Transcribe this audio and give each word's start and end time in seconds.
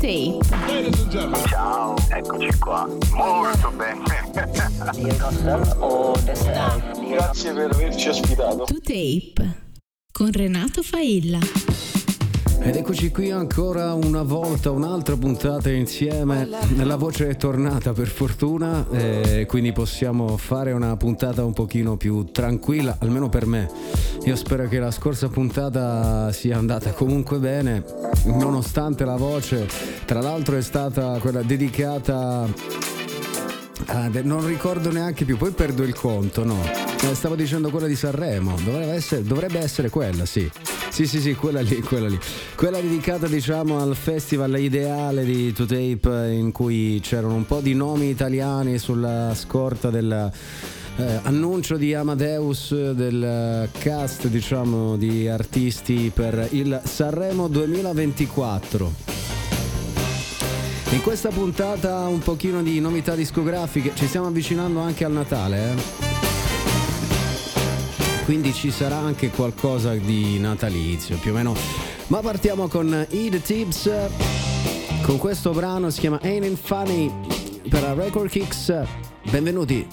Tape. 0.00 0.38
Ciao, 1.48 1.94
eccoci 2.08 2.58
qua. 2.58 2.88
Molto 3.12 3.70
bene. 3.70 4.02
Grazie 7.10 7.52
per 7.52 7.70
averci 7.70 8.08
ospitato. 8.08 8.64
To 8.64 8.78
Tape 8.80 9.68
con 10.10 10.32
Renato 10.32 10.82
Failla. 10.82 11.38
Ed 12.62 12.76
eccoci 12.76 13.10
qui 13.10 13.30
ancora 13.30 13.94
una 13.94 14.22
volta, 14.22 14.70
un'altra 14.70 15.16
puntata 15.16 15.70
insieme. 15.70 16.46
La 16.76 16.96
voce 16.96 17.28
è 17.28 17.36
tornata 17.36 17.92
per 17.92 18.06
fortuna, 18.06 18.86
e 18.90 19.46
quindi 19.48 19.72
possiamo 19.72 20.36
fare 20.36 20.72
una 20.72 20.94
puntata 20.96 21.42
un 21.42 21.54
pochino 21.54 21.96
più 21.96 22.24
tranquilla, 22.24 22.96
almeno 23.00 23.30
per 23.30 23.46
me. 23.46 23.68
Io 24.24 24.36
spero 24.36 24.68
che 24.68 24.78
la 24.78 24.90
scorsa 24.90 25.28
puntata 25.28 26.30
sia 26.32 26.58
andata 26.58 26.92
comunque 26.92 27.38
bene, 27.38 27.82
nonostante 28.26 29.06
la 29.06 29.16
voce, 29.16 29.66
tra 30.04 30.20
l'altro 30.20 30.56
è 30.56 30.62
stata 30.62 31.18
quella 31.18 31.40
dedicata 31.42 32.46
Ah, 33.92 34.08
non 34.22 34.46
ricordo 34.46 34.92
neanche 34.92 35.24
più, 35.24 35.36
poi 35.36 35.50
perdo 35.50 35.82
il 35.82 35.94
conto, 35.94 36.44
no. 36.44 36.62
Eh, 36.62 37.12
stavo 37.12 37.34
dicendo 37.34 37.70
quella 37.70 37.88
di 37.88 37.96
Sanremo, 37.96 38.54
essere, 38.92 39.24
dovrebbe 39.24 39.58
essere 39.58 39.90
quella, 39.90 40.24
sì. 40.26 40.48
Sì, 40.90 41.08
sì, 41.08 41.20
sì, 41.20 41.34
quella 41.34 41.60
lì, 41.60 41.80
quella 41.80 42.06
lì. 42.06 42.16
Quella 42.54 42.80
dedicata, 42.80 43.26
diciamo, 43.26 43.80
al 43.80 43.96
festival 43.96 44.60
ideale 44.60 45.24
di 45.24 45.52
To 45.52 45.66
Tape 45.66 46.30
in 46.30 46.52
cui 46.52 47.00
c'erano 47.02 47.34
un 47.34 47.46
po' 47.46 47.60
di 47.60 47.74
nomi 47.74 48.10
italiani 48.10 48.78
sulla 48.78 49.34
scorta 49.34 49.90
del 49.90 50.30
eh, 50.96 51.20
annuncio 51.22 51.76
di 51.76 51.92
Amadeus 51.92 52.92
del 52.92 53.68
cast, 53.76 54.28
diciamo, 54.28 54.96
di 54.96 55.26
artisti 55.26 56.12
per 56.14 56.46
il 56.52 56.80
Sanremo 56.84 57.48
2024. 57.48 59.49
In 60.92 61.02
questa 61.02 61.28
puntata 61.28 62.08
un 62.08 62.18
pochino 62.18 62.62
di 62.62 62.80
novità 62.80 63.14
discografiche, 63.14 63.92
ci 63.94 64.08
stiamo 64.08 64.26
avvicinando 64.26 64.80
anche 64.80 65.04
al 65.04 65.12
Natale, 65.12 65.70
eh? 65.70 65.74
quindi 68.24 68.52
ci 68.52 68.72
sarà 68.72 68.96
anche 68.96 69.30
qualcosa 69.30 69.94
di 69.94 70.40
natalizio 70.40 71.16
più 71.18 71.30
o 71.30 71.34
meno. 71.34 71.54
Ma 72.08 72.18
partiamo 72.18 72.66
con 72.66 73.06
Eat 73.08 73.40
Tips, 73.40 73.90
con 75.02 75.16
questo 75.18 75.52
brano 75.52 75.90
si 75.90 76.00
chiama 76.00 76.18
Ain't 76.22 76.58
Funny 76.58 77.08
per 77.68 77.82
la 77.82 77.94
Record 77.94 78.28
Kicks. 78.28 78.72
Benvenuti. 79.30 79.86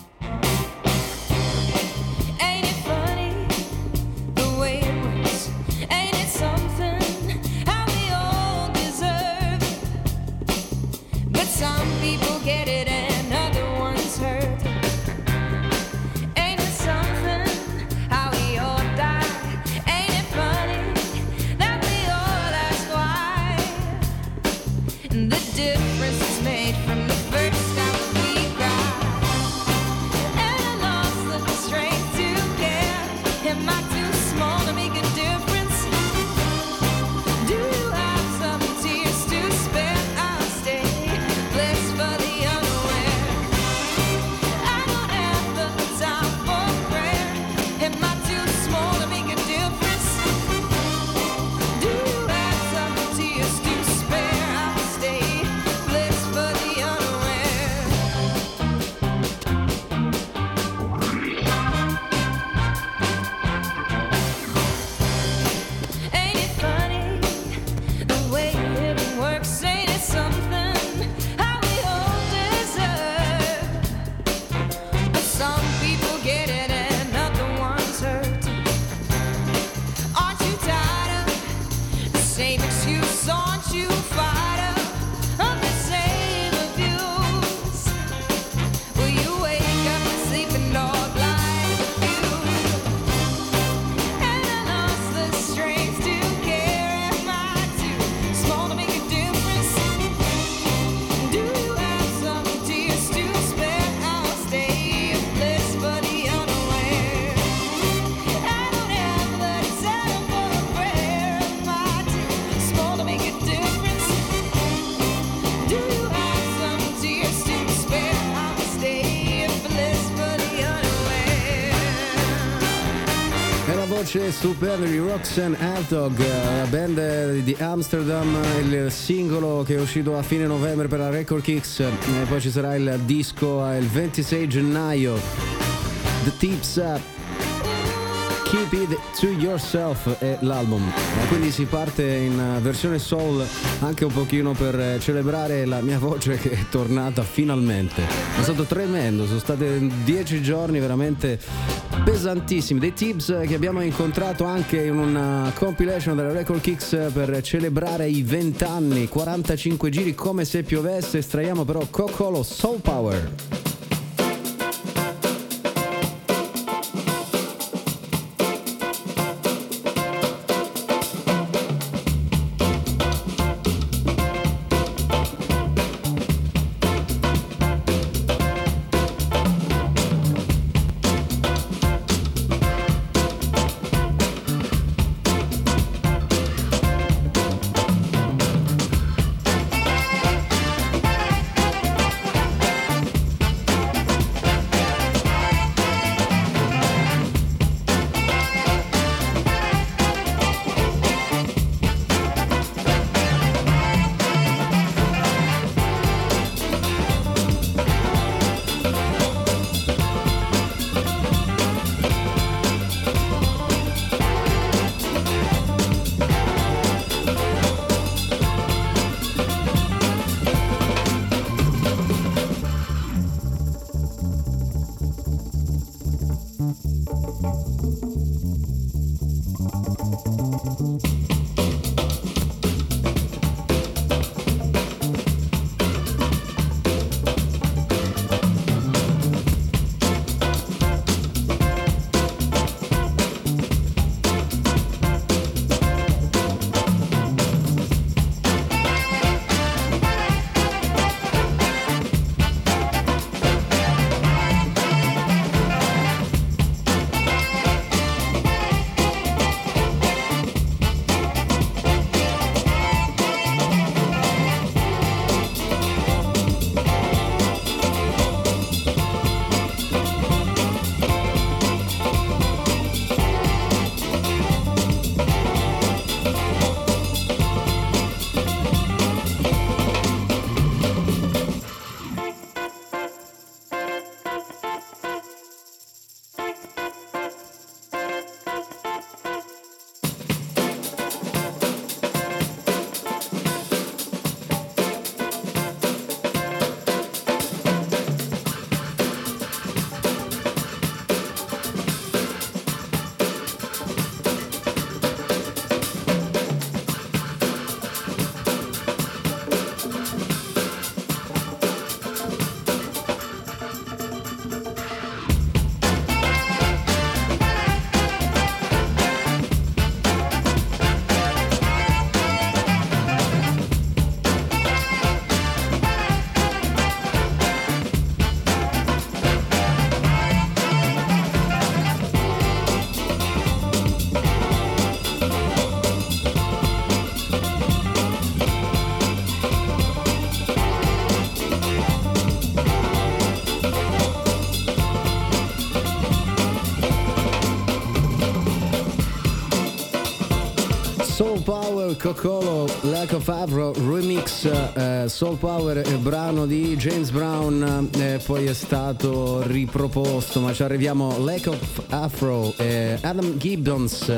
Stupenda 124.07 124.85
di 124.85 124.97
Roxanne 124.99 125.57
Hertog, 125.59 126.17
la 126.17 126.65
band 126.69 127.39
di 127.39 127.53
Amsterdam, 127.59 128.37
il 128.61 128.89
singolo 128.89 129.63
che 129.63 129.75
è 129.75 129.81
uscito 129.81 130.17
a 130.17 130.23
fine 130.23 130.45
novembre 130.45 130.87
per 130.87 130.99
la 130.99 131.09
Record 131.09 131.43
Kicks 131.43 131.81
e 131.81 132.25
poi 132.29 132.39
ci 132.39 132.49
sarà 132.49 132.75
il 132.75 133.01
disco 133.03 133.69
il 133.73 133.85
26 133.85 134.47
gennaio. 134.47 135.19
The 136.23 136.37
Tips 136.37 137.16
Keep 138.49 138.71
It 138.71 138.97
To 139.19 139.27
Yourself 139.27 140.19
è 140.19 140.37
l'album. 140.39 140.81
Quindi 141.27 141.51
si 141.51 141.65
parte 141.65 142.03
in 142.03 142.59
versione 142.61 142.97
soul 142.97 143.45
anche 143.79 144.05
un 144.05 144.13
pochino 144.13 144.53
per 144.53 144.99
celebrare 145.01 145.65
la 145.65 145.81
mia 145.81 145.99
voce 145.99 146.37
che 146.37 146.51
è 146.51 146.65
tornata 146.69 147.23
finalmente. 147.23 148.03
È 148.03 148.41
stato 148.41 148.63
tremendo, 148.63 149.25
sono 149.25 149.39
stati 149.39 149.91
dieci 150.05 150.41
giorni 150.41 150.79
veramente 150.79 151.37
pesantissimi, 152.05 152.79
dei 152.79 152.93
tips 152.93 153.39
che 153.45 153.53
abbiamo 153.53 153.81
incontrato 153.81 154.45
anche 154.45 154.81
in 154.81 154.97
una 154.97 155.51
compilation 155.53 156.15
della 156.15 156.31
Record 156.31 156.61
Kicks 156.61 157.09
per 157.11 157.41
celebrare 157.41 158.07
i 158.07 158.23
20 158.23 158.63
anni, 158.63 159.09
45 159.09 159.89
giri 159.89 160.15
come 160.15 160.45
se 160.45 160.63
piovesse, 160.63 161.17
estraiamo 161.17 161.65
però 161.65 161.85
Coccolo 161.89 162.43
Soul 162.43 162.79
Power. 162.79 163.56
Disco 351.97 352.13
Cocolo 352.13 352.69
Lack 352.81 353.13
of 353.13 353.27
Afro 353.27 353.73
Remix 353.73 354.45
eh, 354.45 355.05
Soul 355.07 355.37
Power 355.37 355.77
il 355.77 355.97
brano 355.97 356.45
di 356.45 356.75
James 356.75 357.09
Brown 357.09 357.89
eh, 357.97 358.19
poi 358.23 358.45
è 358.45 358.53
stato 358.53 359.41
riproposto 359.47 360.39
ma 360.39 360.53
ci 360.53 360.61
arriviamo. 360.61 361.17
Lack 361.23 361.47
of 361.47 361.83
Afro 361.89 362.53
eh, 362.57 362.99
Adam 363.01 363.37
Gibbons 363.37 364.13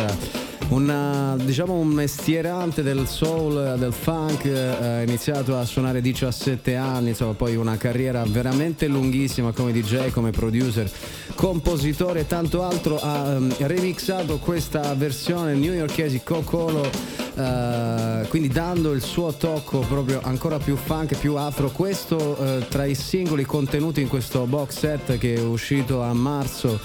una, 0.69 1.35
diciamo 1.37 1.73
un 1.73 1.87
mestierante 1.87 2.83
del 2.83 3.07
soul, 3.07 3.75
del 3.77 3.93
funk, 3.93 4.45
eh, 4.45 4.57
ha 4.57 5.01
iniziato 5.01 5.57
a 5.57 5.65
suonare 5.65 5.99
a 5.99 6.01
17 6.01 6.75
anni, 6.75 7.09
insomma 7.09 7.33
poi 7.33 7.55
una 7.55 7.77
carriera 7.77 8.23
veramente 8.27 8.87
lunghissima 8.87 9.51
come 9.51 9.71
DJ, 9.71 10.11
come 10.11 10.31
producer, 10.31 10.89
compositore 11.35 12.21
e 12.21 12.27
tanto 12.27 12.63
altro, 12.63 12.99
ha 12.99 13.37
um, 13.37 13.53
remixato 13.59 14.37
questa 14.37 14.93
versione 14.93 15.53
newyorkese 15.53 16.21
Cocolo 16.23 17.17
Uh, 17.39 18.27
quindi 18.27 18.49
dando 18.49 18.91
il 18.91 19.01
suo 19.01 19.31
tocco 19.31 19.79
proprio 19.79 20.19
ancora 20.21 20.57
più 20.57 20.75
funk, 20.75 21.17
più 21.17 21.35
afro. 21.35 21.69
Questo 21.69 22.35
uh, 22.37 22.67
tra 22.67 22.83
i 22.83 22.95
singoli 22.95 23.45
contenuti 23.45 24.01
in 24.01 24.09
questo 24.09 24.45
box 24.45 24.77
set 24.77 25.17
che 25.17 25.35
è 25.35 25.41
uscito 25.41 26.01
a 26.01 26.11
marzo 26.11 26.77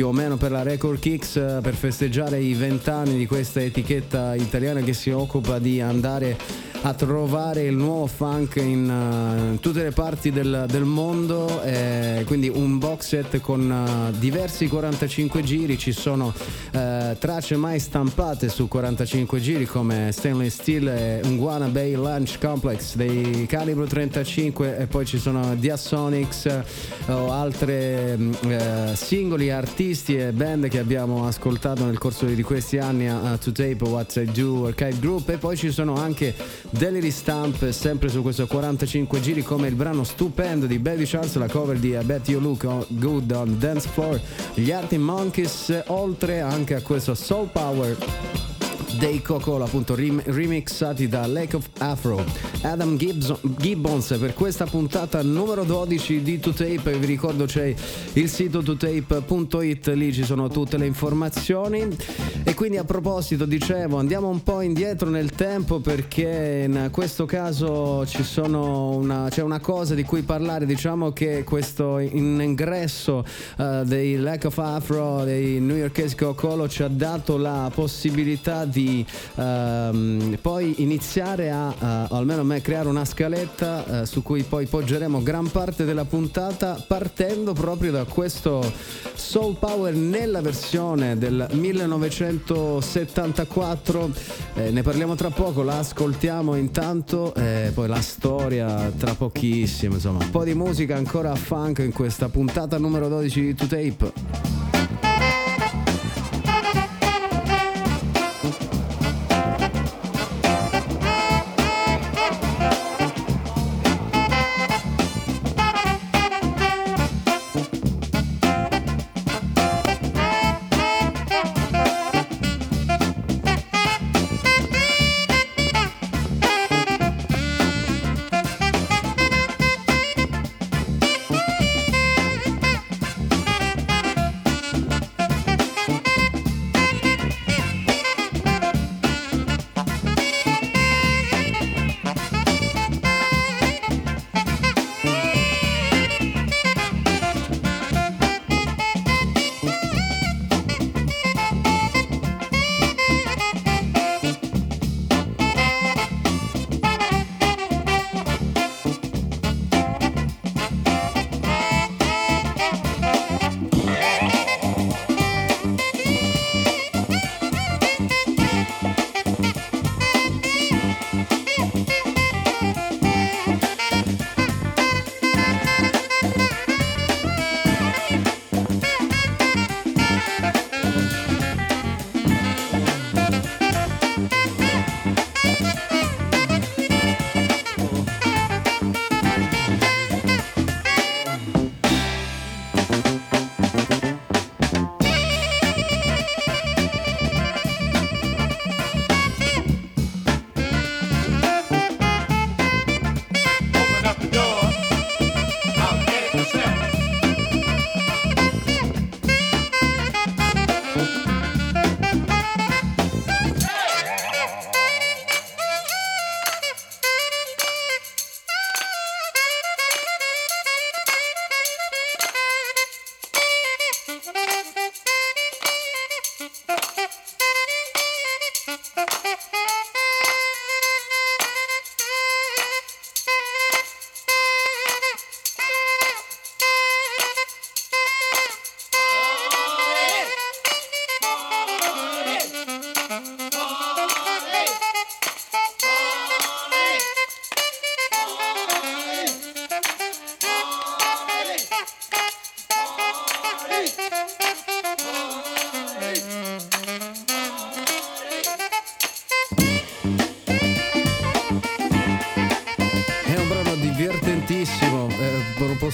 più 0.00 0.08
o 0.08 0.12
meno 0.12 0.38
per 0.38 0.50
la 0.50 0.62
Record 0.62 0.98
Kicks 0.98 1.34
uh, 1.34 1.60
per 1.60 1.74
festeggiare 1.74 2.40
i 2.40 2.54
vent'anni 2.54 3.18
di 3.18 3.26
questa 3.26 3.60
etichetta 3.60 4.34
italiana 4.34 4.80
che 4.80 4.94
si 4.94 5.10
occupa 5.10 5.58
di 5.58 5.82
andare 5.82 6.38
a 6.82 6.94
trovare 6.94 7.64
il 7.64 7.74
nuovo 7.74 8.06
funk 8.06 8.56
in 8.56 8.88
uh, 8.88 9.58
tutte 9.58 9.82
le 9.82 9.90
parti 9.90 10.30
del, 10.30 10.64
del 10.66 10.84
mondo, 10.84 11.62
eh, 11.62 12.24
quindi 12.26 12.48
un 12.48 12.78
box 12.78 13.08
set 13.08 13.40
con 13.42 13.70
uh, 13.70 14.18
diversi 14.18 14.66
45 14.66 15.42
giri, 15.42 15.76
ci 15.76 15.92
sono 15.92 16.28
uh, 16.28 17.18
tracce 17.18 17.56
mai 17.56 17.78
stampate 17.78 18.48
su 18.48 18.66
45 18.66 19.40
giri 19.40 19.66
come 19.66 20.08
Stainless 20.10 20.54
Steel 20.54 20.88
e 20.88 21.20
Unguana 21.24 21.66
Bay 21.66 21.92
Lunch 21.92 22.38
Complex 22.40 22.94
dei 22.94 23.44
calibro 23.46 23.84
35 23.84 24.78
e 24.78 24.86
poi 24.86 25.04
ci 25.04 25.18
sono 25.18 25.54
Diasonics 25.56 26.62
o 27.08 27.30
altre 27.30 28.16
mm, 28.16 28.94
singoli 28.94 29.50
artisti 29.50 29.89
e 29.90 30.30
band 30.32 30.68
che 30.68 30.78
abbiamo 30.78 31.26
ascoltato 31.26 31.84
nel 31.84 31.98
corso 31.98 32.24
di 32.24 32.42
questi 32.42 32.78
anni 32.78 33.08
a, 33.08 33.32
a 33.32 33.38
To 33.38 33.50
Tape, 33.50 33.78
What 33.80 34.14
I 34.16 34.30
Do, 34.30 34.66
Archive 34.66 34.98
Group. 35.00 35.28
E 35.30 35.36
poi 35.36 35.56
ci 35.56 35.72
sono 35.72 35.94
anche 35.94 36.32
delle 36.70 37.00
ristampe 37.00 37.72
sempre 37.72 38.08
su 38.08 38.22
questo 38.22 38.46
45 38.46 39.20
giri 39.20 39.42
come 39.42 39.66
il 39.66 39.74
brano 39.74 40.04
stupendo 40.04 40.66
di 40.66 40.78
Baby 40.78 41.06
Charles, 41.06 41.34
la 41.34 41.48
cover 41.48 41.76
di 41.76 41.88
I 41.88 42.04
Bet 42.04 42.28
You 42.28 42.40
Look 42.40 42.86
Good 42.88 43.32
on 43.32 43.58
Dance 43.58 43.88
Floor, 43.88 44.20
gli 44.54 44.70
Arctic 44.70 45.00
Monkeys, 45.00 45.82
oltre 45.88 46.40
anche 46.40 46.76
a 46.76 46.82
questo 46.82 47.14
Soul 47.14 47.48
Power 47.50 48.49
dei 48.98 49.22
Cocola, 49.22 49.64
appunto 49.64 49.94
rim- 49.94 50.22
remixati 50.24 51.08
da 51.08 51.26
Lake 51.26 51.56
of 51.56 51.68
Afro. 51.78 52.24
Adam 52.62 52.96
Gibbs- 52.96 53.38
Gibbons 53.58 54.16
per 54.18 54.34
questa 54.34 54.66
puntata 54.66 55.22
numero 55.22 55.64
12 55.64 56.22
di 56.22 56.38
2Tape. 56.38 56.98
Vi 56.98 57.06
ricordo 57.06 57.44
c'è 57.46 57.74
il 58.14 58.28
sito 58.28 58.60
2tape.it, 58.60 59.88
lì 59.88 60.12
ci 60.12 60.24
sono 60.24 60.48
tutte 60.48 60.76
le 60.76 60.86
informazioni. 60.86 61.88
E 62.42 62.54
quindi 62.54 62.76
a 62.76 62.84
proposito, 62.84 63.44
dicevo, 63.44 63.98
andiamo 63.98 64.28
un 64.28 64.42
po' 64.42 64.60
indietro 64.60 65.08
nel 65.10 65.30
tempo 65.30 65.80
perché 65.80 66.64
in 66.66 66.88
questo 66.90 67.26
caso 67.26 68.04
una, 68.36 69.28
c'è 69.30 69.42
una 69.42 69.60
cosa 69.60 69.94
di 69.94 70.02
cui 70.02 70.22
parlare. 70.22 70.66
Diciamo 70.66 71.12
che 71.12 71.44
questo 71.44 71.98
ingresso 71.98 73.24
uh, 73.56 73.84
dei 73.84 74.16
Lack 74.16 74.44
of 74.46 74.58
Afro, 74.58 75.24
dei 75.24 75.60
New 75.60 75.76
Yorkese 75.76 76.16
Cocolo, 76.16 76.68
ci 76.68 76.82
ha 76.82 76.88
dato 76.88 77.36
la 77.36 77.70
possibilità 77.74 78.64
di 78.70 79.04
ehm, 79.34 80.38
poi 80.40 80.74
iniziare 80.78 81.50
a, 81.50 81.68
uh, 81.68 81.74
almeno 82.14 82.40
a 82.40 82.44
me, 82.44 82.60
creare 82.60 82.88
una 82.88 83.04
scaletta 83.04 83.84
uh, 83.86 84.04
su 84.04 84.22
cui 84.22 84.44
poi 84.44 84.66
poggeremo 84.66 85.22
gran 85.22 85.50
parte 85.50 85.84
della 85.84 86.04
puntata 86.04 86.82
partendo 86.86 87.52
proprio 87.52 87.90
da 87.92 88.04
questo 88.04 88.62
Soul 89.14 89.56
Power 89.58 89.94
nella 89.94 90.40
versione 90.40 91.18
del 91.18 91.46
1974. 91.50 94.10
Eh, 94.54 94.70
ne 94.70 94.82
parliamo 94.82 95.14
tra 95.14 95.28
poco, 95.30 95.62
la 95.62 95.78
ascoltiamo 95.78 96.56
intanto 96.56 97.34
e 97.34 97.70
poi 97.74 97.88
la 97.88 98.00
storia 98.00 98.90
tra 98.96 99.14
pochissimo. 99.14 99.94
Insomma, 99.94 100.24
un 100.24 100.30
po' 100.30 100.44
di 100.44 100.54
musica 100.54 100.96
ancora 100.96 101.34
funk 101.34 101.80
in 101.80 101.92
questa 101.92 102.28
puntata 102.28 102.78
numero 102.78 103.08
12 103.08 103.40
di 103.40 103.54
2Tape. 103.54 105.09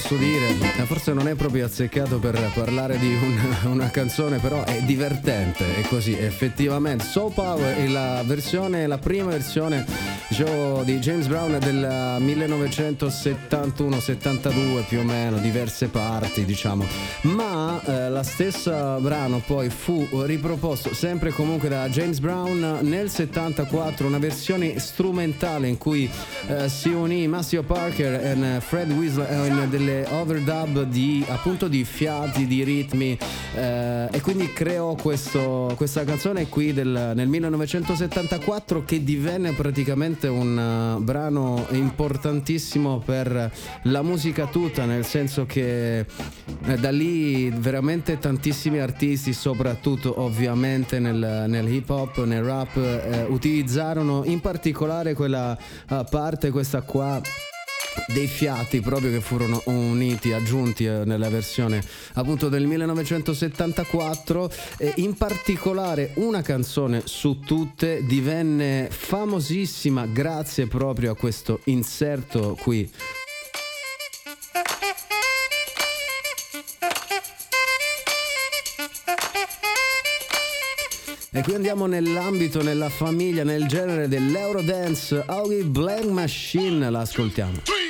Posso 0.07 0.23
dire, 0.23 0.53
forse 0.85 1.11
non 1.11 1.27
è 1.27 1.35
proprio 1.35 1.65
azzeccato 1.65 2.17
per 2.17 2.39
parlare 2.53 2.97
di 2.97 3.13
una, 3.13 3.57
una 3.69 3.89
canzone, 3.89 4.37
però 4.37 4.63
è 4.63 4.81
divertente, 4.83 5.75
è 5.75 5.81
così, 5.81 6.13
effettivamente. 6.17 7.03
Soul 7.03 7.33
Power 7.33 7.75
è 7.75 7.87
la 7.87 8.23
versione, 8.25 8.87
la 8.87 8.99
prima 8.99 9.31
versione 9.31 9.85
diciamo, 10.29 10.83
di 10.83 10.99
James 10.99 11.27
Brown 11.27 11.57
del 11.59 12.17
1971-72 12.19 14.85
più 14.87 14.99
o 14.99 15.03
meno, 15.03 15.37
diverse 15.37 15.87
parti 15.87 16.43
diciamo, 16.43 16.85
ma 17.21 17.81
eh, 17.85 18.09
la 18.09 18.23
stessa 18.23 18.99
brano 18.99 19.41
poi 19.45 19.69
fu 19.69 20.05
riproposto 20.25 20.93
sempre 20.93 21.31
comunque 21.31 21.69
da 21.69 21.87
James 21.89 22.19
Brown 22.19 22.79
nel 22.81 23.09
74, 23.09 24.07
una 24.07 24.19
versione 24.19 24.77
strumentale 24.79 25.69
in 25.69 25.77
cui 25.77 26.11
eh, 26.47 26.67
si 26.67 26.89
unì 26.89 27.25
Massimo 27.27 27.61
Parker 27.63 28.13
e 28.13 28.59
Fred 28.59 28.91
Weasley 28.91 29.47
in 29.47 29.67
delle 29.69 30.05
overdub 30.09 30.83
di 30.83 31.23
appunto 31.27 31.67
di 31.67 31.83
fiati, 31.85 32.47
di 32.47 32.63
ritmi 32.63 33.15
eh, 33.55 34.07
e 34.11 34.21
quindi 34.21 34.51
creò 34.51 34.95
questo, 34.95 35.73
questa 35.75 36.03
canzone 36.03 36.49
qui 36.49 36.73
del, 36.73 37.13
nel 37.15 37.27
1974 37.27 38.83
che 38.83 39.03
divenne 39.03 39.53
praticamente 39.53 40.16
un 40.25 40.97
uh, 40.97 41.03
brano 41.03 41.67
importantissimo 41.69 42.97
per 42.97 43.51
la 43.83 44.01
musica 44.01 44.47
tutta, 44.47 44.85
nel 44.85 45.05
senso 45.05 45.45
che 45.45 45.99
eh, 45.99 46.05
da 46.79 46.89
lì 46.89 47.51
veramente 47.51 48.17
tantissimi 48.17 48.79
artisti, 48.79 49.33
soprattutto 49.33 50.21
ovviamente 50.21 50.97
nel, 50.97 51.45
nel 51.47 51.71
hip 51.71 51.89
hop, 51.89 52.23
nel 52.23 52.43
rap, 52.43 52.75
eh, 52.77 53.25
utilizzarono 53.29 54.23
in 54.25 54.39
particolare 54.39 55.13
quella 55.13 55.55
uh, 55.89 56.03
parte, 56.09 56.49
questa 56.49 56.81
qua 56.81 57.21
dei 58.07 58.27
fiati 58.27 58.79
proprio 58.79 59.11
che 59.11 59.21
furono 59.21 59.61
uniti, 59.65 60.31
aggiunti 60.31 60.85
eh, 60.85 61.03
nella 61.03 61.29
versione 61.29 61.83
appunto 62.13 62.49
del 62.49 62.65
1974 62.65 64.51
e 64.77 64.93
in 64.97 65.15
particolare 65.15 66.11
una 66.15 66.41
canzone 66.41 67.01
su 67.05 67.39
tutte 67.39 68.03
divenne 68.05 68.87
famosissima 68.89 70.05
grazie 70.05 70.67
proprio 70.67 71.11
a 71.11 71.15
questo 71.15 71.61
inserto 71.65 72.57
qui 72.59 72.89
E 81.37 81.43
qui 81.43 81.53
andiamo 81.53 81.85
nell'ambito, 81.85 82.63
nella 82.63 82.89
famiglia, 82.89 83.43
nel 83.43 83.67
genere 83.67 84.07
dell'Eurodance. 84.07 85.21
Augie 85.23 85.61
Blank 85.65 86.05
Machine, 86.05 86.89
la 86.89 87.01
ascoltiamo. 87.01 87.86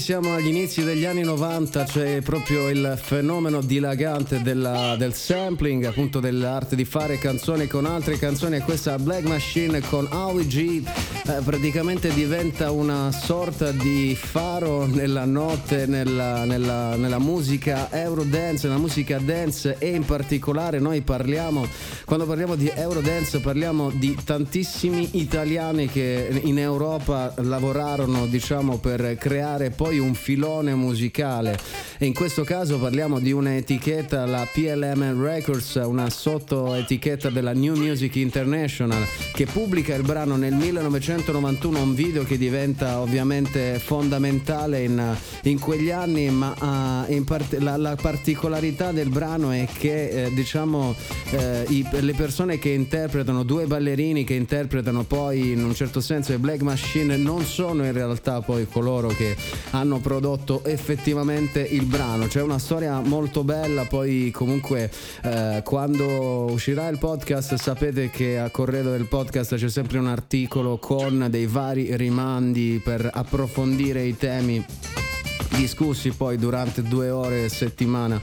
Siamo 0.00 0.34
agli 0.34 0.46
inizi 0.46 0.82
degli 0.82 1.04
anni 1.04 1.22
90, 1.22 1.84
c'è 1.84 2.22
proprio 2.22 2.70
il 2.70 2.98
fenomeno 3.00 3.60
dilagante 3.60 4.40
della, 4.40 4.96
del 4.96 5.12
sampling, 5.12 5.84
appunto 5.84 6.20
dell'arte 6.20 6.74
di 6.74 6.86
fare 6.86 7.18
canzoni 7.18 7.66
con 7.66 7.84
altre 7.84 8.16
canzoni 8.16 8.56
e 8.56 8.60
questa 8.60 8.98
Black 8.98 9.24
Machine 9.24 9.80
con 9.82 10.08
Howie 10.10 10.46
G 10.46 10.82
eh, 11.26 11.42
praticamente 11.44 12.12
diventa 12.14 12.70
una 12.70 13.12
sorta 13.12 13.72
di 13.72 14.16
faro 14.18 14.86
nella 14.86 15.26
notte, 15.26 15.84
nella, 15.84 16.44
nella, 16.44 16.96
nella 16.96 17.18
musica 17.18 17.88
Eurodance, 17.92 18.66
nella 18.68 18.80
musica 18.80 19.18
dance 19.18 19.76
e 19.78 19.90
in 19.90 20.06
particolare 20.06 20.78
noi 20.78 21.02
parliamo, 21.02 21.68
quando 22.10 22.26
parliamo 22.26 22.56
di 22.56 22.68
Eurodance 22.74 23.38
parliamo 23.38 23.88
di 23.92 24.18
tantissimi 24.24 25.10
italiani 25.12 25.86
che 25.86 26.40
in 26.42 26.58
Europa 26.58 27.32
lavorarono 27.36 28.26
diciamo 28.26 28.78
per 28.78 29.14
creare 29.16 29.70
poi 29.70 30.00
un 30.00 30.14
filone 30.14 30.74
musicale. 30.74 31.56
E 31.98 32.06
in 32.06 32.12
questo 32.12 32.42
caso 32.42 32.80
parliamo 32.80 33.20
di 33.20 33.30
un'etichetta, 33.30 34.26
la 34.26 34.44
PLM 34.52 35.22
Records, 35.22 35.80
una 35.84 36.10
sottoetichetta 36.10 37.30
della 37.30 37.52
New 37.52 37.76
Music 37.76 38.16
International 38.16 39.06
che 39.40 39.46
pubblica 39.46 39.94
il 39.94 40.02
brano 40.02 40.36
nel 40.36 40.52
1991, 40.52 41.80
un 41.80 41.94
video 41.94 42.24
che 42.24 42.36
diventa 42.36 43.00
ovviamente 43.00 43.78
fondamentale 43.78 44.82
in, 44.82 45.16
in 45.44 45.58
quegli 45.58 45.88
anni, 45.90 46.28
ma 46.28 47.06
uh, 47.08 47.24
part- 47.24 47.56
la, 47.56 47.78
la, 47.78 47.96
particolarità 47.96 48.92
del 48.92 49.08
brano 49.08 49.50
è 49.50 49.66
che 49.72 50.26
eh, 50.26 50.34
diciamo 50.34 50.94
eh, 51.30 51.64
i, 51.68 51.86
le 51.90 52.12
persone 52.12 52.58
che 52.58 52.68
interpretano, 52.68 53.42
due 53.42 53.64
ballerini 53.64 54.24
che 54.24 54.34
interpretano 54.34 55.04
poi 55.04 55.52
in 55.52 55.64
un 55.64 55.74
certo 55.74 56.02
senso 56.02 56.34
i 56.34 56.36
Black 56.36 56.60
Machine 56.60 57.16
non 57.16 57.42
sono 57.46 57.86
in 57.86 57.92
realtà 57.92 58.42
poi 58.42 58.66
coloro 58.70 59.08
che 59.08 59.34
hanno 59.70 60.00
prodotto 60.00 60.64
effettivamente 60.64 61.60
il 61.62 61.86
brano. 61.86 62.26
C'è 62.26 62.42
una 62.42 62.58
storia 62.58 63.00
molto 63.00 63.42
bella, 63.42 63.86
poi 63.86 64.30
comunque 64.34 64.90
eh, 65.22 65.62
quando 65.64 66.50
uscirà 66.50 66.88
il 66.88 66.98
podcast 66.98 67.54
sapete 67.54 68.10
che 68.10 68.38
a 68.38 68.50
corredo 68.50 68.90
del 68.90 69.06
podcast 69.06 69.28
c'è 69.30 69.68
sempre 69.68 69.98
un 69.98 70.08
articolo 70.08 70.78
con 70.78 71.28
dei 71.30 71.46
vari 71.46 71.96
rimandi 71.96 72.80
per 72.82 73.08
approfondire 73.12 74.02
i 74.02 74.16
temi 74.16 74.64
discussi 75.56 76.10
poi 76.10 76.36
durante 76.36 76.82
due 76.82 77.10
ore 77.10 77.48
settimana. 77.48 78.20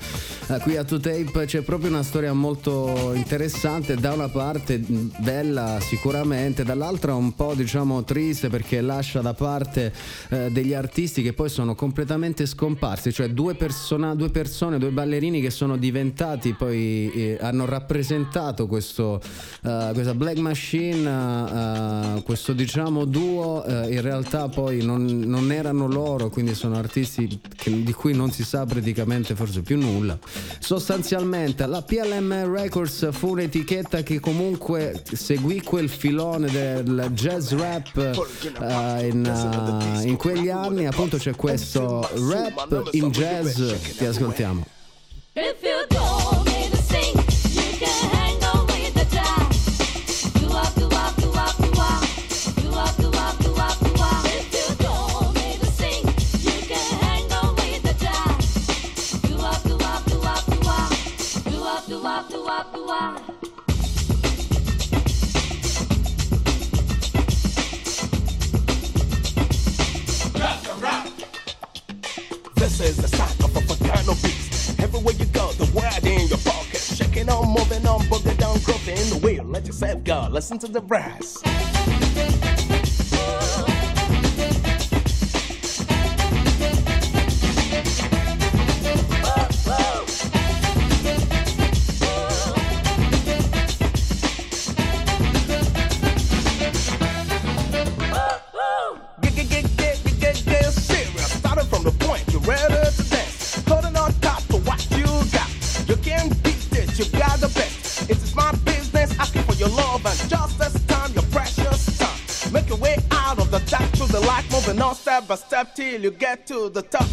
Uh, 0.47 0.59
qui 0.61 0.77
a 0.77 0.81
2Tape 0.81 1.45
c'è 1.45 1.61
proprio 1.61 1.89
una 1.89 2.03
storia 2.03 2.33
molto 2.33 3.11
interessante 3.13 3.95
da 3.95 4.13
una 4.13 4.29
parte 4.29 4.79
bella 4.79 5.79
sicuramente 5.81 6.63
dall'altra 6.63 7.15
un 7.15 7.33
po' 7.35 7.53
diciamo 7.53 8.03
triste 8.03 8.49
perché 8.49 8.81
lascia 8.81 9.21
da 9.21 9.33
parte 9.33 9.93
uh, 10.29 10.49
degli 10.49 10.73
artisti 10.73 11.21
che 11.21 11.33
poi 11.33 11.49
sono 11.49 11.75
completamente 11.75 12.45
scomparsi 12.45 13.11
cioè 13.11 13.29
due, 13.29 13.55
persona, 13.55 14.15
due 14.15 14.29
persone 14.29 14.77
due 14.77 14.91
ballerini 14.91 15.41
che 15.41 15.49
sono 15.49 15.75
diventati 15.75 16.53
poi 16.53 17.11
eh, 17.11 17.37
hanno 17.41 17.65
rappresentato 17.65 18.67
questo, 18.67 19.21
uh, 19.63 19.91
questa 19.93 20.13
Black 20.13 20.37
Machine 20.37 22.21
questo 22.23 22.53
diciamo 22.53 23.05
duo 23.05 23.63
in 23.67 24.01
realtà 24.01 24.47
poi 24.47 24.83
non, 24.83 25.05
non 25.05 25.51
erano 25.51 25.87
loro 25.87 26.29
quindi 26.29 26.53
sono 26.53 26.77
artisti 26.77 27.16
che, 27.55 27.83
di 27.83 27.93
cui 27.93 28.13
non 28.13 28.31
si 28.31 28.43
sa 28.43 28.65
praticamente 28.65 29.35
forse 29.35 29.61
più 29.61 29.77
nulla. 29.77 30.17
Sostanzialmente 30.59 31.65
la 31.65 31.81
PLM 31.81 32.51
Records 32.51 33.09
fu 33.11 33.29
un'etichetta 33.29 34.03
che 34.03 34.19
comunque 34.19 35.01
seguì 35.11 35.61
quel 35.61 35.89
filone 35.89 36.49
del 36.49 37.09
jazz 37.13 37.51
rap 37.53 37.95
uh, 37.95 39.03
in, 39.03 39.99
uh, 40.03 40.07
in 40.07 40.17
quegli 40.17 40.49
anni, 40.49 40.85
appunto 40.85 41.17
c'è 41.17 41.35
questo 41.35 42.07
rap 42.29 42.89
in 42.91 43.09
jazz, 43.09 43.61
ti 43.97 44.05
ascoltiamo. 44.05 44.65
If 45.33 45.61
you 45.61 46.56
listen 80.49 80.59
to 80.59 80.71
the 80.71 80.79
brass. 80.79 81.36
You 116.07 116.13
get 116.13 116.47
to 116.47 116.69
the 116.69 116.81
top. 116.83 117.06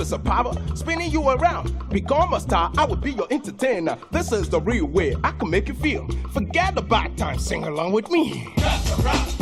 Is 0.00 0.12
a 0.12 0.18
power, 0.18 0.54
spinning 0.74 1.10
you 1.10 1.28
around. 1.28 1.90
Become 1.90 2.32
a 2.32 2.40
star, 2.40 2.72
I 2.78 2.86
will 2.86 2.96
be 2.96 3.12
your 3.12 3.26
entertainer. 3.30 3.98
This 4.10 4.32
is 4.32 4.48
the 4.48 4.58
real 4.58 4.86
way 4.86 5.14
I 5.22 5.32
can 5.32 5.50
make 5.50 5.68
you 5.68 5.74
feel. 5.74 6.08
Forget 6.32 6.78
about 6.78 7.18
time, 7.18 7.38
sing 7.38 7.64
along 7.64 7.92
with 7.92 8.10
me. 8.10 8.50
That's 8.56 8.98
a 8.98 9.02
rap. 9.02 9.39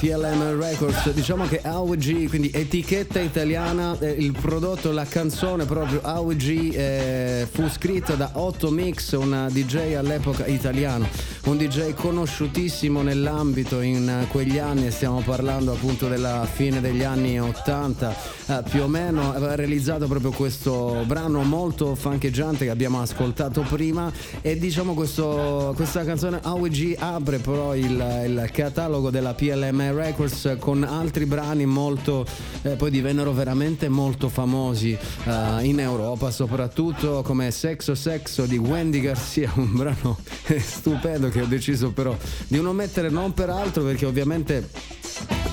PLM 0.00 0.58
Records, 0.58 1.10
diciamo 1.10 1.46
che 1.46 1.60
AUG, 1.62 2.30
quindi 2.30 2.50
etichetta 2.50 3.20
italiana, 3.20 3.98
eh, 4.00 4.08
il 4.08 4.32
prodotto, 4.32 4.92
la 4.92 5.04
canzone 5.04 5.66
proprio 5.66 6.00
AUG 6.00 6.74
eh, 6.74 7.46
fu 7.50 7.68
scritta 7.68 8.14
da 8.14 8.30
Otto 8.32 8.70
Mix, 8.70 9.12
un 9.12 9.48
DJ 9.50 9.92
all'epoca 9.96 10.46
italiano, 10.46 11.06
un 11.50 11.56
DJ 11.56 11.94
conosciutissimo 11.94 13.02
nell'ambito 13.02 13.80
in 13.80 14.26
quegli 14.30 14.58
anni, 14.58 14.88
stiamo 14.92 15.20
parlando 15.20 15.72
appunto 15.72 16.06
della 16.06 16.46
fine 16.48 16.80
degli 16.80 17.02
anni 17.02 17.40
80, 17.40 18.16
eh, 18.46 18.62
più 18.70 18.82
o 18.82 18.86
meno, 18.86 19.32
aveva 19.32 19.56
realizzato 19.56 20.06
proprio 20.06 20.30
questo 20.30 21.02
brano 21.06 21.42
molto 21.42 21.96
fancheggiante 21.96 22.66
che 22.66 22.70
abbiamo 22.70 23.00
ascoltato 23.00 23.62
prima 23.62 24.12
e 24.42 24.58
diciamo 24.58 24.94
questo, 24.94 25.72
questa 25.74 26.04
canzone 26.04 26.38
AUG 26.40 26.94
apre 26.98 27.38
però 27.38 27.74
il, 27.74 28.24
il, 28.26 28.48
catalogo 28.52 29.10
della 29.10 29.34
PLM 29.34 29.92
Records 29.92 30.56
con 30.60 30.84
altri 30.84 31.26
brani 31.26 31.66
molto 31.66 32.24
eh, 32.62 32.70
poi 32.76 32.90
divennero 32.90 33.32
veramente 33.32 33.88
molto 33.88 34.28
famosi 34.28 34.96
uh, 35.24 35.64
in 35.64 35.80
Europa 35.80 36.30
soprattutto 36.30 37.22
come 37.22 37.50
Sexo 37.50 37.96
Sexo 37.96 38.46
di 38.46 38.56
Wendy 38.56 39.00
Garcia 39.00 39.50
un 39.56 39.74
brano 39.74 40.18
stupendo 40.58 41.28
che 41.28 41.40
ho 41.42 41.46
deciso 41.46 41.90
però 41.90 42.16
di 42.46 42.60
non 42.60 42.74
mettere 42.74 43.08
non 43.08 43.32
per 43.34 43.50
altro 43.50 43.84
perché 43.84 44.06
ovviamente 44.06 44.68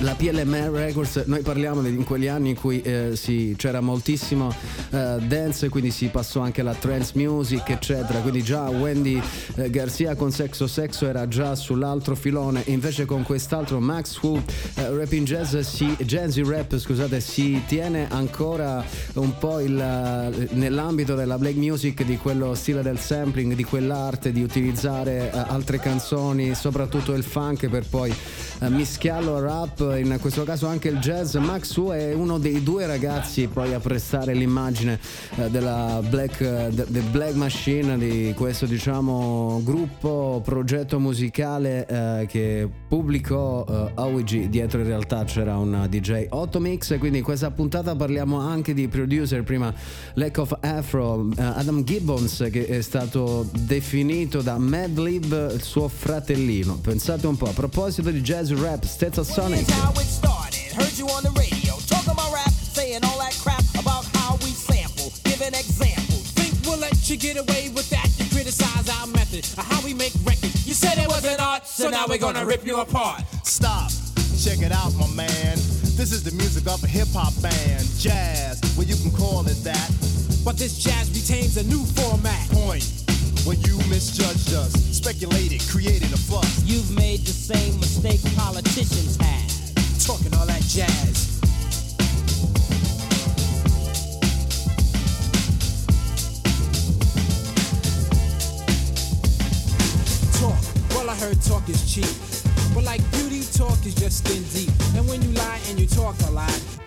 la 0.01 0.13
PLMR 0.13 0.69
Records, 0.69 1.23
noi 1.25 1.41
parliamo 1.41 1.85
in 1.87 2.03
quegli 2.03 2.27
anni 2.27 2.49
in 2.49 2.55
cui 2.55 2.81
eh, 2.81 3.13
si, 3.15 3.55
c'era 3.57 3.81
moltissimo 3.81 4.53
eh, 4.91 5.17
dance, 5.21 5.69
quindi 5.69 5.89
si 5.89 6.07
passò 6.07 6.41
anche 6.41 6.61
alla 6.61 6.75
trance 6.75 7.13
music, 7.15 7.69
eccetera. 7.69 8.19
Quindi 8.19 8.43
già 8.43 8.69
Wendy 8.69 9.19
eh, 9.55 9.69
Garcia 9.71 10.13
con 10.15 10.31
Sexo 10.31 10.67
Sexo 10.67 11.07
era 11.07 11.27
già 11.27 11.55
sull'altro 11.55 12.15
filone, 12.15 12.61
invece 12.67 13.05
con 13.05 13.23
quest'altro 13.23 13.79
Max 13.79 14.21
Who 14.21 14.41
eh, 14.75 14.89
Rapping 14.89 15.25
Jazz 15.25 15.55
si, 15.57 15.95
Jazzy 15.99 16.47
Rap, 16.47 16.77
scusate, 16.77 17.19
si 17.19 17.63
tiene 17.65 18.07
ancora 18.09 18.83
un 19.13 19.37
po' 19.39 19.59
il, 19.59 20.47
nell'ambito 20.51 21.15
della 21.15 21.37
black 21.39 21.55
music 21.55 22.03
di 22.03 22.17
quello 22.17 22.53
stile 22.53 22.83
del 22.83 22.99
sampling, 22.99 23.53
di 23.53 23.63
quell'arte 23.63 24.31
di 24.31 24.43
utilizzare 24.43 25.31
eh, 25.31 25.37
altre 25.37 25.79
canzoni, 25.79 26.53
soprattutto 26.53 27.13
il 27.13 27.23
funk 27.23 27.67
per 27.67 27.85
poi 27.89 28.13
eh, 28.59 28.69
mischiarlo 28.69 29.37
a 29.37 29.39
rap, 29.39 29.86
in 29.95 30.17
questo 30.19 30.43
caso 30.43 30.67
anche 30.67 30.89
il 30.89 30.97
jazz. 30.97 31.35
Max 31.35 31.75
Wu 31.77 31.91
è 31.91 32.13
uno 32.13 32.37
dei 32.37 32.63
due 32.63 32.85
ragazzi 32.85 33.47
poi 33.47 33.73
a 33.73 33.79
prestare 33.79 34.33
l'immagine 34.33 34.99
eh, 35.35 35.49
della 35.49 36.01
Black, 36.07 36.41
eh, 36.41 36.69
Black 37.11 37.35
Machine, 37.35 37.97
di 37.97 38.33
questo 38.35 38.65
diciamo 38.65 39.61
gruppo, 39.63 40.41
progetto 40.43 40.99
musicale 40.99 41.85
eh, 41.87 42.25
che 42.27 42.67
pubblicò 42.87 43.65
eh, 43.67 43.91
OWG. 43.95 44.47
Dietro 44.47 44.79
in 44.81 44.87
realtà 44.87 45.23
c'era 45.23 45.57
un 45.57 45.85
DJ 45.89 46.27
Ottomix, 46.29 46.97
quindi 46.97 47.19
in 47.19 47.23
questa 47.23 47.51
puntata 47.51 47.95
parliamo 47.95 48.39
anche 48.39 48.73
di 48.73 48.87
producer, 48.87 49.43
prima 49.43 49.73
Lack 50.13 50.37
of 50.37 50.57
Afro, 50.61 51.27
Adam 51.37 51.83
Gibbons 51.83 52.47
che 52.51 52.67
è 52.67 52.81
stato 52.81 53.47
definito 53.51 54.41
da 54.41 54.57
Madlib 54.57 55.57
suo 55.59 55.87
fratellino. 55.87 56.79
Pensate 56.81 57.27
un 57.27 57.37
po', 57.37 57.47
a 57.47 57.53
proposito 57.53 58.09
di 58.11 58.21
jazz 58.21 58.51
rap, 58.51 58.85
Stetsasonic. 59.81 60.73
Heard 60.73 60.97
you 60.97 61.07
on 61.09 61.23
the 61.23 61.31
radio, 61.31 61.75
talking 61.87 62.15
my 62.15 62.29
rap, 62.33 62.51
saying 62.51 63.03
all 63.03 63.19
that 63.19 63.37
crap 63.41 63.63
about 63.79 64.05
how 64.17 64.35
we 64.37 64.51
sample, 64.51 65.11
giving 65.23 65.53
examples. 65.53 66.31
Think 66.31 66.53
we'll 66.65 66.79
let 66.79 67.09
you 67.09 67.17
get 67.17 67.37
away 67.37 67.69
with 67.69 67.89
that? 67.89 68.09
You 68.17 68.25
criticize 68.31 68.89
our 68.89 69.07
method, 69.07 69.45
how 69.57 69.81
we 69.83 69.93
make 69.93 70.13
records. 70.23 70.67
You 70.67 70.73
said 70.73 70.97
it 70.97 71.07
wasn't 71.07 71.41
art, 71.41 71.67
so 71.67 71.89
now 71.89 72.05
we're 72.07 72.17
gonna 72.17 72.45
rip 72.45 72.65
you 72.65 72.79
apart. 72.79 73.23
Stop, 73.43 73.91
check 74.37 74.61
it 74.61 74.71
out, 74.71 74.93
my 74.95 75.07
man. 75.07 75.57
This 75.97 76.11
is 76.11 76.23
the 76.23 76.31
music 76.31 76.67
of 76.67 76.83
a 76.83 76.87
hip 76.87 77.07
hop 77.13 77.33
band, 77.41 77.85
jazz, 77.97 78.61
well 78.77 78.85
you 78.85 78.95
can 78.95 79.11
call 79.11 79.47
it 79.47 79.63
that. 79.63 79.89
But 80.45 80.57
this 80.57 80.77
jazz 80.77 81.09
retains 81.11 81.57
a 81.57 81.63
new 81.63 81.83
format. 81.97 82.49
Point 82.51 82.85
when 83.45 83.59
you 83.61 83.77
misjudged 83.89 84.53
us, 84.53 84.73
speculated, 84.91 85.61
created 85.69 86.11
a 86.13 86.17
fuss. 86.17 86.63
You've 86.65 86.91
made 86.95 87.21
the 87.21 87.31
same 87.31 87.79
mistake 87.79 88.21
politicians 88.35 89.17
have 89.17 89.56
talking 90.07 90.33
all 90.35 90.45
that 90.45 90.61
jazz. 90.61 91.37
Talk, 100.39 100.55
well 100.91 101.09
I 101.09 101.15
heard 101.15 101.41
talk 101.41 101.67
is 101.67 101.93
cheap. 101.93 102.05
But 102.73 102.85
like 102.85 103.01
beauty, 103.11 103.41
talk 103.51 103.85
is 103.85 103.95
just 103.95 104.25
skin 104.25 104.43
deep. 104.53 104.71
And 104.95 105.05
when 105.09 105.21
you 105.21 105.31
lie 105.31 105.59
and 105.67 105.77
you 105.77 105.87
talk 105.87 106.15
a 106.29 106.31
lot, 106.31 106.86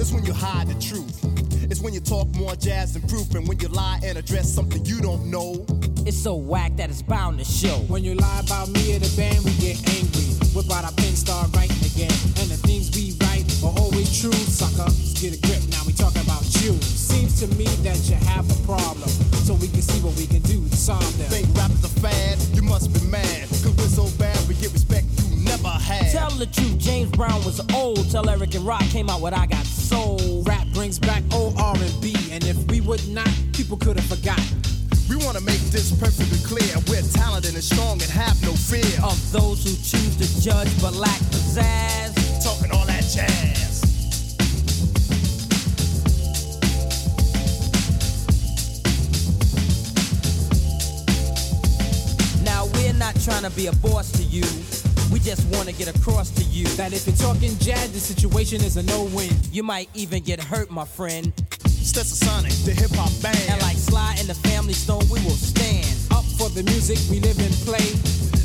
That's 0.00 0.12
when 0.12 0.24
you 0.24 0.32
hide 0.32 0.66
the 0.66 0.80
truth. 0.80 1.12
It's 1.70 1.82
when 1.82 1.92
you 1.92 2.00
talk 2.00 2.26
more 2.28 2.56
jazz 2.56 2.94
than 2.94 3.02
proof, 3.02 3.34
and 3.34 3.46
when 3.46 3.60
you 3.60 3.68
lie 3.68 4.00
and 4.02 4.16
address 4.16 4.48
something 4.48 4.82
you 4.86 4.98
don't 5.02 5.26
know. 5.26 5.66
It's 6.08 6.16
so 6.16 6.36
whack 6.36 6.74
that 6.76 6.88
it's 6.88 7.02
bound 7.02 7.38
to 7.38 7.44
show. 7.44 7.84
When 7.84 8.02
you 8.02 8.14
lie 8.14 8.40
about 8.40 8.70
me 8.70 8.96
or 8.96 8.98
the 8.98 9.12
band, 9.12 9.44
we 9.44 9.52
get 9.60 9.76
angry. 10.00 10.24
Whip 10.56 10.72
out 10.72 10.88
our 10.88 10.96
pen, 10.96 11.12
start 11.12 11.54
writing 11.54 11.84
again. 11.84 12.16
And 12.40 12.48
the 12.48 12.56
things 12.64 12.88
we 12.96 13.12
write 13.20 13.44
are 13.60 13.76
always 13.76 14.08
true, 14.08 14.32
sucker. 14.32 14.88
Let's 14.88 15.20
get 15.20 15.36
a 15.36 15.40
grip, 15.44 15.60
now 15.68 15.84
we 15.84 15.92
talk 15.92 16.16
about 16.16 16.48
you. 16.64 16.80
Seems 16.80 17.36
to 17.44 17.46
me 17.60 17.68
that 17.84 18.00
you 18.08 18.16
have 18.24 18.48
a 18.48 18.56
problem. 18.64 19.10
So 19.44 19.52
we 19.52 19.68
can 19.68 19.84
see 19.84 20.00
what 20.00 20.16
we 20.16 20.24
can 20.24 20.40
do 20.48 20.64
to 20.64 20.76
solve 20.76 21.04
them. 21.20 21.28
Think 21.28 21.52
rap 21.52 21.76
is 21.76 21.84
a 21.84 21.92
fad? 22.00 22.40
You 22.56 22.62
must 22.62 22.88
be 22.88 23.04
mad. 23.12 23.52
Cause 23.60 23.76
we're 23.76 23.92
so 23.92 24.08
bad, 24.16 24.40
we 24.48 24.54
get 24.64 24.72
respect 24.72 25.04
never 25.62 25.78
had. 25.78 26.10
Tell 26.12 26.30
the 26.30 26.46
truth, 26.46 26.78
James 26.78 27.10
Brown 27.10 27.44
was 27.44 27.60
old. 27.74 28.10
Tell 28.10 28.28
Eric 28.28 28.54
and 28.54 28.66
Rock 28.66 28.82
came 28.84 29.10
out 29.10 29.20
with 29.20 29.34
I 29.34 29.46
Got 29.46 29.64
Soul. 29.64 30.42
Rap 30.44 30.66
brings 30.72 30.98
back 30.98 31.22
old 31.32 31.58
R&B, 31.58 32.14
and 32.30 32.44
if 32.44 32.56
we 32.70 32.80
would 32.80 33.06
not, 33.08 33.28
people 33.52 33.76
could 33.76 33.98
have 33.98 34.06
forgotten. 34.06 34.62
We 35.08 35.16
want 35.16 35.36
to 35.36 35.44
make 35.44 35.60
this 35.70 35.90
perfectly 35.98 36.38
clear. 36.46 36.76
We're 36.88 37.02
talented 37.02 37.54
and 37.54 37.64
strong 37.64 38.00
and 38.00 38.10
have 38.10 38.40
no 38.42 38.52
fear 38.52 38.84
of 39.02 39.18
those 39.32 39.64
who 39.64 39.70
choose 39.70 40.16
to 40.16 40.40
judge 40.40 40.70
but 40.80 40.94
lack 40.94 41.18
pizzazz. 41.32 42.44
Talking 42.44 42.70
all 42.72 42.86
that 42.86 43.02
jazz. 43.02 43.82
Now 52.44 52.66
we're 52.74 52.92
not 52.94 53.20
trying 53.22 53.42
to 53.42 53.50
be 53.50 53.66
a 53.66 53.72
boss 53.76 54.12
to 54.12 54.22
you. 54.22 54.44
We 55.12 55.18
just 55.18 55.46
want 55.54 55.68
to 55.68 55.74
get 55.74 55.88
across 55.88 56.30
to 56.30 56.44
you 56.44 56.66
that 56.76 56.92
if 56.92 57.06
you're 57.06 57.16
talking 57.16 57.56
jazz, 57.58 57.92
the 57.92 57.98
situation 57.98 58.62
is 58.62 58.76
a 58.76 58.82
no-win. 58.82 59.30
You 59.50 59.62
might 59.62 59.88
even 59.94 60.22
get 60.22 60.40
hurt, 60.40 60.70
my 60.70 60.84
friend. 60.84 61.32
Sonic, 61.90 62.52
the 62.64 62.72
hip 62.72 62.92
hop 62.94 63.10
band. 63.20 63.36
And 63.50 63.60
like 63.62 63.76
Sly 63.76 64.14
and 64.18 64.28
the 64.28 64.34
Family 64.48 64.72
Stone, 64.72 65.02
we 65.10 65.18
will 65.24 65.36
stand 65.36 65.84
up 66.12 66.24
for 66.38 66.48
the 66.48 66.62
music 66.62 66.98
we 67.10 67.20
live 67.20 67.38
and 67.38 67.52
play. 67.66 67.92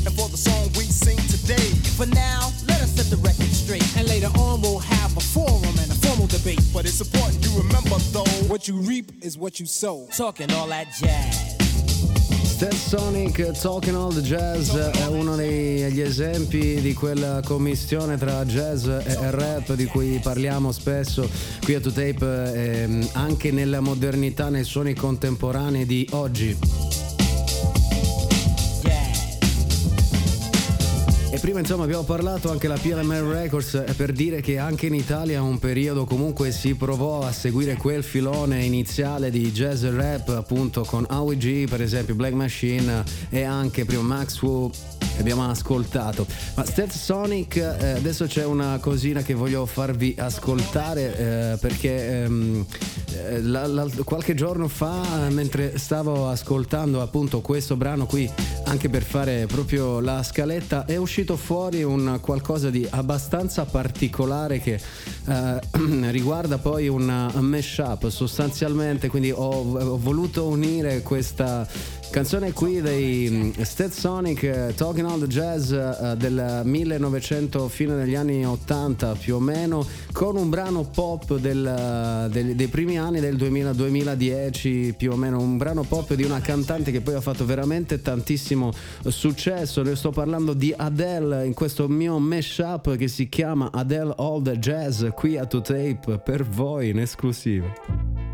And 0.04 0.12
for 0.14 0.28
the 0.28 0.36
song 0.36 0.68
we 0.74 0.84
sing 0.84 1.16
today. 1.28 1.70
For 1.96 2.06
now, 2.06 2.50
let 2.66 2.82
us 2.82 2.90
set 2.92 3.06
the 3.06 3.16
record 3.18 3.52
straight. 3.54 3.86
And 3.96 4.08
later 4.08 4.28
on, 4.38 4.60
we'll 4.60 4.80
have 4.80 5.16
a 5.16 5.20
forum 5.20 5.62
and 5.78 5.90
a 5.90 5.94
formal 5.94 6.26
debate. 6.26 6.60
But 6.74 6.84
it's 6.84 7.00
important 7.00 7.46
you 7.46 7.56
remember, 7.56 7.96
though, 8.10 8.28
what 8.48 8.66
you 8.66 8.76
reap 8.76 9.12
is 9.22 9.38
what 9.38 9.60
you 9.60 9.66
sow. 9.66 10.08
Talking 10.12 10.52
all 10.52 10.66
that 10.66 10.88
jazz. 10.98 11.55
Sonic 12.58 13.50
Talking 13.60 13.94
All 13.96 14.14
the 14.14 14.22
Jazz 14.22 14.74
è 14.74 15.06
uno 15.08 15.36
degli 15.36 16.00
esempi 16.00 16.80
di 16.80 16.94
quella 16.94 17.42
commistione 17.44 18.16
tra 18.16 18.46
jazz 18.46 18.86
e 18.86 19.30
rap 19.30 19.74
di 19.74 19.84
cui 19.84 20.18
parliamo 20.22 20.72
spesso 20.72 21.28
qui 21.62 21.74
a 21.74 21.80
2Tape 21.80 22.54
eh, 22.54 23.08
anche 23.12 23.50
nella 23.50 23.80
modernità, 23.80 24.48
nei 24.48 24.64
suoni 24.64 24.94
contemporanei 24.94 25.84
di 25.84 26.08
oggi. 26.12 27.05
Prima 31.46 31.60
insomma 31.60 31.84
abbiamo 31.84 32.02
parlato 32.02 32.50
anche 32.50 32.66
la 32.66 32.76
PLMR 32.76 33.22
Records 33.22 33.84
per 33.96 34.10
dire 34.10 34.40
che 34.40 34.58
anche 34.58 34.86
in 34.86 34.94
Italia 34.94 35.42
un 35.42 35.60
periodo 35.60 36.04
comunque 36.04 36.50
si 36.50 36.74
provò 36.74 37.20
a 37.20 37.30
seguire 37.30 37.76
quel 37.76 38.02
filone 38.02 38.64
iniziale 38.64 39.30
di 39.30 39.52
jazz 39.52 39.84
e 39.84 39.92
rap 39.92 40.30
appunto 40.30 40.82
con 40.82 41.06
Howie 41.08 41.68
per 41.68 41.82
esempio 41.82 42.16
Black 42.16 42.34
Machine 42.34 43.04
e 43.28 43.44
anche 43.44 43.84
prima 43.84 44.02
Max 44.02 44.42
Wu 44.42 44.68
abbiamo 45.18 45.48
ascoltato. 45.48 46.26
Ma 46.54 46.64
Stealth 46.64 46.92
Sonic, 46.92 47.56
eh, 47.56 47.90
adesso 47.90 48.26
c'è 48.26 48.44
una 48.44 48.78
cosina 48.78 49.22
che 49.22 49.34
voglio 49.34 49.66
farvi 49.66 50.14
ascoltare 50.18 51.16
eh, 51.16 51.56
perché 51.58 52.24
ehm, 52.24 52.66
eh, 53.12 53.42
la, 53.42 53.66
la, 53.66 53.86
qualche 54.04 54.34
giorno 54.34 54.68
fa, 54.68 55.28
mentre 55.30 55.78
stavo 55.78 56.28
ascoltando 56.28 57.00
appunto 57.00 57.40
questo 57.40 57.76
brano 57.76 58.06
qui, 58.06 58.30
anche 58.64 58.88
per 58.88 59.02
fare 59.02 59.46
proprio 59.46 60.00
la 60.00 60.22
scaletta, 60.22 60.84
è 60.84 60.96
uscito 60.96 61.35
fuori 61.36 61.82
un 61.82 62.18
qualcosa 62.20 62.70
di 62.70 62.86
abbastanza 62.90 63.64
particolare 63.64 64.60
che 64.60 64.80
eh, 65.26 65.60
riguarda 66.10 66.58
poi 66.58 66.88
un 66.88 67.30
mashup 67.38 68.08
sostanzialmente, 68.08 69.08
quindi 69.08 69.30
ho, 69.30 69.38
ho 69.38 69.98
voluto 69.98 70.46
unire 70.46 71.02
questa 71.02 71.66
Canzone 72.16 72.54
qui 72.54 72.80
dei 72.80 73.28
mm, 73.28 73.60
Stetsonic 73.60 74.42
eh, 74.44 74.72
Talking 74.74 75.06
on 75.06 75.20
the 75.20 75.26
Jazz 75.26 75.70
eh, 75.70 76.14
del 76.16 76.62
1900 76.64 77.68
fine 77.68 77.94
degli 77.94 78.14
anni 78.14 78.46
80 78.46 79.16
più 79.16 79.34
o 79.34 79.38
meno 79.38 79.86
con 80.12 80.36
un 80.36 80.48
brano 80.48 80.84
pop 80.84 81.36
del, 81.36 81.66
eh, 81.66 82.30
del, 82.30 82.54
dei 82.54 82.68
primi 82.68 82.98
anni 82.98 83.20
del 83.20 83.36
2000-2010 83.36 84.94
più 84.94 85.12
o 85.12 85.16
meno 85.16 85.38
un 85.40 85.58
brano 85.58 85.82
pop 85.82 86.14
di 86.14 86.22
una 86.22 86.40
cantante 86.40 86.90
che 86.90 87.02
poi 87.02 87.16
ha 87.16 87.20
fatto 87.20 87.44
veramente 87.44 88.00
tantissimo 88.00 88.72
successo. 89.06 89.82
Ne 89.82 89.94
sto 89.94 90.08
parlando 90.08 90.54
di 90.54 90.72
Adele 90.74 91.44
in 91.44 91.52
questo 91.52 91.86
mio 91.86 92.18
mashup 92.18 92.96
che 92.96 93.08
si 93.08 93.28
chiama 93.28 93.68
Adele 93.70 94.14
All 94.16 94.42
the 94.42 94.58
Jazz 94.58 95.04
qui 95.14 95.36
a 95.36 95.42
2Tape 95.42 96.22
per 96.22 96.44
voi 96.44 96.88
in 96.88 96.98
esclusiva 96.98 98.25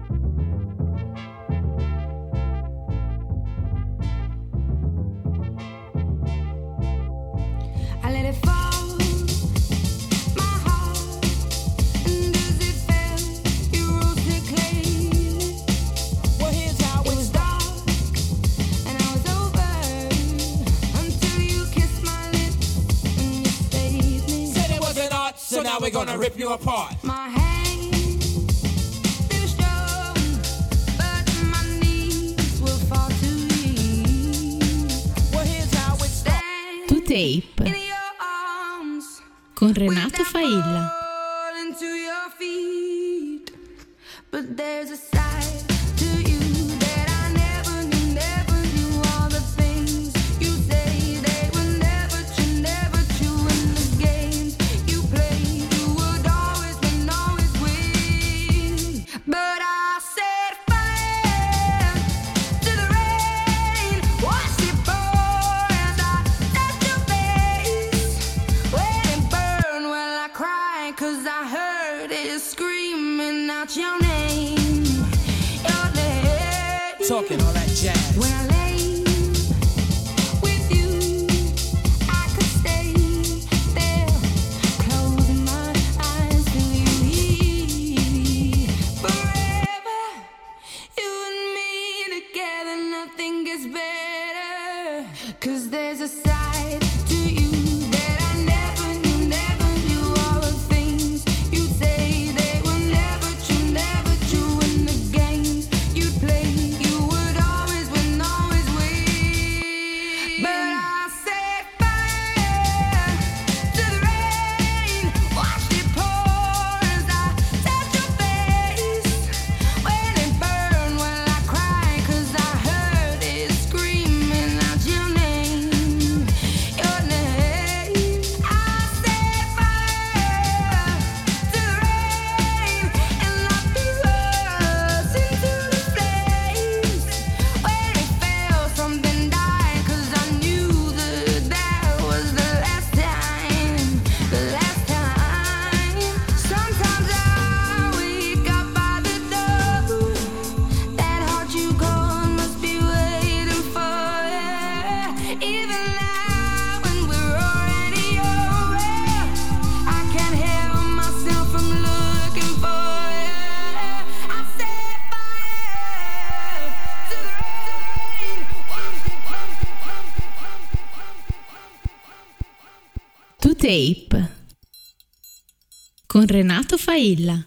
we're 25.81 25.91
gonna 25.91 26.19
rip 26.19 26.39
you 26.39 26.53
apart. 26.53 26.95
My 27.03 27.29
hands 27.29 28.61
feel 29.29 29.49
strong, 29.49 30.15
but 30.99 31.25
my 31.55 31.65
knees 31.81 32.61
will 32.61 32.83
fall 32.91 33.09
too 33.21 33.49
Well, 35.33 35.45
here's 35.45 35.73
how 35.75 35.95
it 35.97 36.11
starts. 36.11 36.89
To 36.89 37.01
tape 37.01 37.61
con 39.55 39.73
Renato 39.75 40.25
Failla. 40.25 40.91
But 44.33 44.57
there's 44.57 44.91
a 44.91 44.97
talking 77.13 77.39
all 77.43 77.53
that 77.53 77.69
jazz. 77.69 78.52
Tape 173.73 174.29
con 176.07 176.29
Renato 176.29 176.77
Failla. 176.77 177.43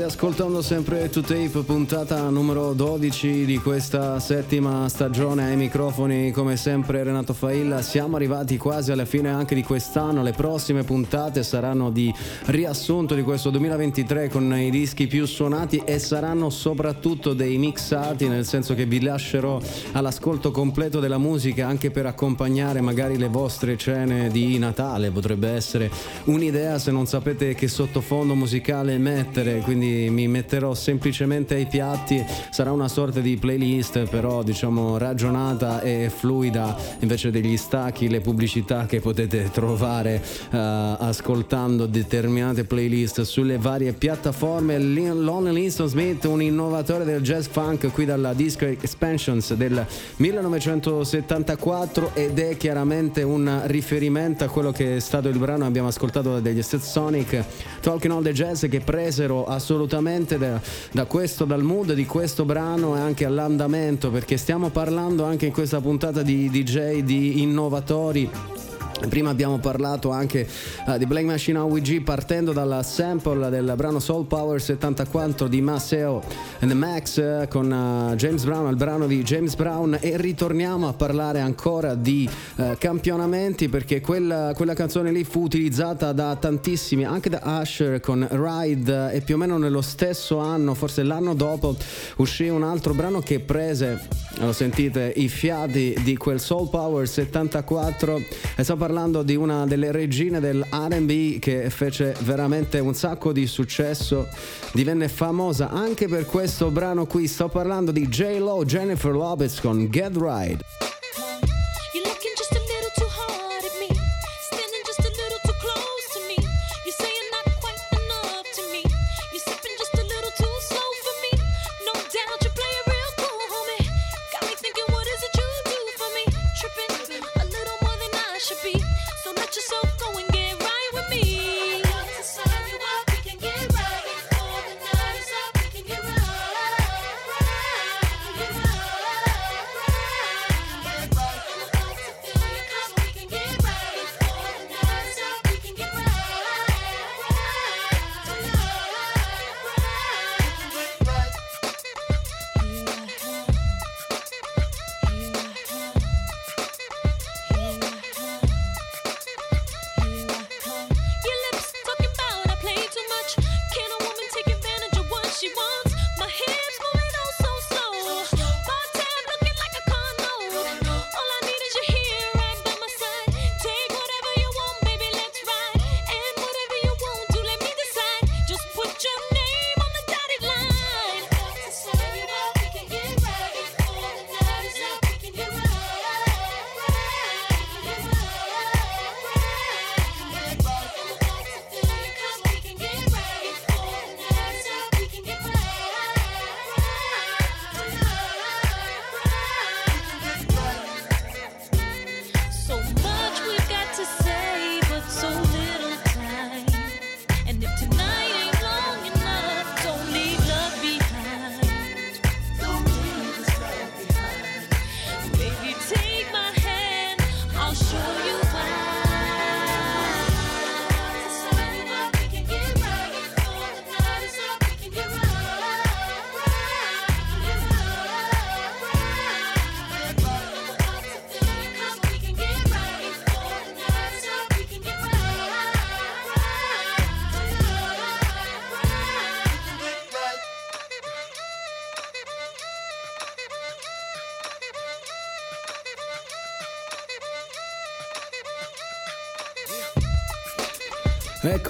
State 0.00 0.14
ascoltando 0.14 0.62
sempre 0.62 1.10
To 1.10 1.20
Tape, 1.20 1.62
puntata 1.62 2.28
numero 2.30 2.72
12 2.72 3.44
di 3.44 3.58
questa 3.58 4.18
settima 4.18 4.88
stagione 4.88 5.44
ai 5.44 5.56
microfoni, 5.56 6.30
come 6.30 6.56
sempre 6.56 7.02
Renato 7.02 7.34
Failla. 7.34 7.82
Siamo 7.82 8.16
arrivati 8.16 8.56
quasi 8.56 8.92
alla 8.92 9.04
fine 9.04 9.28
anche 9.28 9.54
di 9.54 9.62
quest'anno, 9.62 10.22
le 10.22 10.32
prossime 10.32 10.84
puntate 10.84 11.42
saranno 11.42 11.90
di 11.90 12.12
riassunto 12.46 13.14
di 13.14 13.22
questo 13.22 13.50
2023 13.50 14.30
con 14.30 14.54
i 14.54 14.70
dischi 14.70 15.06
più 15.06 15.26
suonati 15.26 15.82
e 15.84 15.98
saranno 15.98 16.48
soprattutto 16.48 17.34
dei 17.34 17.58
mixati, 17.58 18.26
nel 18.26 18.46
senso 18.46 18.74
che 18.74 18.86
vi 18.86 19.02
lascerò 19.02 19.60
all'ascolto 19.92 20.50
completo 20.50 21.00
della 21.00 21.18
musica 21.18 21.66
anche 21.66 21.90
per 21.90 22.06
accompagnare 22.06 22.80
magari 22.80 23.18
le 23.18 23.28
vostre 23.28 23.76
cene 23.76 24.30
di 24.30 24.58
Natale. 24.58 25.10
Potrebbe 25.10 25.50
essere 25.50 25.90
un'idea 26.24 26.78
se 26.78 26.90
non 26.90 27.06
sapete 27.06 27.54
che 27.54 27.68
sottofondo 27.68 28.34
musicale 28.34 28.96
mettere, 28.96 29.58
quindi 29.58 29.88
mi 30.10 30.28
metterò 30.28 30.74
semplicemente 30.74 31.54
ai 31.54 31.66
piatti, 31.66 32.24
sarà 32.50 32.72
una 32.72 32.88
sorta 32.88 33.20
di 33.20 33.36
playlist 33.36 34.08
però 34.08 34.42
diciamo 34.42 34.98
ragionata 34.98 35.80
e 35.80 36.10
fluida 36.14 36.76
invece 37.00 37.30
degli 37.30 37.56
stacchi, 37.56 38.08
le 38.08 38.20
pubblicità 38.20 38.86
che 38.86 39.00
potete 39.00 39.50
trovare 39.52 40.22
eh, 40.50 40.58
ascoltando 40.98 41.86
determinate 41.86 42.64
playlist 42.64 43.22
sulle 43.22 43.58
varie 43.58 43.92
piattaforme. 43.92 44.78
Lonely 44.78 45.52
Winston 45.52 45.88
Smith, 45.88 46.24
un 46.24 46.42
innovatore 46.42 47.04
del 47.04 47.22
jazz 47.22 47.46
funk 47.46 47.90
qui 47.92 48.04
dalla 48.04 48.32
Disco 48.32 48.64
Expansions 48.64 49.54
del 49.54 49.86
1974 50.16 52.10
ed 52.14 52.38
è 52.38 52.56
chiaramente 52.56 53.22
un 53.22 53.62
riferimento 53.64 54.44
a 54.44 54.48
quello 54.48 54.72
che 54.72 54.96
è 54.96 55.00
stato 55.00 55.28
il 55.28 55.38
brano 55.38 55.62
che 55.62 55.66
abbiamo 55.66 55.88
ascoltato 55.88 56.40
degli 56.40 56.62
Seth 56.62 56.82
Sonic 56.82 57.44
Talking 57.80 58.12
All 58.12 58.22
the 58.22 58.32
Jazz 58.32 58.66
che 58.66 58.80
presero 58.80 59.44
assolutamente 59.70 60.36
da, 60.36 60.60
da 60.90 61.04
questo, 61.04 61.44
dal 61.44 61.62
mood 61.62 61.92
di 61.92 62.04
questo 62.04 62.44
brano 62.44 62.96
e 62.96 63.00
anche 63.00 63.24
all'andamento 63.24 64.10
perché 64.10 64.36
stiamo 64.36 64.70
parlando 64.70 65.24
anche 65.24 65.46
in 65.46 65.52
questa 65.52 65.80
puntata 65.80 66.22
di 66.22 66.50
DJ 66.50 67.02
di 67.02 67.40
innovatori 67.42 68.28
Prima 69.08 69.30
abbiamo 69.30 69.58
parlato 69.58 70.10
anche 70.10 70.46
uh, 70.86 70.98
di 70.98 71.06
Black 71.06 71.24
Machine 71.24 71.58
OWG 71.58 72.02
partendo 72.02 72.52
dalla 72.52 72.82
sample 72.82 73.48
del 73.48 73.72
brano 73.74 73.98
Soul 73.98 74.26
Power 74.26 74.60
74 74.60 75.48
di 75.48 75.60
Maceo 75.62 76.22
and 76.60 76.70
Max 76.72 77.16
uh, 77.16 77.48
con 77.48 77.70
uh, 77.70 78.14
James 78.14 78.44
Brown, 78.44 78.68
il 78.68 78.76
brano 78.76 79.06
di 79.06 79.22
James 79.22 79.54
Brown. 79.56 79.96
E 80.00 80.16
ritorniamo 80.16 80.86
a 80.86 80.92
parlare 80.92 81.40
ancora 81.40 81.94
di 81.94 82.28
campionamenti 82.78 83.68
perché 83.68 84.00
quella, 84.00 84.52
quella, 84.54 84.74
canzone 84.74 85.10
lì 85.10 85.24
fu 85.24 85.42
utilizzata 85.42 86.12
da 86.12 86.36
tantissimi, 86.36 87.04
anche 87.04 87.30
da 87.30 87.40
Usher 87.42 88.00
con 88.00 88.26
Ride 88.30 89.12
e 89.12 89.22
più 89.22 89.36
o 89.36 89.38
meno 89.38 89.56
nello 89.56 89.80
stesso 89.80 90.38
anno, 90.38 90.74
forse 90.74 91.02
l'anno 91.02 91.34
dopo, 91.34 91.74
uscì 92.16 92.48
un 92.48 92.62
altro 92.62 92.92
brano 92.92 93.20
che 93.20 93.40
prese, 93.40 94.06
lo 94.38 94.52
sentite, 94.52 95.12
i 95.16 95.28
fiati 95.28 95.96
di 96.04 96.16
quel 96.16 96.38
Soul 96.38 96.68
Power 96.68 97.08
74 97.08 98.16
e 98.56 98.62
sto 98.62 98.76
parlando 98.76 98.89
di 99.22 99.36
una 99.36 99.66
delle 99.66 99.92
regine 99.92 100.40
del 100.40 100.66
RB 100.68 101.38
che 101.38 101.70
fece 101.70 102.14
veramente 102.22 102.80
un 102.80 102.94
sacco 102.94 103.32
di 103.32 103.46
successo, 103.46 104.28
divenne 104.72 105.08
famosa 105.08 105.70
anche 105.70 106.08
per 106.08 106.26
questo 106.26 106.70
brano 106.70 107.06
qui. 107.06 107.28
Sto 107.28 107.48
parlando 107.48 107.92
di 107.92 108.08
J-Lo, 108.08 108.64
Jennifer 108.64 109.12
Lopez 109.12 109.60
con 109.60 109.88
Get 109.88 110.16
Right. 110.16 110.99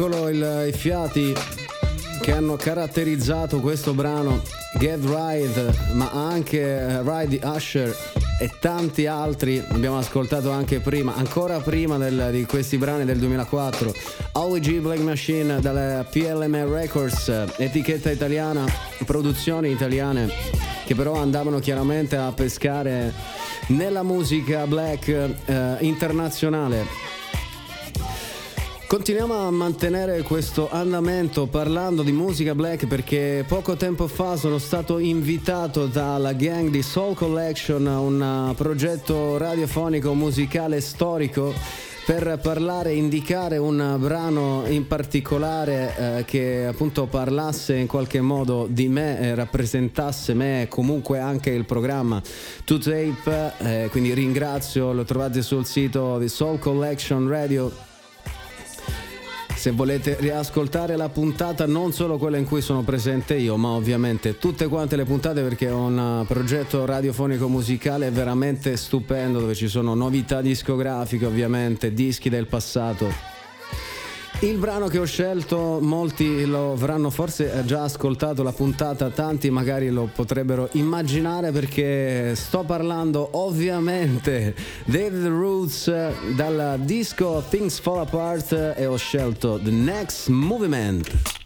Eccolo 0.03 0.31
il- 0.31 0.69
i 0.69 0.73
fiati 0.73 1.35
che 2.23 2.33
hanno 2.33 2.57
caratterizzato 2.57 3.61
questo 3.61 3.93
brano 3.93 4.41
Get 4.79 5.05
Ride, 5.05 5.75
ma 5.93 6.11
anche 6.11 6.59
eh, 6.59 7.03
Ride 7.03 7.39
Usher 7.47 7.95
e 8.41 8.51
tanti 8.59 9.05
altri. 9.07 9.63
Abbiamo 9.69 9.99
ascoltato 9.99 10.51
anche 10.53 10.81
prima, 10.81 11.15
ancora 11.17 11.59
prima 11.59 11.99
del- 11.99 12.31
di 12.33 12.47
questi 12.47 12.79
brani 12.79 13.05
del 13.05 13.19
2004. 13.19 13.93
OG 14.33 14.79
Black 14.79 15.01
Machine 15.01 15.61
dalle 15.61 16.07
PLM 16.11 16.67
Records, 16.73 17.31
etichetta 17.59 18.11
italiana, 18.11 18.65
produzioni 19.05 19.71
italiane 19.71 20.31
che 20.87 20.95
però 20.95 21.17
andavano 21.17 21.59
chiaramente 21.59 22.17
a 22.17 22.33
pescare 22.33 23.13
nella 23.67 24.03
musica 24.03 24.67
black 24.67 25.09
eh, 25.09 25.77
internazionale. 25.81 27.10
Continuiamo 28.91 29.47
a 29.47 29.53
mantenere 29.53 30.23
questo 30.23 30.69
andamento 30.69 31.47
parlando 31.47 32.03
di 32.03 32.11
musica 32.11 32.57
black 32.57 32.89
perché 32.89 33.45
poco 33.47 33.77
tempo 33.77 34.09
fa 34.09 34.35
sono 34.35 34.59
stato 34.59 34.99
invitato 34.99 35.87
dalla 35.87 36.33
gang 36.33 36.71
di 36.71 36.83
Soul 36.83 37.15
Collection 37.15 37.87
a 37.87 38.01
un 38.01 38.49
uh, 38.51 38.55
progetto 38.57 39.39
radiofonico 39.39 40.13
musicale 40.15 40.81
storico 40.81 41.55
per 42.05 42.41
parlare 42.43 42.93
indicare 42.93 43.59
un 43.59 43.97
brano 44.01 44.65
in 44.67 44.89
particolare 44.89 45.95
eh, 45.97 46.25
che 46.25 46.67
appunto 46.67 47.07
parlasse 47.07 47.77
in 47.77 47.87
qualche 47.87 48.21
modo 48.21 48.67
di 48.69 48.89
me 48.89 49.21
eh, 49.21 49.37
rappresentasse 49.37 50.35
me 50.35 50.63
e 50.63 50.69
comunque 50.69 51.21
anche 51.21 51.51
il 51.51 51.65
programma 51.65 52.21
To 52.65 52.79
Tape. 52.79 53.53
Eh, 53.59 53.89
quindi 53.93 54.13
ringrazio 54.15 54.93
lo 54.93 55.05
trovate 55.05 55.43
sul 55.43 55.65
sito 55.65 56.19
di 56.19 56.29
Soul 56.29 56.59
Collection 56.59 57.29
Radio. 57.29 57.90
Se 59.61 59.73
volete 59.73 60.17
riascoltare 60.19 60.97
la 60.97 61.11
puntata, 61.11 61.67
non 61.67 61.93
solo 61.93 62.17
quella 62.17 62.39
in 62.39 62.47
cui 62.47 62.63
sono 62.63 62.81
presente 62.81 63.35
io, 63.35 63.59
ma 63.59 63.69
ovviamente 63.69 64.39
tutte 64.39 64.69
quante 64.69 64.97
le 64.97 65.05
puntate 65.05 65.43
perché 65.43 65.67
è 65.67 65.71
un 65.71 66.23
eh, 66.23 66.25
progetto 66.27 66.87
radiofonico 66.87 67.47
musicale 67.47 68.11
veramente 68.11 68.79
stupendo 68.79 69.39
dove 69.39 69.55
ci 69.55 69.69
sono 69.69 69.93
novità 69.93 70.41
discografiche, 70.41 71.27
ovviamente 71.27 71.93
dischi 71.93 72.31
del 72.31 72.47
passato 72.47 73.30
il 74.43 74.57
brano 74.57 74.89
che 74.89 74.99
ho 74.99 75.05
scelto, 75.05 75.81
molti 75.83 76.47
lo 76.47 76.73
avranno 76.73 77.11
forse 77.11 77.53
eh, 77.53 77.63
già 77.67 77.83
ascoltato 77.83 78.43
la 78.43 78.53
puntata, 78.53 79.11
tanti 79.11 79.51
magari 79.51 79.91
lo 79.91 80.09
potrebbero 80.11 80.71
immaginare 80.73 81.53
perché 81.53 82.35
sto 82.35 82.65
parlando 82.65 83.29
ovviamente 83.33 84.55
David 84.87 85.27
Roots 85.27 85.93
dal 86.35 86.81
disco 86.85 87.45
Things 87.51 87.81
Fall 87.81 87.99
Apart 87.99 88.53
eh, 88.53 88.75
e 88.77 88.87
ho 88.87 88.97
scelto 88.97 89.61
The 89.63 89.71
Next 89.71 90.29
Movement. 90.29 91.40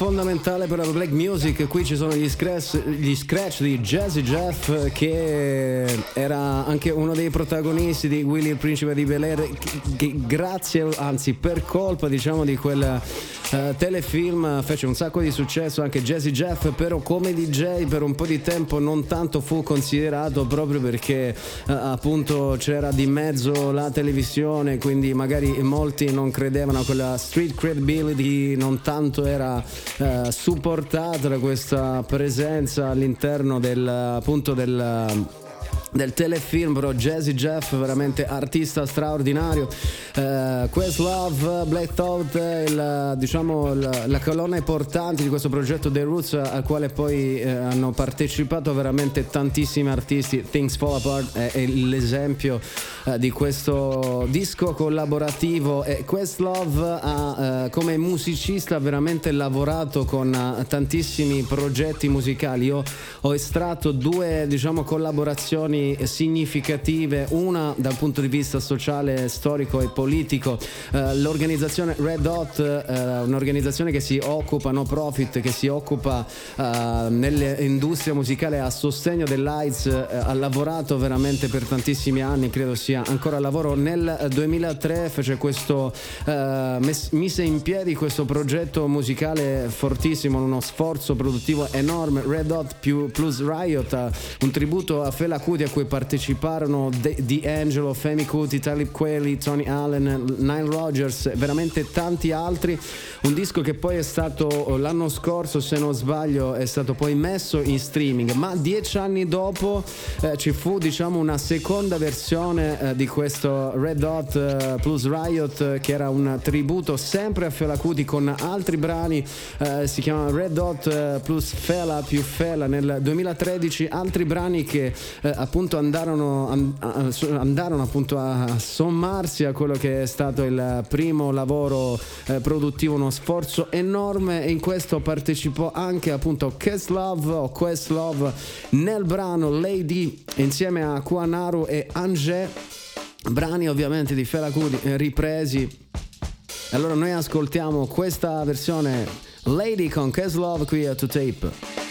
fondamentale 0.00 0.66
per 0.66 0.78
la 0.78 0.86
black 0.86 1.10
music. 1.10 1.66
Qui 1.68 1.84
ci 1.84 1.94
sono 1.94 2.14
gli 2.14 2.26
scratch, 2.26 2.78
gli 2.86 3.14
scratch, 3.14 3.60
di 3.60 3.80
Jazzy 3.80 4.22
Jeff, 4.22 4.90
che 4.92 5.84
era 6.14 6.64
anche 6.64 6.88
uno 6.88 7.12
dei 7.12 7.28
protagonisti 7.28 8.08
di 8.08 8.22
Willy 8.22 8.48
il 8.48 8.56
principe 8.56 8.94
di 8.94 9.04
Bel 9.04 9.22
Air. 9.22 9.46
Grazie, 10.26 10.88
anzi, 10.96 11.34
per 11.34 11.66
colpa 11.66 12.08
diciamo 12.08 12.46
di 12.46 12.56
quella. 12.56 12.98
Eh, 13.52 13.74
telefilm 13.76 14.62
fece 14.62 14.86
un 14.86 14.94
sacco 14.94 15.20
di 15.20 15.32
successo 15.32 15.82
anche 15.82 16.02
Jazzy 16.02 16.30
Jeff, 16.30 16.70
però 16.70 16.98
come 16.98 17.34
DJ 17.34 17.84
per 17.86 18.02
un 18.02 18.14
po' 18.14 18.24
di 18.24 18.40
tempo 18.40 18.78
non 18.78 19.06
tanto 19.06 19.40
fu 19.40 19.64
considerato 19.64 20.46
proprio 20.46 20.80
perché 20.80 21.30
eh, 21.30 21.34
appunto 21.72 22.54
c'era 22.60 22.92
di 22.92 23.06
mezzo 23.06 23.72
la 23.72 23.90
televisione, 23.90 24.78
quindi 24.78 25.12
magari 25.14 25.50
molti 25.62 26.12
non 26.12 26.30
credevano 26.30 26.78
a 26.78 26.84
quella 26.84 27.16
street 27.16 27.56
credibility, 27.56 28.54
non 28.54 28.82
tanto 28.82 29.24
era 29.24 29.60
eh, 29.96 30.30
supportata 30.30 31.26
da 31.26 31.38
questa 31.38 32.04
presenza 32.06 32.90
all'interno 32.90 33.58
del 33.58 33.88
appunto 33.88 34.54
del 34.54 35.48
del 35.92 36.12
telefilm 36.12 36.72
bro. 36.72 36.94
Jazzy 36.94 37.34
Jeff 37.34 37.74
veramente 37.76 38.26
artista 38.26 38.86
straordinario. 38.86 39.68
Eh, 40.14 40.68
Questlove 40.70 41.64
Blackout 41.64 42.34
il, 42.34 43.14
diciamo 43.16 43.74
la, 43.74 44.06
la, 44.06 44.20
colonna 44.20 44.60
portante 44.62 45.22
di 45.22 45.28
questo 45.28 45.48
progetto 45.48 45.90
The 45.90 46.02
Roots 46.02 46.34
al 46.34 46.62
quale 46.62 46.88
poi 46.88 47.40
eh, 47.40 47.50
hanno 47.50 47.90
partecipato 47.90 48.74
veramente 48.74 49.26
tantissimi 49.28 49.88
artisti. 49.88 50.42
Things 50.48 50.76
Fall 50.76 50.96
Apart 50.96 51.36
è, 51.36 51.52
è 51.52 51.66
l'esempio 51.66 52.60
questo 53.32 54.26
disco 54.28 54.74
collaborativo. 54.74 55.84
E 55.84 56.04
Questlove 56.04 56.98
ha 57.00 57.64
eh, 57.64 57.70
come 57.70 57.96
musicista 57.96 58.78
veramente 58.78 59.32
lavorato 59.32 60.04
con 60.04 60.32
eh, 60.32 60.66
tantissimi 60.66 61.42
progetti 61.42 62.08
musicali. 62.08 62.66
Io 62.66 62.82
ho 63.22 63.34
estratto 63.34 63.92
due 63.92 64.44
diciamo 64.46 64.82
collaborazioni 64.82 65.96
significative, 66.02 67.26
una 67.30 67.72
dal 67.76 67.96
punto 67.96 68.20
di 68.20 68.28
vista 68.28 68.60
sociale, 68.60 69.28
storico 69.28 69.80
e 69.80 69.88
politico, 69.88 70.58
eh, 70.92 71.16
l'organizzazione 71.16 71.94
Red 71.98 72.26
Hot, 72.26 72.58
eh, 72.58 73.20
un'organizzazione 73.22 73.90
che 73.90 74.00
si 74.00 74.20
occupa, 74.22 74.70
no 74.70 74.84
profit, 74.84 75.40
che 75.40 75.50
si 75.50 75.68
occupa 75.68 76.26
eh, 76.56 77.06
nell'industria 77.08 78.12
musicale 78.12 78.60
a 78.60 78.70
sostegno 78.70 79.24
dell'AIDS, 79.24 79.86
eh, 79.86 80.06
ha 80.16 80.34
lavorato 80.34 80.98
veramente 80.98 81.48
per 81.48 81.64
tantissimi 81.64 82.22
anni, 82.22 82.50
credo 82.50 82.74
sia 82.74 82.89
ancora 82.94 83.36
al 83.36 83.42
lavoro. 83.42 83.74
Nel 83.74 84.28
2003 84.30 85.08
fece 85.08 85.36
questo, 85.36 85.92
eh, 86.24 86.78
mise 87.10 87.42
in 87.42 87.62
piedi 87.62 87.94
questo 87.94 88.24
progetto 88.24 88.86
musicale 88.88 89.66
fortissimo, 89.68 90.42
uno 90.42 90.60
sforzo 90.60 91.14
produttivo 91.14 91.68
enorme, 91.72 92.22
Red 92.26 92.50
Hot 92.50 92.76
più, 92.80 93.10
plus 93.10 93.44
Riot, 93.44 93.92
eh, 93.92 94.10
un 94.40 94.50
tributo 94.50 95.02
a 95.02 95.10
Fela 95.10 95.38
Kuti 95.38 95.62
a 95.62 95.68
cui 95.68 95.84
parteciparono 95.84 96.90
De- 97.00 97.16
D'Angelo, 97.18 97.94
Femi 97.94 98.24
Kuti, 98.24 98.58
Talib 98.58 98.90
Kweli, 98.90 99.38
Tony 99.38 99.66
Allen, 99.66 100.36
Nile 100.38 100.66
Rogers, 100.66 101.34
veramente 101.36 101.90
tanti 101.90 102.32
altri. 102.32 102.78
Un 103.22 103.34
disco 103.34 103.60
che 103.60 103.74
poi 103.74 103.96
è 103.96 104.02
stato 104.02 104.76
l'anno 104.78 105.08
scorso, 105.08 105.60
se 105.60 105.78
non 105.78 105.94
sbaglio, 105.94 106.54
è 106.54 106.66
stato 106.66 106.94
poi 106.94 107.14
messo 107.14 107.60
in 107.60 107.78
streaming, 107.78 108.32
ma 108.32 108.56
dieci 108.56 108.98
anni 108.98 109.26
dopo 109.28 109.84
eh, 110.22 110.36
ci 110.36 110.52
fu 110.52 110.78
diciamo 110.78 111.18
una 111.18 111.38
seconda 111.38 111.98
versione 111.98 112.79
eh, 112.80 112.96
di 112.96 113.06
questo 113.06 113.72
Red 113.74 114.02
Hot 114.02 114.34
eh, 114.36 114.76
plus 114.80 115.06
Riot 115.06 115.60
eh, 115.60 115.80
che 115.80 115.92
era 115.92 116.08
un 116.08 116.38
tributo 116.42 116.96
sempre 116.96 117.46
a 117.46 117.50
Fela 117.50 117.76
Kuti 117.76 118.04
con 118.04 118.34
altri 118.38 118.76
brani, 118.76 119.24
si 119.84 120.00
chiama 120.00 120.30
Red 120.30 120.56
Hot 120.56 121.20
plus 121.20 121.52
Fela 121.52 122.02
più 122.06 122.22
Fela. 122.22 122.66
Nel 122.66 122.98
2013, 123.00 123.88
altri 123.90 124.24
brani 124.24 124.64
che 124.64 124.92
appunto 125.22 125.76
andarono, 125.76 126.48
an- 126.48 126.74
a- 126.78 127.08
andarono 127.38 127.82
appunto 127.82 128.18
a 128.18 128.58
sommarsi 128.58 129.44
a 129.44 129.52
quello 129.52 129.74
che 129.74 130.02
è 130.02 130.06
stato 130.06 130.42
il 130.44 130.84
primo 130.88 131.30
lavoro 131.30 131.98
produttivo, 132.42 132.94
uno 132.94 133.10
sforzo 133.10 133.70
enorme. 133.70 134.44
E 134.44 134.50
in 134.50 134.60
questo 134.60 135.00
partecipò 135.00 135.70
anche 135.74 136.12
appunto 136.12 136.52
Questlove 136.58 137.32
o 137.32 137.48
Questlove 137.50 138.32
nel 138.70 139.04
brano 139.04 139.50
Lady 139.50 140.22
insieme 140.36 140.82
a 140.82 141.00
Kuanaru 141.00 141.66
e 141.68 141.86
Angé, 141.92 142.48
brani 143.28 143.68
ovviamente 143.68 144.14
di 144.14 144.24
Fela 144.24 144.50
Kuti 144.50 144.78
eh, 144.82 144.96
ripresi. 144.96 145.68
Allora 146.70 146.94
noi 146.94 147.10
ascoltiamo 147.10 147.86
questa 147.86 148.42
versione 148.44 149.06
Lady 149.44 149.88
con 149.88 150.10
Questlove 150.10 150.64
qui 150.64 150.86
a 150.86 150.94
To 150.94 151.06
Tape. 151.06 151.89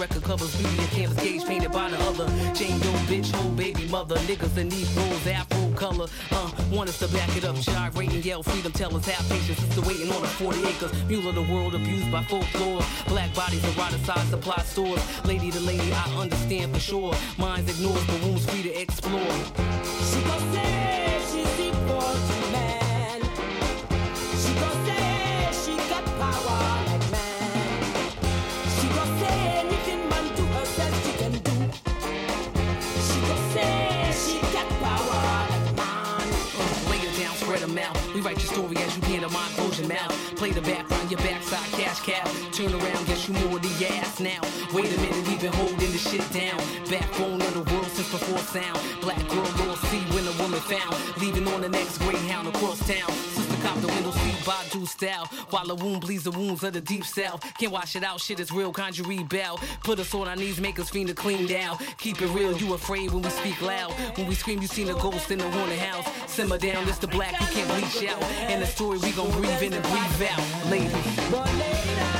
Record 0.00 0.22
covers. 0.24 0.56
Beauty 0.56 0.78
and 0.78 0.88
canvas 0.90 1.22
gauge 1.22 1.44
painted 1.44 1.72
by 1.72 1.90
the 1.90 1.98
other. 2.04 2.26
Jane 2.54 2.78
Doe, 2.80 2.92
bitch, 3.06 3.30
whole 3.32 3.50
baby 3.52 3.86
mother. 3.88 4.16
Niggas 4.30 4.56
in 4.56 4.68
these 4.68 4.90
roles, 4.94 5.26
afro 5.26 5.70
color. 5.72 6.06
Uh, 6.32 6.50
want 6.72 6.88
us 6.88 6.98
to 7.00 7.08
back 7.08 7.36
it 7.36 7.44
up. 7.44 7.56
Gyrate 7.56 8.12
and 8.12 8.24
yell 8.24 8.42
freedom. 8.42 8.72
Tell 8.72 8.96
us 8.96 9.06
have 9.06 9.28
patience. 9.28 9.58
Sister 9.58 9.82
waiting 9.82 10.10
on 10.12 10.22
the 10.22 10.28
40 10.28 10.66
acres. 10.66 11.04
Mule 11.04 11.28
of 11.28 11.34
the 11.34 11.42
world 11.42 11.74
abused 11.74 12.10
by 12.10 12.22
folklore. 12.24 12.82
Black 13.08 13.32
bodies 13.34 13.62
eroticized 13.62 14.30
supply 14.30 14.62
stores. 14.62 15.02
Lady 15.24 15.50
to 15.50 15.60
lady, 15.60 15.92
I 15.92 16.16
understand 16.18 16.72
for 16.72 16.80
sure. 16.80 17.14
Minds 17.38 17.70
ignored, 17.70 18.02
but 18.06 18.22
wounds 18.22 18.48
free 18.48 18.62
to 18.62 18.80
explore. 18.80 19.69
Write 38.20 38.38
your 38.42 38.52
story 38.52 38.76
as 38.76 38.96
you 38.96 39.02
can 39.02 39.24
a 39.24 39.28
mind 39.30 39.54
close 39.56 39.78
your 39.78 39.88
mouth. 39.88 40.12
Play 40.36 40.50
the 40.50 40.60
back 40.62 40.80
background, 40.90 41.10
your 41.10 41.20
backside 41.20 41.72
cash 41.78 42.00
cow. 42.00 42.24
Turn 42.52 42.72
around, 42.72 43.06
guess 43.06 43.28
you 43.28 43.34
more 43.34 43.58
your 43.58 43.92
ass 43.92 44.20
now. 44.20 44.40
Wait 44.72 44.92
a 44.92 45.00
minute, 45.00 45.28
we've 45.28 45.40
been 45.40 45.52
holding 45.52 45.78
this 45.78 46.10
shit 46.10 46.26
down. 46.32 46.58
Backbone 46.88 47.40
of 47.40 47.54
the 47.54 47.72
world 47.72 47.86
since 47.86 48.10
before 48.10 48.38
sound. 48.38 48.78
Black 49.00 49.20
girl, 49.28 49.48
Lord 49.64 49.78
see 49.90 50.02
when 50.14 50.26
a 50.26 50.34
woman 50.42 50.60
found. 50.60 50.96
Leaving 51.20 51.46
on 51.48 51.60
the 51.60 51.68
next 51.68 51.98
greyhound 51.98 52.48
across 52.48 52.78
town. 52.86 53.19
Style. 55.00 55.26
While 55.48 55.66
the 55.66 55.74
wound 55.74 56.02
bleeds 56.02 56.24
the 56.24 56.30
wounds 56.30 56.62
of 56.62 56.74
the 56.74 56.80
deep 56.80 57.04
south. 57.04 57.40
Can't 57.58 57.72
wash 57.72 57.96
it 57.96 58.04
out, 58.04 58.20
shit 58.20 58.38
is 58.38 58.52
real, 58.52 58.72
conjure 58.72 59.04
rebel. 59.04 59.58
Put 59.82 59.98
us 59.98 60.14
on 60.14 60.28
our 60.28 60.36
knees, 60.36 60.60
make 60.60 60.78
us 60.78 60.90
fiend 60.90 61.08
to 61.08 61.14
clean 61.14 61.46
down. 61.46 61.78
Keep 61.98 62.20
it 62.20 62.28
real, 62.28 62.52
you 62.56 62.74
afraid 62.74 63.10
when 63.10 63.22
we 63.22 63.30
speak 63.30 63.60
loud. 63.62 63.92
When 64.16 64.26
we 64.26 64.34
scream, 64.34 64.60
you 64.60 64.68
seen 64.68 64.88
a 64.90 64.94
ghost 64.94 65.30
in 65.30 65.38
the 65.38 65.50
haunted 65.50 65.78
house. 65.78 66.06
Simmer 66.26 66.58
down, 66.58 66.86
it's 66.88 66.98
the 66.98 67.06
black, 67.06 67.32
you 67.40 67.46
can't 67.46 67.68
bleach 67.70 68.10
out. 68.10 68.22
And 68.50 68.60
the 68.62 68.66
story 68.66 68.98
we 68.98 69.12
gon' 69.12 69.30
breathe 69.32 69.62
in 69.62 69.72
and 69.72 69.82
breathe 69.82 70.28
out. 70.30 70.70
Ladies. 70.70 72.19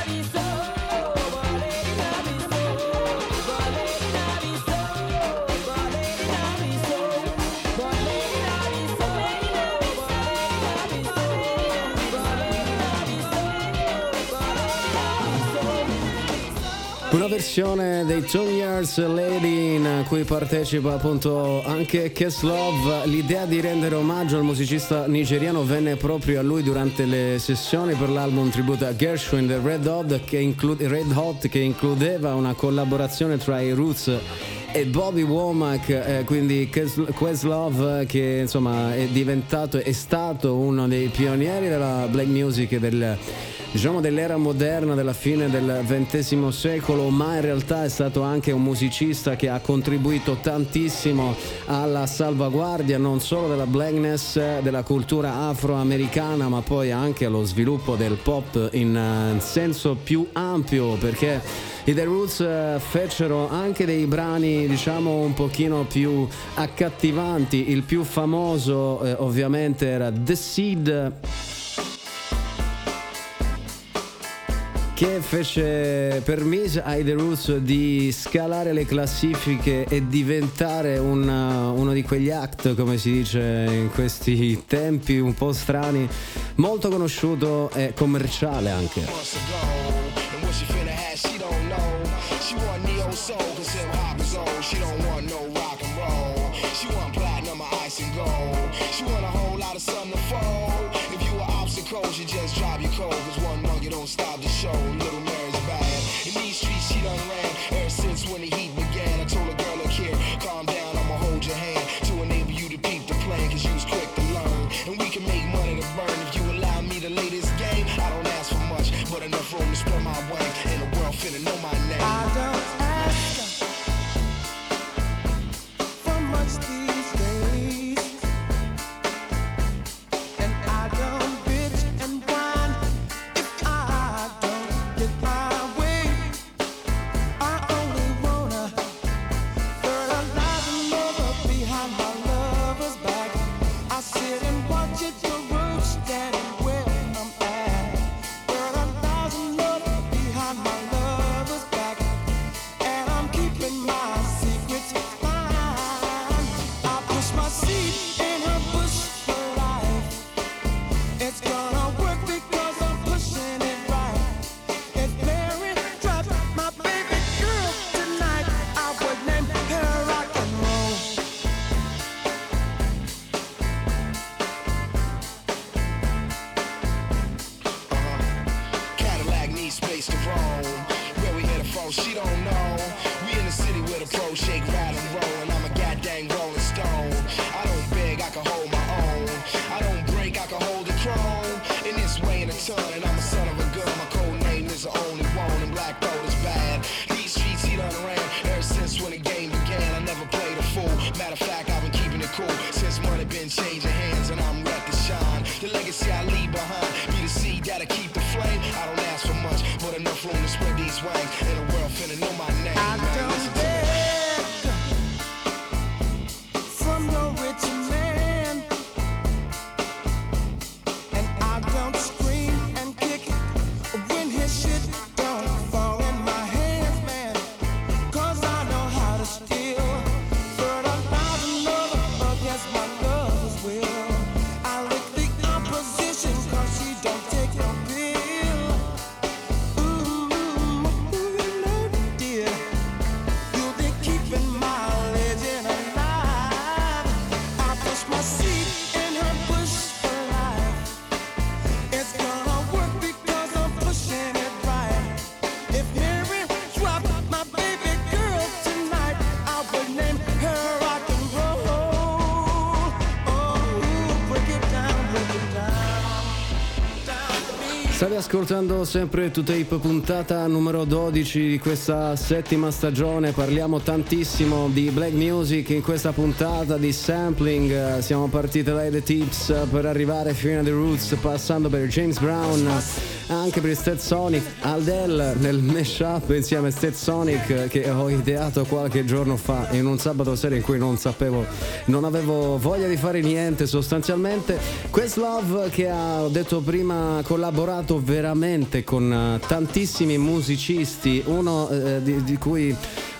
Una 17.11 17.27
versione 17.27 18.05
dei 18.05 18.23
Tony 18.23 18.59
Years 18.59 18.97
Lady 19.05 19.75
in 19.75 20.05
cui 20.07 20.23
partecipa 20.23 20.93
appunto 20.93 21.61
anche 21.65 22.13
Keslov. 22.13 23.03
L'idea 23.03 23.45
di 23.45 23.59
rendere 23.59 23.95
omaggio 23.95 24.37
al 24.37 24.43
musicista 24.43 25.07
nigeriano 25.07 25.65
venne 25.65 25.97
proprio 25.97 26.39
a 26.39 26.41
lui 26.41 26.63
durante 26.63 27.03
le 27.03 27.37
sessioni 27.37 27.95
per 27.95 28.09
l'album 28.09 28.49
tributo 28.49 28.85
a 28.85 28.95
Gershwin 28.95 29.45
The 29.45 29.59
Red 29.61 29.85
Hot 29.87 30.23
che, 30.23 30.37
inclu- 30.37 30.79
Red 30.79 31.11
Hot, 31.13 31.49
che 31.49 31.59
includeva 31.59 32.33
una 32.33 32.53
collaborazione 32.53 33.37
tra 33.37 33.59
i 33.59 33.73
Roots 33.73 34.17
e 34.73 34.85
Bobby 34.85 35.23
Womack, 35.23 35.89
eh, 35.89 36.23
quindi 36.25 36.69
Questlove 37.13 38.05
che 38.05 38.39
insomma 38.41 38.95
è 38.95 39.05
diventato, 39.07 39.77
è 39.77 39.91
stato 39.91 40.55
uno 40.55 40.87
dei 40.87 41.07
pionieri 41.07 41.67
della 41.67 42.07
black 42.09 42.27
music 42.27 42.77
del 42.77 43.17
diciamo 43.71 44.01
dell'era 44.01 44.35
moderna 44.35 44.95
della 44.95 45.13
fine 45.13 45.49
del 45.49 45.83
XX 45.85 46.47
secolo, 46.49 47.09
ma 47.09 47.35
in 47.35 47.41
realtà 47.41 47.85
è 47.85 47.89
stato 47.89 48.21
anche 48.21 48.51
un 48.51 48.61
musicista 48.61 49.37
che 49.37 49.47
ha 49.47 49.59
contribuito 49.59 50.37
tantissimo 50.41 51.35
alla 51.67 52.05
salvaguardia 52.05 52.97
non 52.97 53.21
solo 53.21 53.47
della 53.47 53.65
blackness, 53.65 54.59
della 54.59 54.83
cultura 54.83 55.47
afroamericana, 55.47 56.49
ma 56.49 56.61
poi 56.61 56.91
anche 56.91 57.25
allo 57.25 57.45
sviluppo 57.45 57.95
del 57.95 58.17
pop 58.21 58.69
in 58.73 58.95
eh, 58.95 59.39
senso 59.39 59.95
più 59.95 60.27
ampio, 60.33 60.95
perché 60.95 61.69
i 61.85 61.93
The 61.93 62.03
Roots 62.03 62.39
eh, 62.41 62.79
fecero 62.79 63.49
anche 63.49 63.85
dei 63.85 64.05
brani 64.05 64.67
diciamo 64.67 65.17
un 65.21 65.33
pochino 65.33 65.83
più 65.85 66.27
accattivanti, 66.55 67.71
il 67.71 67.81
più 67.83 68.03
famoso 68.03 69.03
eh, 69.03 69.15
ovviamente 69.17 69.87
era 69.87 70.11
The 70.11 70.35
Seed 70.35 71.13
che 74.93 75.19
fece 75.19 76.21
permise 76.23 76.83
ai 76.83 77.03
The 77.03 77.13
Roots 77.13 77.57
di 77.57 78.11
scalare 78.11 78.71
le 78.71 78.85
classifiche 78.85 79.83
e 79.89 80.07
diventare 80.07 80.99
una- 80.99 81.71
uno 81.71 81.91
di 81.91 82.03
quegli 82.03 82.29
act, 82.29 82.75
come 82.75 82.99
si 82.99 83.11
dice 83.11 83.65
in 83.67 83.89
questi 83.91 84.61
tempi 84.67 85.17
un 85.17 85.33
po' 85.33 85.53
strani, 85.53 86.07
molto 86.57 86.89
conosciuto 86.89 87.71
e 87.73 87.93
commerciale 87.95 88.69
anche. 88.69 90.20
What 90.43 90.53
she 90.53 90.65
finna 90.65 90.89
have, 90.89 91.17
she 91.17 91.37
don't 91.37 91.69
know. 91.69 92.03
She 92.41 92.55
want 92.55 92.83
neo 92.85 93.11
soul, 93.11 93.37
cause 93.37 93.69
hip 93.69 93.87
hop 93.95 94.19
is 94.19 94.35
old. 94.35 94.63
She 94.63 94.77
don't 94.79 94.99
want 95.07 95.29
no 95.29 95.47
rock 95.59 95.79
and 95.83 95.93
roll. 95.97 96.53
She 96.73 96.87
want 96.95 97.13
platinum 97.13 97.61
or 97.61 97.69
ice 97.81 97.99
and 97.99 98.13
gold. 98.15 98.73
She 98.91 99.03
want 99.03 99.23
a 99.23 99.31
whole 99.37 99.57
lot 99.57 99.75
of 99.75 99.81
something 99.81 100.11
to 100.11 100.17
fold. 100.31 100.89
If 101.13 101.21
you 101.25 101.33
were 101.35 101.49
obstacle, 101.59 102.05
she 102.11 102.25
just 102.25 102.55
drop 102.55 102.81
you 102.81 102.89
cold. 102.89 103.13
Cause 103.13 103.39
one 103.43 103.61
monkey 103.63 103.89
don't 103.89 104.07
stop 104.07 104.41
the 104.41 104.49
show. 104.49 104.71
Little 104.71 105.21
Mary's 105.21 105.59
bad. 105.67 105.99
In 106.25 106.33
these 106.41 106.57
streets, 106.57 106.91
she 106.91 107.01
done 107.01 107.19
ran 107.29 107.51
ever 107.79 107.89
since 107.89 108.27
when 108.29 108.41
the 108.41 108.49
heat 108.55 108.75
began. 108.75 109.19
I 109.19 109.25
told 109.25 109.47
a 109.49 109.55
girl, 109.55 109.77
look 109.77 109.91
here, 109.91 110.10
finna 121.21 121.39
know 121.45 121.55
my 121.61 121.71
name. 121.87 122.60
Ascoltando 268.33 268.85
sempre 268.85 269.29
To 269.29 269.43
puntata 269.77 270.47
numero 270.47 270.85
12 270.85 271.49
di 271.49 271.59
questa 271.59 272.15
settima 272.15 272.71
stagione, 272.71 273.33
parliamo 273.33 273.81
tantissimo 273.81 274.69
di 274.69 274.89
black 274.89 275.11
music 275.11 275.71
in 275.71 275.81
questa 275.81 276.13
puntata 276.13 276.77
di 276.77 276.93
sampling, 276.93 277.99
siamo 277.99 278.27
partiti 278.27 278.71
dai 278.71 278.89
The 278.89 279.03
Tips 279.03 279.53
per 279.69 279.85
arrivare 279.85 280.33
fino 280.33 280.61
a 280.61 280.63
The 280.63 280.71
Roots, 280.71 281.17
passando 281.19 281.67
per 281.67 281.87
James 281.87 282.19
Brown, 282.19 282.71
anche 283.27 283.59
per 283.59 283.75
Stetsonic, 283.75 284.43
Aldel 284.61 285.35
nel 285.39 285.59
mashup 285.59 286.29
insieme 286.29 286.69
a 286.69 286.71
Stetsonic 286.71 287.67
che 287.67 287.89
ho 287.89 288.09
ideato 288.09 288.63
qualche 288.63 289.03
giorno 289.03 289.35
fa 289.35 289.67
in 289.71 289.85
un 289.85 289.97
sabato 289.99 290.37
sera 290.37 290.55
in 290.55 290.61
cui 290.61 290.77
non 290.77 290.97
sapevo, 290.97 291.45
non 291.85 292.03
avevo 292.03 292.57
voglia 292.57 292.87
di 292.87 292.97
fare 292.97 293.21
niente 293.21 293.65
sostanzialmente. 293.65 294.59
Questlove 294.89 295.69
che 295.69 295.89
ha 295.89 296.27
detto 296.29 296.59
prima 296.59 297.21
collaborato 297.23 298.01
veramente 298.03 298.83
con 298.83 299.11
eh, 299.11 299.45
tantissimi 299.45 300.17
musicisti, 300.17 301.23
uno 301.25 301.69
eh, 301.69 302.01
di, 302.01 302.23
di 302.23 302.37
cui 302.37 302.75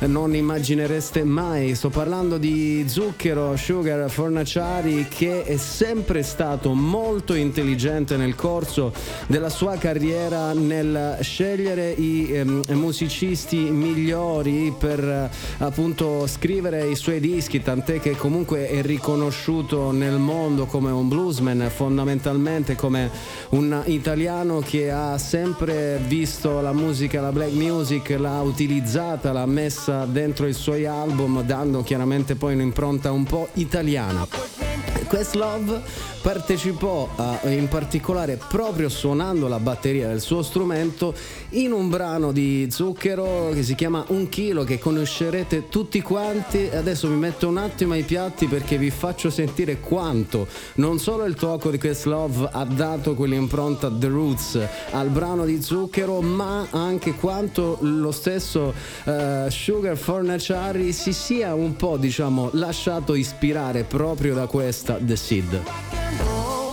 non 0.08 0.36
immaginereste 0.36 1.24
mai. 1.24 1.76
Sto 1.76 1.89
parlando 1.89 2.38
di 2.38 2.86
Zucchero, 2.88 3.56
Sugar, 3.56 4.10
Fornaciari 4.10 5.08
che 5.08 5.43
è 5.43 5.58
sempre 5.58 6.24
stato 6.24 6.74
molto 6.74 7.34
intelligente 7.34 8.18
nel 8.18 8.36
corso 8.36 8.93
della 9.28 9.49
sua 9.49 9.78
carriera 9.78 10.54
nel 10.54 11.18
scegliere 11.22 11.91
i 11.91 12.32
ehm, 12.32 12.62
musicisti 12.72 13.58
migliori 13.58 14.74
per 14.78 14.99
eh, 14.99 15.30
appunto 15.60 16.26
scrivere 16.28 16.88
i 16.88 16.95
suoi 16.95 17.20
dischi, 17.20 17.62
tant'è 17.62 17.99
che 17.99 18.16
comunque 18.16 18.68
è 18.68 18.82
riconosciuto 18.82 19.91
nel 19.91 20.18
mondo 20.18 20.66
come 20.66 20.91
un 20.91 21.08
bluesman, 21.08 21.70
fondamentalmente 21.74 22.76
come 22.76 23.10
un 23.49 23.84
italiano 23.86 24.60
che 24.60 24.89
ha 24.91 25.18
sempre 25.18 25.99
visto 26.06 26.62
la 26.62 26.74
musica, 26.74 27.22
la 27.22 27.32
black 27.32 27.54
music, 27.54 28.16
l'ha 28.18 28.41
utilizzata, 28.41 29.32
l'ha 29.32 29.45
messa 29.45 29.91
dentro 30.06 30.48
i 30.48 30.54
suoi 30.54 30.86
album, 30.86 31.44
dando 31.44 31.84
chiaramente 31.84 32.36
poi 32.36 32.54
un'impronta 32.54 33.12
un 33.12 33.24
po' 33.24 33.50
italiana. 33.54 34.70
Questlove 35.08 35.82
partecipò 36.22 37.10
eh, 37.42 37.54
in 37.54 37.68
particolare 37.68 38.38
proprio 38.38 38.88
suonando 38.88 39.48
la 39.48 39.60
batteria 39.60 40.08
del 40.08 40.22
suo 40.22 40.42
strumento 40.42 41.14
in 41.50 41.72
un 41.72 41.90
brano 41.90 42.32
di 42.32 42.68
Zucchero 42.70 43.50
che 43.54 43.64
si 43.64 43.76
chiama 43.76 44.06
Un 44.08 44.30
chilo 44.30 44.64
che 44.64 44.80
conoscerete 44.80 45.68
tutti 45.68 46.02
quanti. 46.02 46.70
Adesso 46.72 47.08
mi 47.08 47.18
metto 47.18 47.48
un 47.48 47.58
attimo 47.58 47.94
ai 47.94 48.04
piatti 48.04 48.48
perché 48.48 48.78
vi 48.78 48.90
faccio 48.90 49.30
sentire 49.30 49.80
quanto 49.80 50.48
non 50.76 51.00
solo 51.00 51.26
il 51.26 51.36
tocco 51.36 51.72
di 51.72 51.78
Questlove 51.78 52.50
ha 52.52 52.64
dato 52.64 53.16
quell'impronta 53.16 53.92
The 53.92 54.08
Roots 54.08 54.60
al 54.92 55.10
brano 55.10 55.46
di 55.46 55.62
Zucchero 55.62 56.22
ma 56.22 56.68
anche 56.70 57.14
quanto 57.16 57.78
lo 57.82 58.12
stesso 58.12 58.74
eh, 59.06 59.48
Sugar 59.50 59.98
Fornaciari 59.98 60.94
si 60.94 61.14
sia 61.14 61.54
un 61.54 61.76
po' 61.76 61.98
diciamo 61.98 62.50
lasciato 62.54 63.16
ispirare 63.16 63.84
proprio 63.84 64.34
da 64.34 64.46
questa 64.72 64.97
The 65.05 65.15
Seed. 65.17 66.70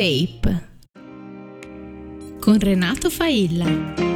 Tape 0.00 0.68
con 2.40 2.58
Renato 2.58 3.10
Failla. 3.10 4.09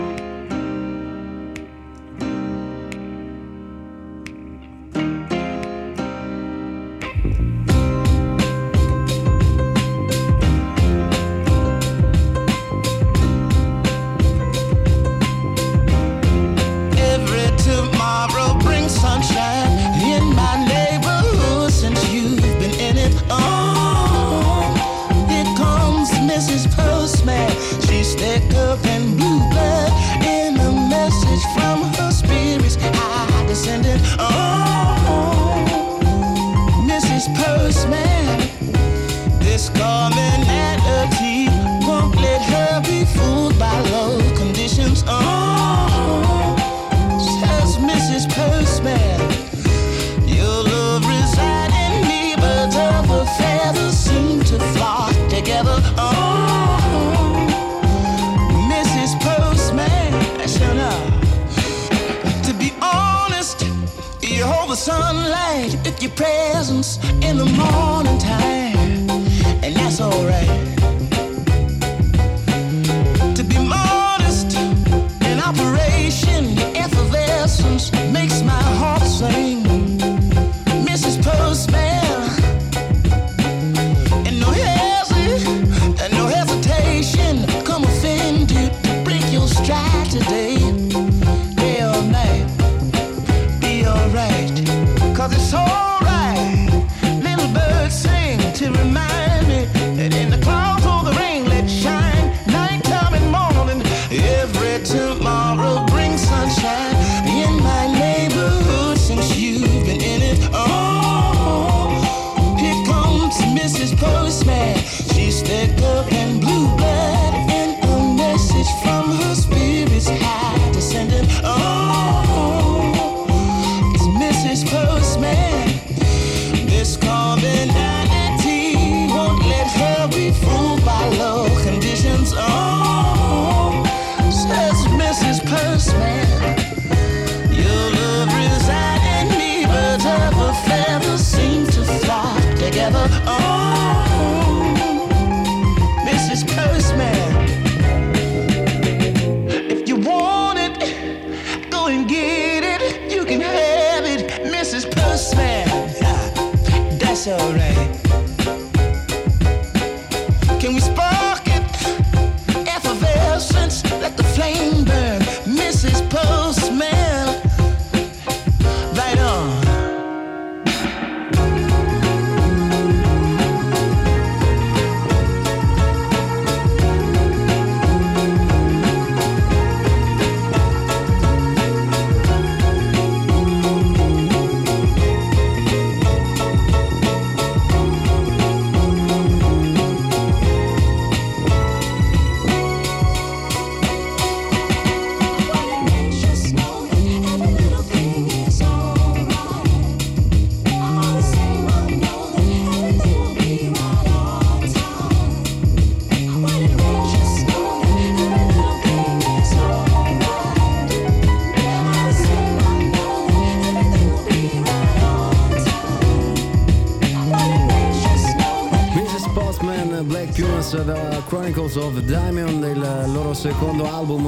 Can 160.61 160.74
we 160.74 160.80
spark 160.80 161.43
it? 161.47 161.62
Effervescence, 162.66 163.85
let 164.01 164.16
the 164.16 164.24
flame 164.35 164.85
burn, 164.85 165.23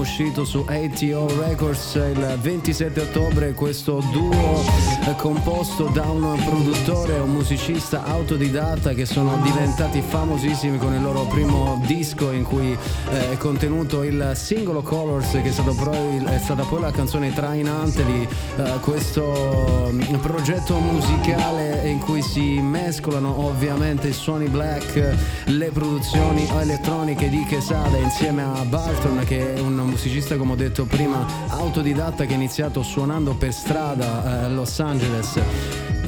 uscito 0.06 0.44
su 0.44 0.64
ATO 0.64 1.26
Records 1.40 1.94
il 1.94 2.38
27 2.40 3.00
ottobre. 3.00 3.52
Questo 3.54 4.00
duo 4.12 4.62
composto 5.16 5.84
da 5.86 6.02
un 6.02 6.40
produttore 6.44 7.16
e 7.16 7.18
un 7.18 7.30
musicista 7.30 8.04
autodidatta 8.04 8.92
che 8.92 9.04
sono 9.04 9.36
diventati 9.42 10.00
famosissimi 10.00 10.78
con 10.78 10.94
il 10.94 11.02
loro 11.02 11.24
primo 11.24 11.82
disco 11.86 12.30
in 12.30 12.44
cui 12.44 12.72
eh, 12.72 13.32
è 13.32 13.36
contenuto 13.36 14.04
il 14.04 14.32
singolo 14.34 14.82
Colors 14.82 15.30
che 15.32 15.42
è, 15.42 15.50
stato 15.50 15.74
poi- 15.74 16.24
è 16.24 16.38
stata 16.38 16.62
poi 16.62 16.80
la 16.80 16.92
canzone 16.92 17.32
trainante 17.32 18.04
di 18.04 18.28
eh, 18.56 18.62
questo 18.80 19.90
mm, 19.92 20.14
progetto 20.16 20.78
musicale 20.78 21.88
in 21.88 21.98
cui 21.98 22.22
si 22.22 22.60
mescolano 22.60 23.44
ovviamente 23.44 24.08
i 24.08 24.12
suoni 24.12 24.46
black, 24.48 25.14
le 25.46 25.70
produzioni 25.72 26.48
elettroniche 26.48 27.28
di 27.28 27.44
Quesada 27.48 27.96
insieme 27.96 28.42
a 28.42 28.64
Barton 28.64 29.24
che 29.24 29.54
è 29.54 29.60
un 29.60 29.95
musicista 29.96 30.36
come 30.36 30.52
ho 30.52 30.56
detto 30.56 30.84
prima 30.84 31.26
autodidatta 31.48 32.26
che 32.26 32.34
ha 32.34 32.36
iniziato 32.36 32.82
suonando 32.82 33.34
per 33.34 33.50
strada 33.50 34.42
eh, 34.42 34.44
a 34.44 34.48
Los 34.48 34.78
Angeles. 34.78 35.40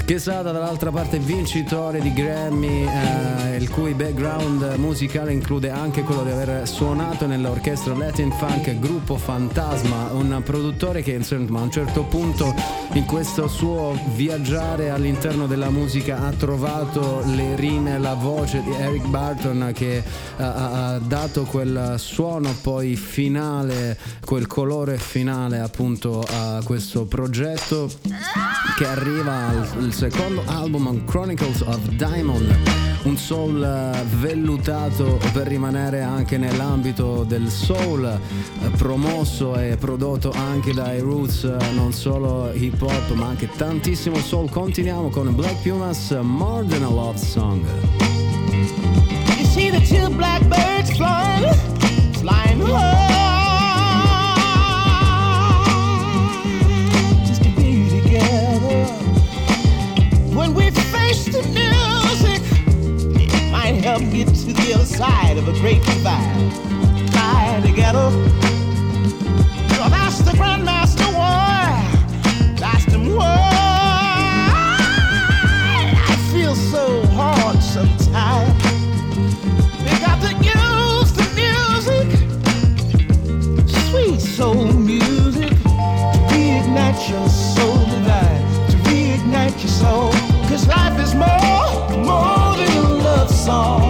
Quesada 0.08 0.52
dall'altra 0.52 0.90
parte 0.90 1.18
vincitore 1.18 2.00
di 2.00 2.14
Grammy, 2.14 2.86
eh, 2.88 3.56
il 3.56 3.68
cui 3.68 3.92
background 3.92 4.76
musicale 4.78 5.34
include 5.34 5.68
anche 5.68 6.02
quello 6.02 6.24
di 6.24 6.30
aver 6.30 6.66
suonato 6.66 7.26
nell'orchestra 7.26 7.94
Latin 7.94 8.32
Funk 8.32 8.78
Gruppo 8.78 9.18
Fantasma, 9.18 10.08
un 10.12 10.40
produttore 10.42 11.02
che 11.02 11.12
insomma 11.12 11.60
a 11.60 11.64
un 11.64 11.70
certo 11.70 12.04
punto 12.04 12.54
in 12.94 13.04
questo 13.04 13.48
suo 13.48 14.00
viaggiare 14.14 14.88
all'interno 14.88 15.46
della 15.46 15.68
musica 15.68 16.20
ha 16.20 16.32
trovato 16.32 17.22
le 17.26 17.54
rime, 17.54 17.98
la 17.98 18.14
voce 18.14 18.62
di 18.62 18.72
Eric 18.72 19.06
Barton 19.08 19.72
che 19.74 19.98
eh, 19.98 20.02
ha, 20.38 20.94
ha 20.94 20.98
dato 21.00 21.44
quel 21.44 21.96
suono 21.98 22.56
poi 22.62 22.96
finale, 22.96 23.98
quel 24.24 24.46
colore 24.46 24.96
finale 24.96 25.58
appunto 25.58 26.24
a 26.26 26.62
questo 26.64 27.04
progetto 27.04 27.90
che 28.78 28.86
arriva 28.86 29.48
al 29.48 29.92
secondo 29.98 30.44
album 30.46 31.04
Chronicles 31.06 31.60
of 31.62 31.80
Diamond, 31.88 32.56
un 33.02 33.16
soul 33.16 33.60
eh, 33.60 34.04
vellutato 34.18 35.18
per 35.32 35.48
rimanere 35.48 36.02
anche 36.02 36.38
nell'ambito 36.38 37.24
del 37.24 37.48
soul, 37.48 38.04
eh, 38.06 38.68
promosso 38.76 39.56
e 39.56 39.76
prodotto 39.76 40.30
anche 40.30 40.72
dai 40.72 41.00
roots 41.00 41.42
eh, 41.42 41.72
non 41.72 41.92
solo 41.92 42.52
hip 42.52 42.80
hop 42.80 43.10
ma 43.14 43.26
anche 43.26 43.48
tantissimo 43.48 44.18
soul. 44.18 44.48
Continuiamo 44.48 45.08
con 45.08 45.34
Black 45.34 45.68
Pumas 45.68 46.16
More 46.22 46.64
Than 46.64 46.84
a 46.84 46.90
Love 46.90 47.18
Song. 47.18 47.66
You 49.36 49.44
see 49.46 49.68
the 49.68 49.80
two 49.80 50.08
blackbirds 50.14 50.94
flying, 50.94 51.52
flying 52.12 52.60
low. 52.60 53.27
might 63.50 63.82
help 63.82 64.02
get 64.12 64.28
to 64.28 64.52
the 64.52 64.74
other 64.74 64.84
side 64.84 65.38
of 65.38 65.48
a 65.48 65.52
great 65.60 65.82
divide. 65.84 66.52
Together. 67.62 68.10
You're 69.70 69.90
grandmaster. 70.32 71.08
I 76.10 76.16
feel 76.32 76.54
so 76.54 77.04
hard 77.08 77.62
sometimes. 77.62 78.64
We 79.84 79.90
got 80.00 80.20
the 80.22 80.34
music, 81.34 82.08
sweet 83.90 84.20
soul 84.20 84.72
music, 84.72 85.50
to 85.50 86.18
reignite 86.30 87.08
your 87.10 87.28
soul 87.28 87.78
divine, 87.86 88.42
to 88.70 88.76
reignite 88.88 89.58
your 89.62 89.72
soul 89.72 90.17
this 90.58 90.66
life 90.68 90.98
is 91.00 91.14
more, 91.14 91.88
more 92.04 92.56
than 92.56 92.76
a 92.76 92.94
love 92.94 93.30
song. 93.30 93.87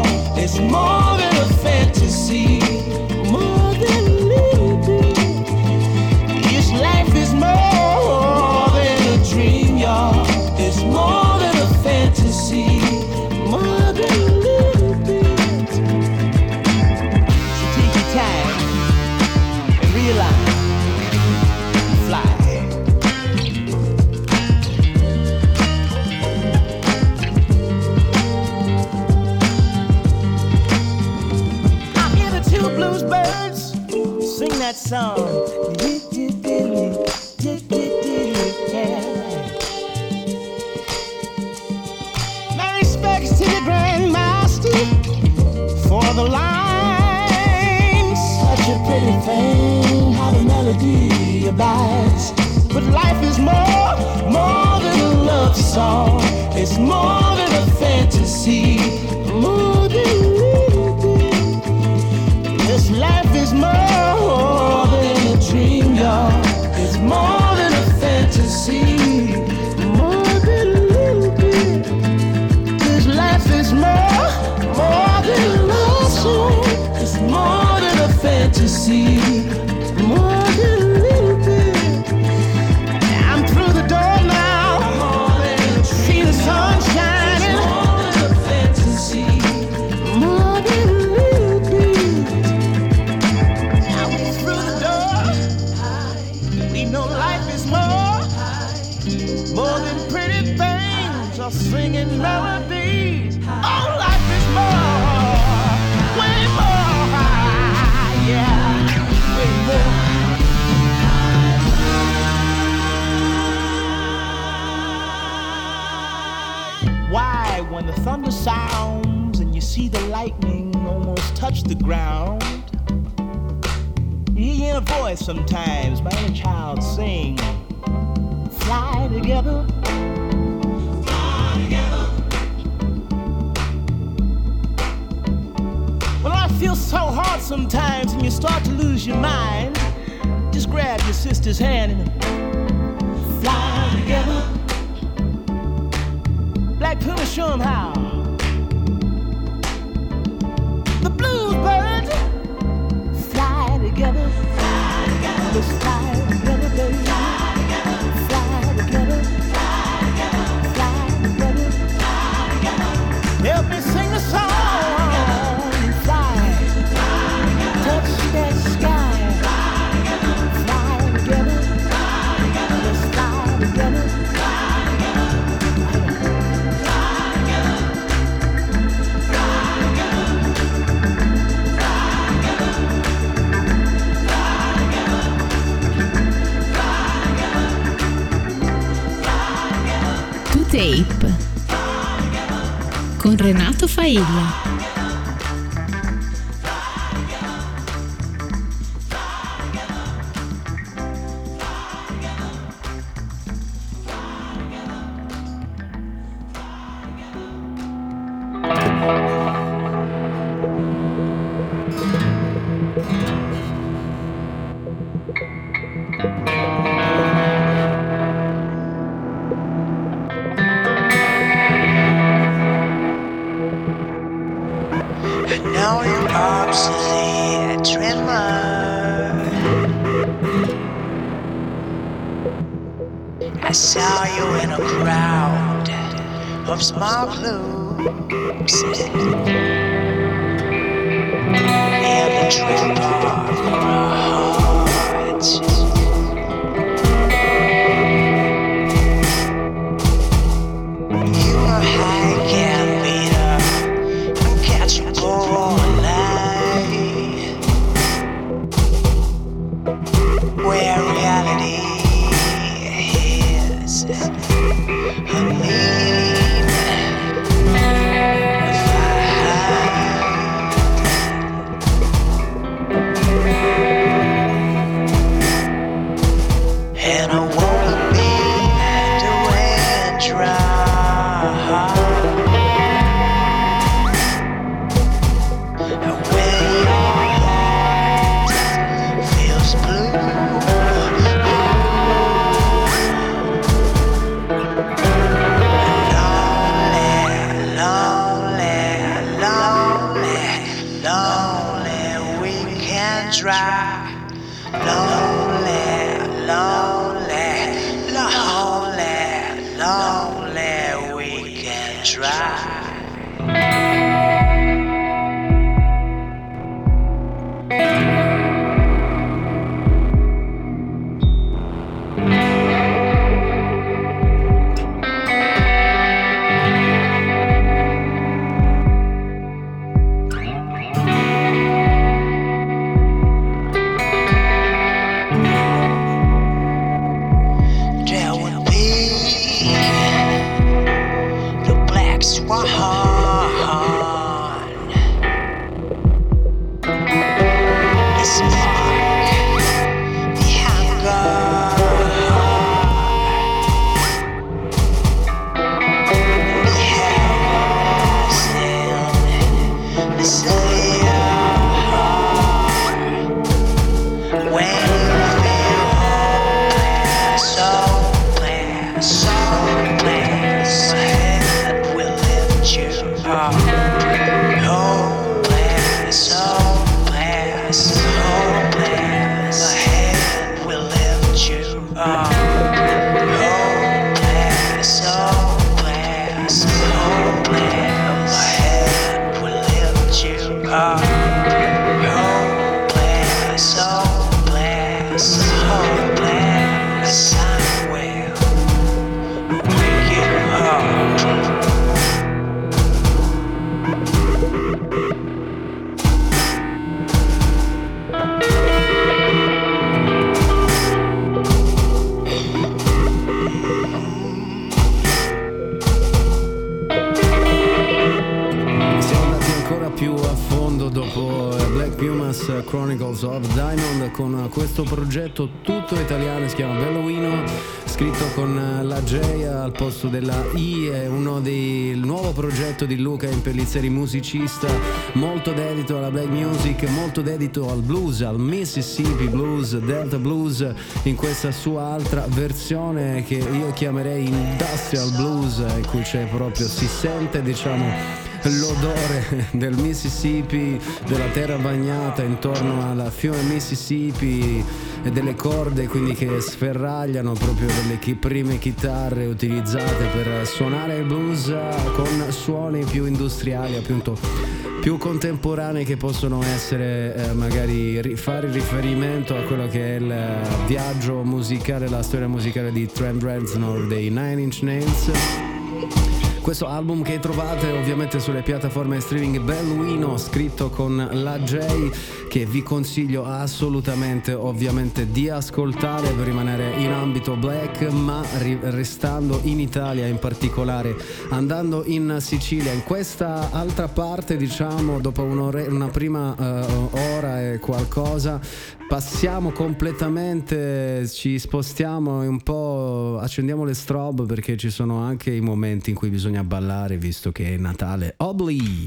Renato 193.48 193.88
Failla. 193.88 194.57
And 239.00 239.16
have 242.04 242.30
been 242.32 242.50
driven. 242.50 243.47
Musicista 434.08 434.68
molto 435.14 435.52
dedito 435.52 435.98
alla 435.98 436.10
black 436.10 436.28
music, 436.28 436.88
molto 436.88 437.20
dedito 437.20 437.70
al 437.70 437.82
blues, 437.82 438.22
al 438.22 438.38
Mississippi 438.38 439.26
Blues, 439.26 439.76
Delta 439.76 440.16
Blues, 440.16 440.66
in 441.02 441.14
questa 441.14 441.52
sua 441.52 441.92
altra 441.92 442.24
versione 442.28 443.22
che 443.22 443.34
io 443.34 443.70
chiamerei 443.74 444.26
Industrial 444.26 445.10
Blues, 445.10 445.58
in 445.58 445.84
cui 445.90 446.00
c'è 446.00 446.24
proprio, 446.24 446.66
si 446.66 446.86
sente 446.86 447.42
diciamo 447.42 447.84
l'odore 448.44 449.48
del 449.52 449.76
Mississippi, 449.76 450.80
della 451.06 451.28
terra 451.28 451.56
bagnata 451.56 452.22
intorno 452.22 452.90
al 452.90 453.12
fiume 453.14 453.42
Mississippi 453.42 454.64
e 455.08 455.10
delle 455.10 455.34
corde 455.34 455.86
quindi 455.86 456.14
che 456.14 456.40
sferragliano 456.40 457.32
proprio 457.32 457.66
delle 457.66 457.98
chi- 457.98 458.14
prime 458.14 458.58
chitarre 458.58 459.24
utilizzate 459.24 460.04
per 460.12 460.46
suonare 460.46 460.98
il 460.98 461.04
blues 461.04 461.54
con 461.94 462.30
suoni 462.30 462.84
più 462.84 463.06
industriali 463.06 463.76
appunto 463.76 464.16
più 464.80 464.98
contemporanei 464.98 465.84
che 465.84 465.96
possono 465.96 466.42
essere 466.42 467.14
eh, 467.14 467.32
magari 467.32 468.00
ri- 468.00 468.16
fare 468.16 468.50
riferimento 468.50 469.34
a 469.34 469.42
quello 469.42 469.66
che 469.66 469.96
è 469.96 469.98
il 469.98 470.14
viaggio 470.66 471.24
musicale, 471.24 471.88
la 471.88 472.02
storia 472.02 472.28
musicale 472.28 472.70
di 472.70 472.86
Trent 472.86 473.22
Reznor 473.22 473.86
dei 473.86 474.08
Nine 474.08 474.40
Inch 474.40 474.62
Nails. 474.62 475.10
Questo 476.40 476.66
album 476.66 477.02
che 477.02 477.18
trovate 477.18 477.70
ovviamente 477.72 478.20
sulle 478.20 478.40
piattaforme 478.40 479.00
streaming 479.00 479.40
Belluino 479.40 480.16
scritto 480.16 480.70
con 480.70 481.08
la 481.12 481.38
J 481.40 481.90
che 482.38 482.46
vi 482.46 482.62
consiglio 482.62 483.24
assolutamente 483.24 484.32
ovviamente 484.32 485.10
di 485.10 485.28
ascoltare 485.28 486.12
per 486.12 486.24
rimanere 486.24 486.70
in 486.76 486.92
ambito 486.92 487.34
black 487.34 487.90
ma 487.90 488.22
ri- 488.38 488.60
restando 488.62 489.40
in 489.42 489.58
Italia 489.58 490.06
in 490.06 490.20
particolare 490.20 490.94
andando 491.30 491.82
in 491.84 492.18
Sicilia 492.20 492.70
in 492.70 492.84
questa 492.84 493.50
altra 493.50 493.88
parte 493.88 494.36
diciamo 494.36 495.00
dopo 495.00 495.24
una 495.24 495.88
prima 495.88 496.36
eh, 496.38 497.16
ora 497.16 497.42
e 497.42 497.58
qualcosa 497.58 498.40
passiamo 498.86 499.50
completamente 499.50 501.08
ci 501.08 501.40
spostiamo 501.40 502.20
un 502.20 502.40
po' 502.40 503.18
accendiamo 503.20 503.64
le 503.64 503.74
strobe 503.74 504.26
perché 504.26 504.56
ci 504.56 504.70
sono 504.70 504.98
anche 504.98 505.32
i 505.32 505.40
momenti 505.40 505.90
in 505.90 505.96
cui 505.96 506.08
bisogna 506.08 506.44
ballare 506.44 506.98
visto 506.98 507.32
che 507.32 507.54
è 507.54 507.56
Natale. 507.56 508.14
Obli 508.18 508.86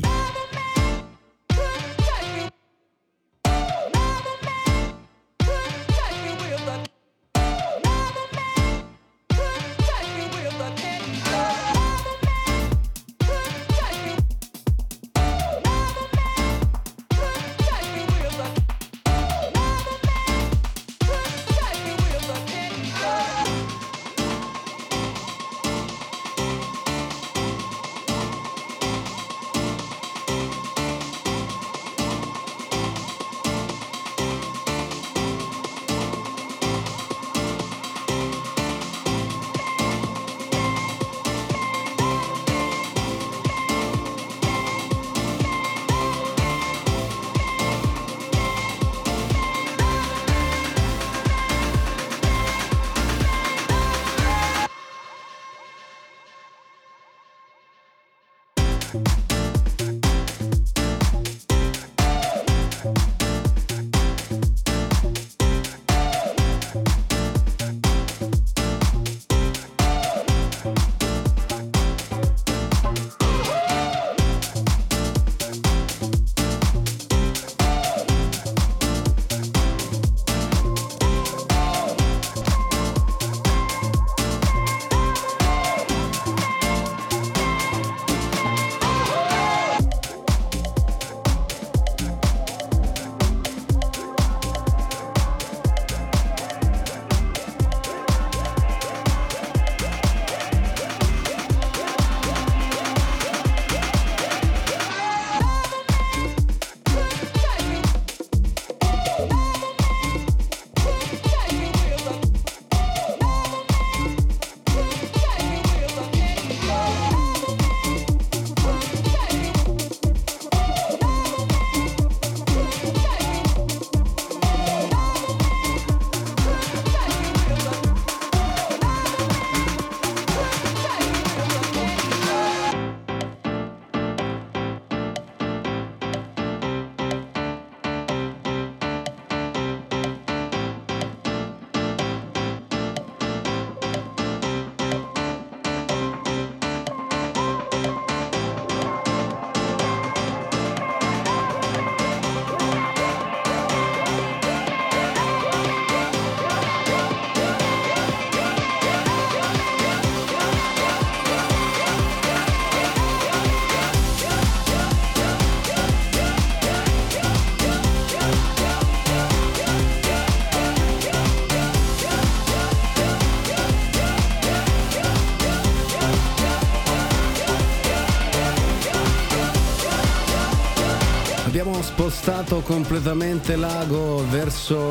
spostato 182.12 182.60
completamente 182.60 183.56
l'ago 183.56 184.22
verso 184.30 184.90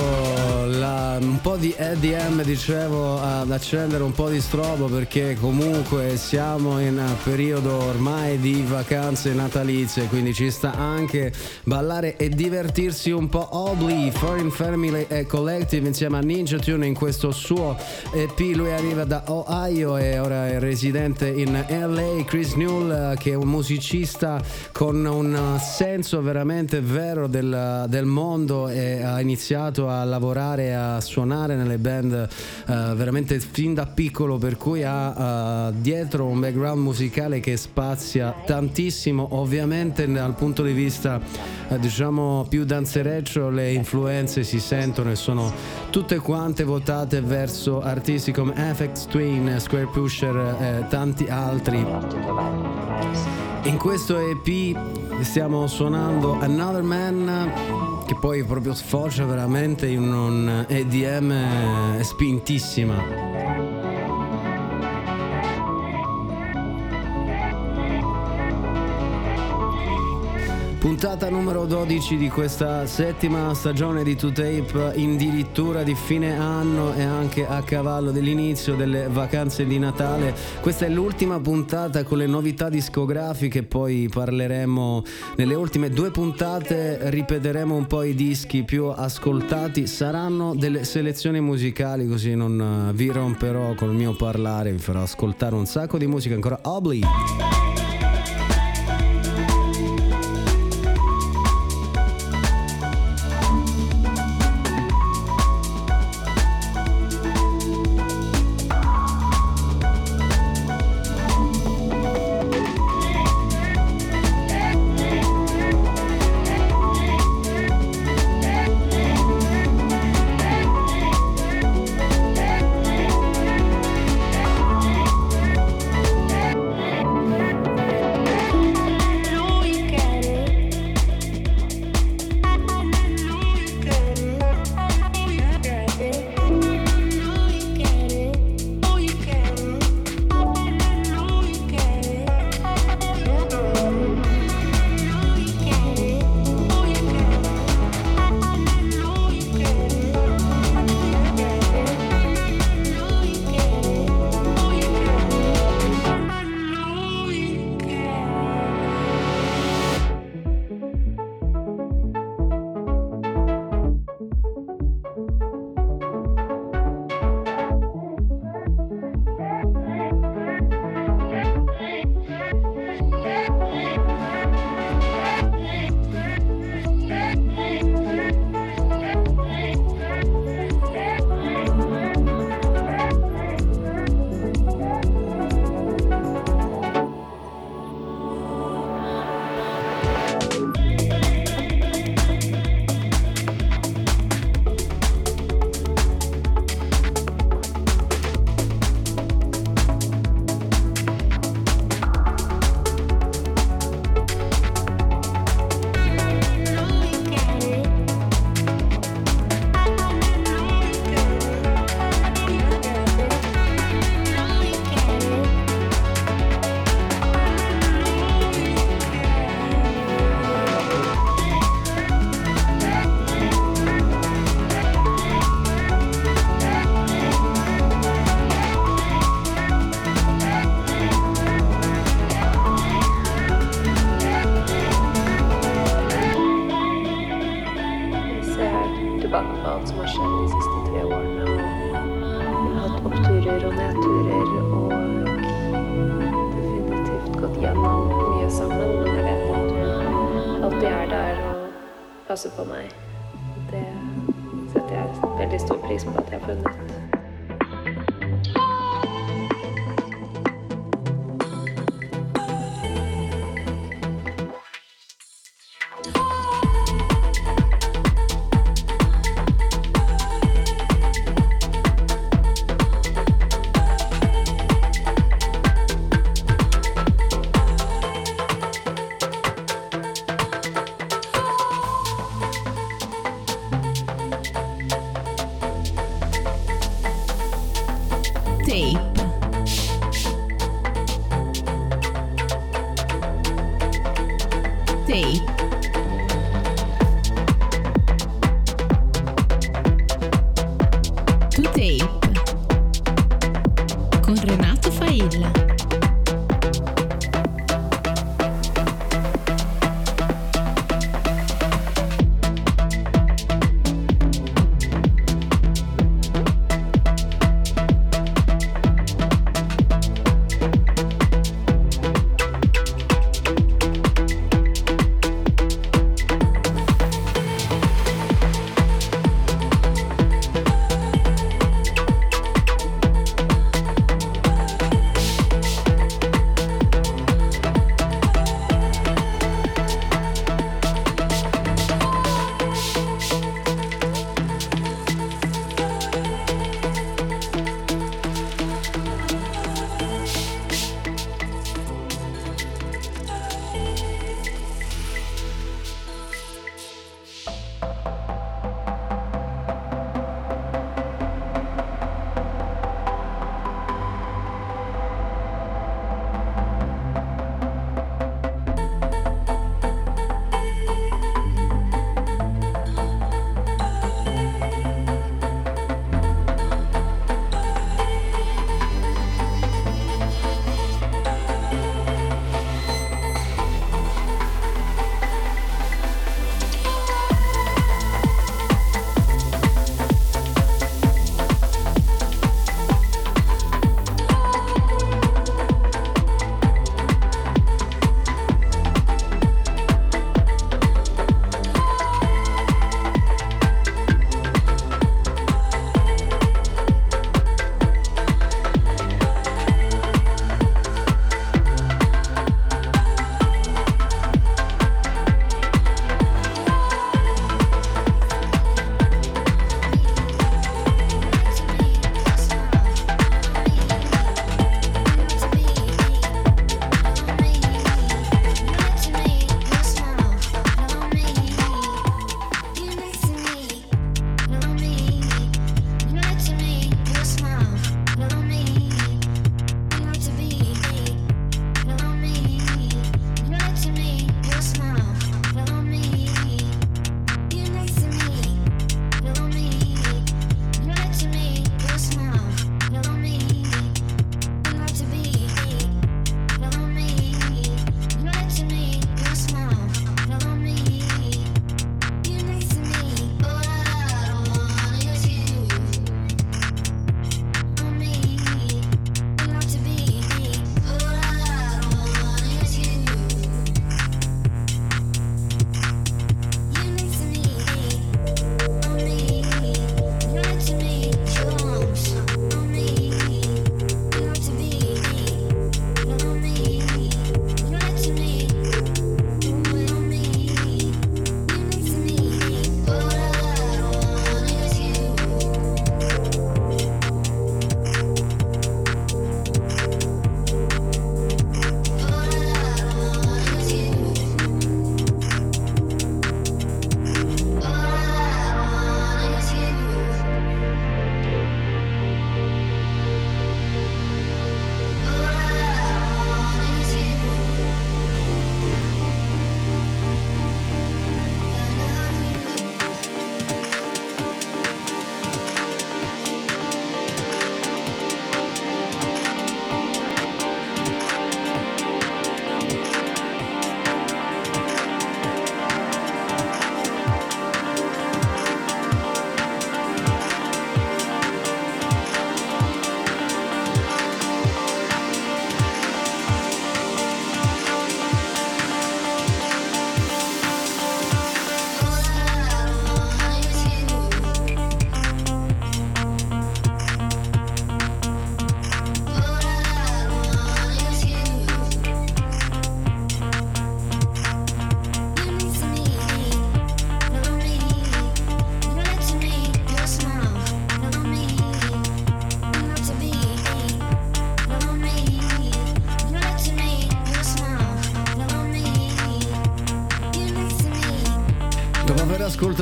la- 0.66 1.18
un 1.20 1.38
po' 1.42 1.56
di 1.56 1.72
EDM, 1.76 2.42
dicevo, 2.42 3.20
ad 3.20 3.50
accendere 3.50 4.02
un 4.02 4.12
po' 4.12 4.30
di 4.30 4.40
strobo 4.40 4.86
perché 4.86 5.36
comunque 5.38 6.16
siamo 6.16 6.80
in 6.80 6.98
periodo 7.22 7.76
ormai 7.84 8.38
di 8.38 8.64
vacanze 8.66 9.34
natalizie, 9.34 10.06
quindi 10.06 10.32
ci 10.32 10.50
sta 10.50 10.72
anche 10.74 11.30
ballare 11.64 12.16
e 12.16 12.30
divertirsi 12.30 13.10
un 13.10 13.28
po'. 13.28 13.48
Obli, 13.50 14.10
Foreign 14.10 14.48
Family 14.48 15.04
e 15.06 15.26
Collective 15.26 15.86
insieme 15.86 16.16
a 16.16 16.20
Ninja 16.20 16.58
Tune 16.58 16.86
in 16.86 16.94
questo 16.94 17.32
suo 17.32 17.76
EP. 18.12 18.38
Lui 18.54 18.72
arriva 18.72 19.04
da 19.04 19.24
Ohio 19.26 19.98
e 19.98 20.18
ora 20.18 20.48
è 20.48 20.58
residente 20.58 21.28
in 21.28 21.52
LA. 21.68 22.24
Chris 22.24 22.54
Newell, 22.54 23.18
che 23.18 23.32
è 23.32 23.34
un 23.34 23.48
musicista 23.48 24.40
con 24.72 25.04
un 25.04 25.58
senso 25.60 26.22
veramente 26.22 26.80
vero 26.80 27.08
del, 27.26 27.86
del 27.88 28.04
mondo 28.04 28.68
e 28.68 29.02
ha 29.02 29.20
iniziato 29.20 29.88
a 29.88 30.04
lavorare, 30.04 30.74
a 30.74 31.00
suonare 31.00 31.56
nelle 31.56 31.78
band 31.78 32.12
eh, 32.12 32.94
veramente 32.94 33.40
fin 33.40 33.74
da 33.74 33.86
piccolo, 33.86 34.38
per 34.38 34.56
cui 34.56 34.84
ha 34.84 35.68
eh, 35.68 35.72
dietro 35.80 36.26
un 36.26 36.40
background 36.40 36.82
musicale 36.82 37.40
che 37.40 37.56
spazia 37.56 38.34
tantissimo, 38.44 39.28
ovviamente 39.32 40.06
dal 40.10 40.34
punto 40.34 40.62
di 40.62 40.72
vista 40.72 41.20
eh, 41.68 41.78
diciamo 41.78 42.46
più 42.48 42.64
danzereccio 42.64 43.50
le 43.50 43.72
influenze 43.72 44.44
si 44.44 44.60
sentono 44.60 45.10
e 45.10 45.16
sono 45.16 45.52
tutte 45.90 46.20
quante 46.20 46.62
votate 46.62 47.20
verso 47.20 47.82
artisti 47.82 48.30
come 48.30 48.54
FX 48.54 49.06
Twin, 49.06 49.56
Square 49.58 49.86
Pusher 49.86 50.36
e 50.60 50.86
tanti 50.88 51.26
altri. 51.26 51.84
In 53.64 53.76
questo 53.76 54.16
EP 54.18 54.76
stiamo 55.22 55.66
suonando 55.66 56.38
Another 56.40 56.82
Man 56.82 57.52
che 58.06 58.16
poi 58.20 58.44
proprio 58.44 58.72
sfocia 58.72 59.24
veramente 59.24 59.88
in 59.88 60.12
un 60.12 60.64
EDM 60.68 62.00
spintissima. 62.00 63.99
Puntata 70.80 71.28
numero 71.28 71.66
12 71.66 72.16
di 72.16 72.30
questa 72.30 72.86
settima 72.86 73.52
stagione 73.52 74.02
di 74.02 74.14
2Tape 74.14 74.96
addirittura 74.96 75.82
di 75.82 75.94
fine 75.94 76.34
anno 76.38 76.94
e 76.94 77.02
anche 77.02 77.46
a 77.46 77.62
cavallo 77.62 78.10
dell'inizio 78.12 78.76
delle 78.76 79.06
vacanze 79.10 79.66
di 79.66 79.78
Natale. 79.78 80.34
Questa 80.62 80.86
è 80.86 80.88
l'ultima 80.88 81.38
puntata 81.38 82.02
con 82.02 82.16
le 82.16 82.26
novità 82.26 82.70
discografiche, 82.70 83.62
poi 83.62 84.08
parleremo 84.10 85.04
nelle 85.36 85.54
ultime 85.54 85.90
due 85.90 86.10
puntate, 86.10 87.10
ripeteremo 87.10 87.74
un 87.76 87.86
po' 87.86 88.02
i 88.02 88.14
dischi 88.14 88.62
più 88.62 88.86
ascoltati, 88.86 89.86
saranno 89.86 90.54
delle 90.54 90.84
selezioni 90.84 91.42
musicali 91.42 92.08
così 92.08 92.34
non 92.34 92.88
eh, 92.88 92.92
vi 92.94 93.08
romperò 93.08 93.74
col 93.74 93.92
mio 93.92 94.16
parlare, 94.16 94.72
vi 94.72 94.78
farò 94.78 95.02
ascoltare 95.02 95.54
un 95.54 95.66
sacco 95.66 95.98
di 95.98 96.06
musica 96.06 96.34
ancora 96.34 96.58
Obli. 96.62 97.02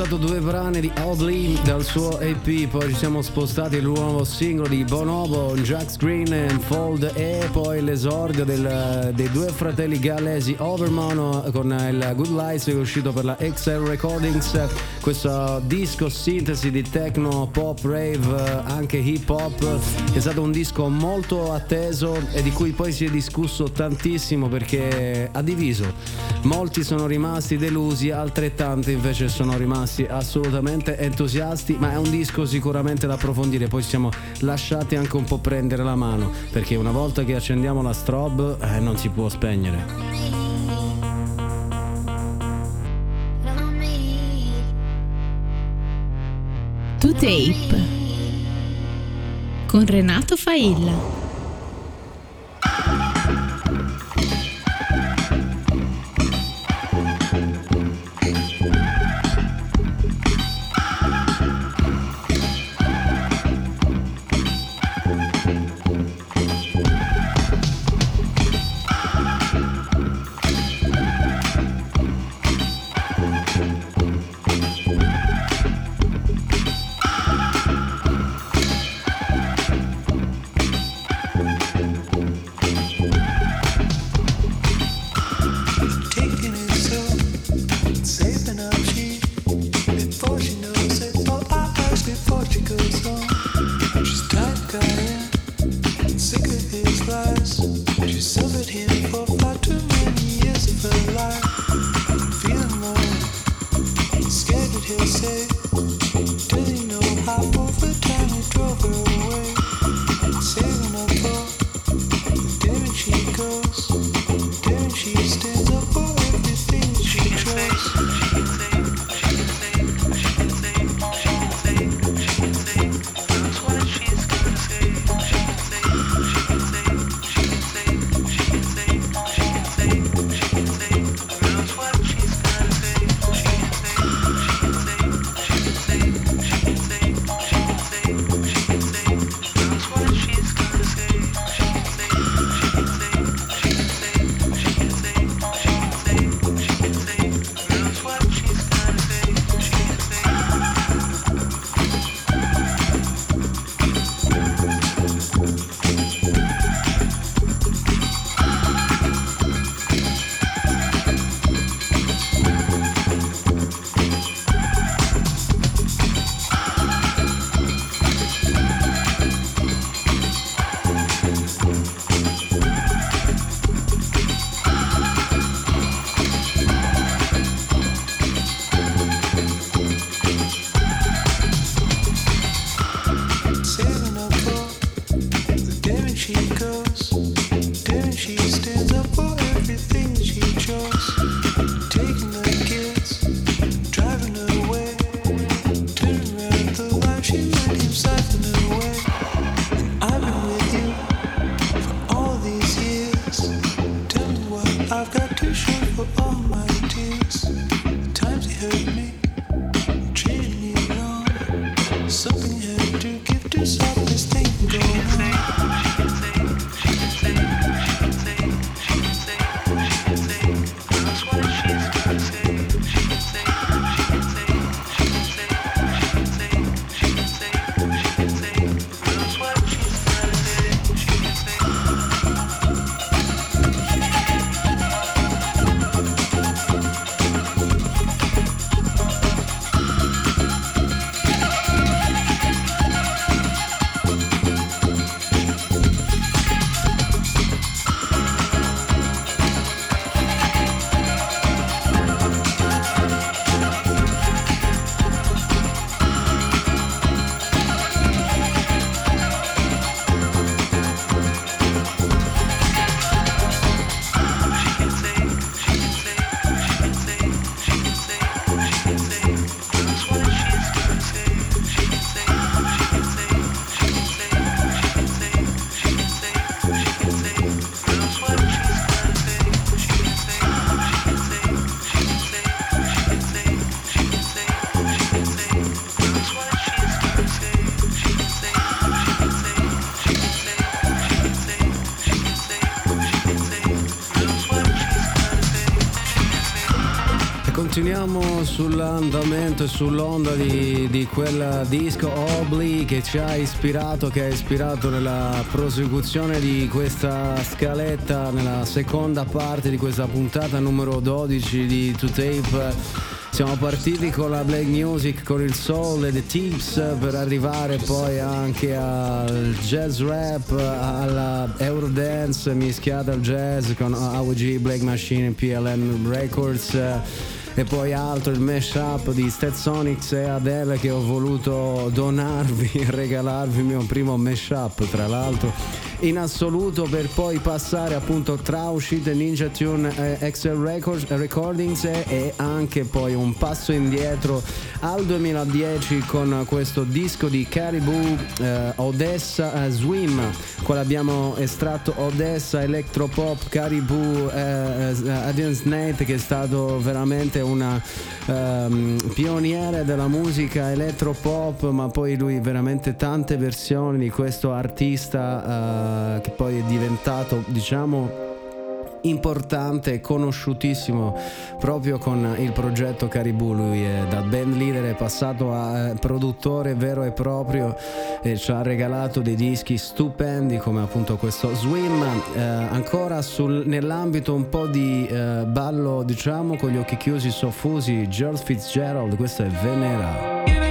Ascoltato 0.08 0.16
due 0.16 0.40
brani 0.40 0.80
di 0.80 0.90
Oddly 1.02 1.60
dal 1.62 1.84
suo 1.84 2.18
EP, 2.18 2.66
poi 2.68 2.88
ci 2.88 2.94
siamo 2.94 3.20
spostati 3.20 3.76
al 3.76 3.82
nuovo 3.82 4.24
singolo 4.24 4.68
di 4.68 4.82
Bonobo, 4.84 5.54
Jax 5.56 5.96
Green 5.98 6.32
and 6.32 6.60
Fold 6.60 7.12
e 7.14 7.46
poi 7.52 7.82
l'esordio 7.82 8.44
del- 8.44 9.12
dei 9.14 9.30
due 9.30 9.48
fratelli 9.48 9.98
gallesi 9.98 10.54
Overmono 10.58 11.44
con 11.52 11.70
il 11.70 12.12
Good 12.16 12.30
Lights 12.30 12.64
che 12.64 12.72
è 12.72 12.74
uscito 12.74 13.12
per 13.12 13.24
la 13.24 13.36
XL 13.36 13.86
Recordings, 13.86 14.58
questo 15.00 15.60
disco 15.64 16.08
sintesi 16.08 16.70
di 16.70 16.82
techno, 16.82 17.46
pop, 17.50 17.78
rave, 17.82 18.62
anche 18.64 18.96
hip 18.96 19.28
hop, 19.28 19.78
è 20.12 20.20
stato 20.20 20.40
un 20.40 20.52
disco 20.52 20.88
molto 20.88 21.52
atteso 21.52 22.18
e 22.32 22.42
di 22.42 22.50
cui 22.52 22.70
poi 22.70 22.92
si 22.92 23.04
è 23.04 23.10
discusso 23.10 23.70
tantissimo 23.70 24.48
perché 24.48 25.28
ha 25.30 25.42
diviso. 25.42 26.17
Molti 26.48 26.82
sono 26.82 27.06
rimasti 27.06 27.58
delusi, 27.58 28.10
altrettanti 28.10 28.92
invece 28.92 29.28
sono 29.28 29.58
rimasti 29.58 30.04
assolutamente 30.04 30.96
entusiasti, 30.96 31.76
ma 31.78 31.92
è 31.92 31.96
un 31.96 32.08
disco 32.08 32.46
sicuramente 32.46 33.06
da 33.06 33.14
approfondire, 33.14 33.68
poi 33.68 33.82
siamo 33.82 34.10
lasciati 34.40 34.96
anche 34.96 35.14
un 35.16 35.24
po' 35.24 35.36
prendere 35.36 35.82
la 35.82 35.94
mano, 35.94 36.32
perché 36.50 36.74
una 36.74 36.90
volta 36.90 37.22
che 37.22 37.34
accendiamo 37.34 37.82
la 37.82 37.92
strobe 37.92 38.56
eh, 38.62 38.80
non 38.80 38.96
si 38.96 39.10
può 39.10 39.28
spegnere. 39.28 39.84
To 46.98 47.12
Tape 47.12 47.82
con 49.66 49.84
Renato 49.84 50.34
Failla. 50.34 51.27
Sull'andamento 298.44 299.64
e 299.64 299.66
sull'onda 299.66 300.34
di, 300.34 300.88
di 300.90 301.06
quel 301.06 301.66
disco 301.68 302.10
Obli 302.10 302.84
che 302.84 303.02
ci 303.02 303.18
ha 303.18 303.34
ispirato, 303.34 304.08
che 304.08 304.24
ha 304.24 304.26
ispirato 304.28 304.90
nella 304.90 305.44
prosecuzione 305.50 306.38
di 306.38 306.68
questa 306.68 307.42
scaletta, 307.42 308.30
nella 308.30 308.64
seconda 308.64 309.24
parte 309.24 309.70
di 309.70 309.76
questa 309.76 310.06
puntata 310.06 310.58
numero 310.58 311.00
12 311.00 311.66
di 311.66 311.92
To 311.92 312.06
Tape. 312.06 312.74
Siamo 313.30 313.56
partiti 313.56 314.10
con 314.10 314.30
la 314.30 314.42
black 314.42 314.66
music, 314.66 315.22
con 315.22 315.40
il 315.40 315.54
soul 315.54 316.04
e 316.06 316.12
the 316.12 316.26
tips 316.26 316.82
per 316.98 317.14
arrivare 317.14 317.76
poi 317.76 318.18
anche 318.18 318.74
al 318.74 319.56
jazz 319.62 320.00
rap, 320.00 320.50
alla 320.50 321.54
Eurodance 321.58 322.52
mischiata 322.54 323.12
al 323.12 323.20
jazz 323.20 323.72
con 323.76 323.94
AWG, 323.94 324.58
Black 324.58 324.82
Machine, 324.82 325.30
PLM 325.32 326.08
Records 326.08 326.76
e 327.58 327.64
poi 327.64 327.92
altro 327.92 328.30
il 328.30 328.38
mashup 328.38 329.10
di 329.10 329.28
Stetsonics 329.28 330.12
e 330.12 330.28
Adele 330.28 330.78
che 330.78 330.90
ho 330.90 331.04
voluto 331.04 331.90
donarvi 331.92 332.84
regalarvi 332.86 333.58
il 333.58 333.64
mio 333.64 333.84
primo 333.84 334.16
mashup 334.16 334.88
tra 334.88 335.08
l'altro 335.08 335.52
in 336.00 336.18
assoluto 336.18 336.86
per 336.88 337.08
poi 337.08 337.38
passare 337.38 337.94
appunto 337.94 338.36
tra 338.36 338.68
uscite 338.68 339.14
Ninja 339.14 339.48
Tune 339.48 339.92
eh, 339.96 340.26
Excel 340.26 340.56
Records, 340.56 341.10
eh, 341.10 341.16
Recordings 341.16 341.84
e, 341.84 342.32
anche 342.36 342.84
poi 342.84 343.14
un 343.14 343.34
passo 343.34 343.72
indietro 343.72 344.42
al 344.80 345.04
2010 345.04 345.98
con 346.00 346.44
questo 346.46 346.84
disco 346.84 347.26
di 347.28 347.46
Caribou 347.48 348.16
eh, 348.40 348.72
Odessa 348.76 349.64
eh, 349.64 349.70
Swim 349.70 350.20
quale 350.62 350.80
abbiamo 350.80 351.34
estratto 351.36 351.92
Odessa 351.96 352.62
Electropop 352.62 353.48
Caribou 353.48 354.30
eh, 354.32 354.94
eh, 355.04 355.10
Adrian 355.10 355.52
Snate 355.52 356.04
che 356.04 356.14
è 356.14 356.18
stato 356.18 356.78
veramente 356.80 357.40
una 357.40 357.82
ehm, 358.26 358.96
pioniere 359.14 359.84
della 359.84 360.06
musica 360.06 360.70
electropop 360.70 361.68
ma 361.70 361.88
poi 361.88 362.16
lui 362.16 362.38
veramente 362.38 362.94
tante 362.94 363.36
versioni 363.36 363.98
di 363.98 364.10
questo 364.10 364.52
artista 364.52 365.86
eh, 365.88 366.20
che 366.20 366.30
poi 366.30 366.58
è 366.58 366.62
diventato 366.62 367.42
diciamo 367.46 368.28
importante 369.02 369.94
e 369.94 370.00
conosciutissimo 370.00 371.16
proprio 371.58 371.98
con 371.98 372.36
il 372.38 372.52
progetto 372.52 373.08
Caribou. 373.08 373.52
Lui 373.52 373.84
è 373.84 374.04
da 374.08 374.20
band 374.20 374.56
leader 374.56 374.84
è 374.84 374.94
passato 374.94 375.52
a 375.52 375.88
eh, 375.88 375.94
produttore 375.94 376.74
vero 376.74 377.04
e 377.04 377.12
proprio 377.12 377.76
e 378.22 378.36
ci 378.36 378.50
ha 378.50 378.62
regalato 378.62 379.20
dei 379.20 379.34
dischi 379.34 379.76
stupendi 379.76 380.58
come 380.58 380.82
appunto 380.82 381.16
questo 381.16 381.54
Swim. 381.54 382.02
Eh, 382.34 382.40
ancora 382.40 383.22
sul- 383.22 383.64
nell'ambito 383.66 384.34
un 384.34 384.48
po' 384.48 384.66
di 384.66 385.06
eh, 385.06 385.44
ballo 385.46 386.02
diciamo 386.02 386.56
con 386.56 386.70
gli 386.70 386.76
occhi 386.76 386.96
chiusi 386.96 387.30
soffusi 387.30 388.08
George 388.08 388.42
Fitzgerald 388.44 389.16
questo 389.16 389.42
è 389.42 389.46
Venera 389.46 390.67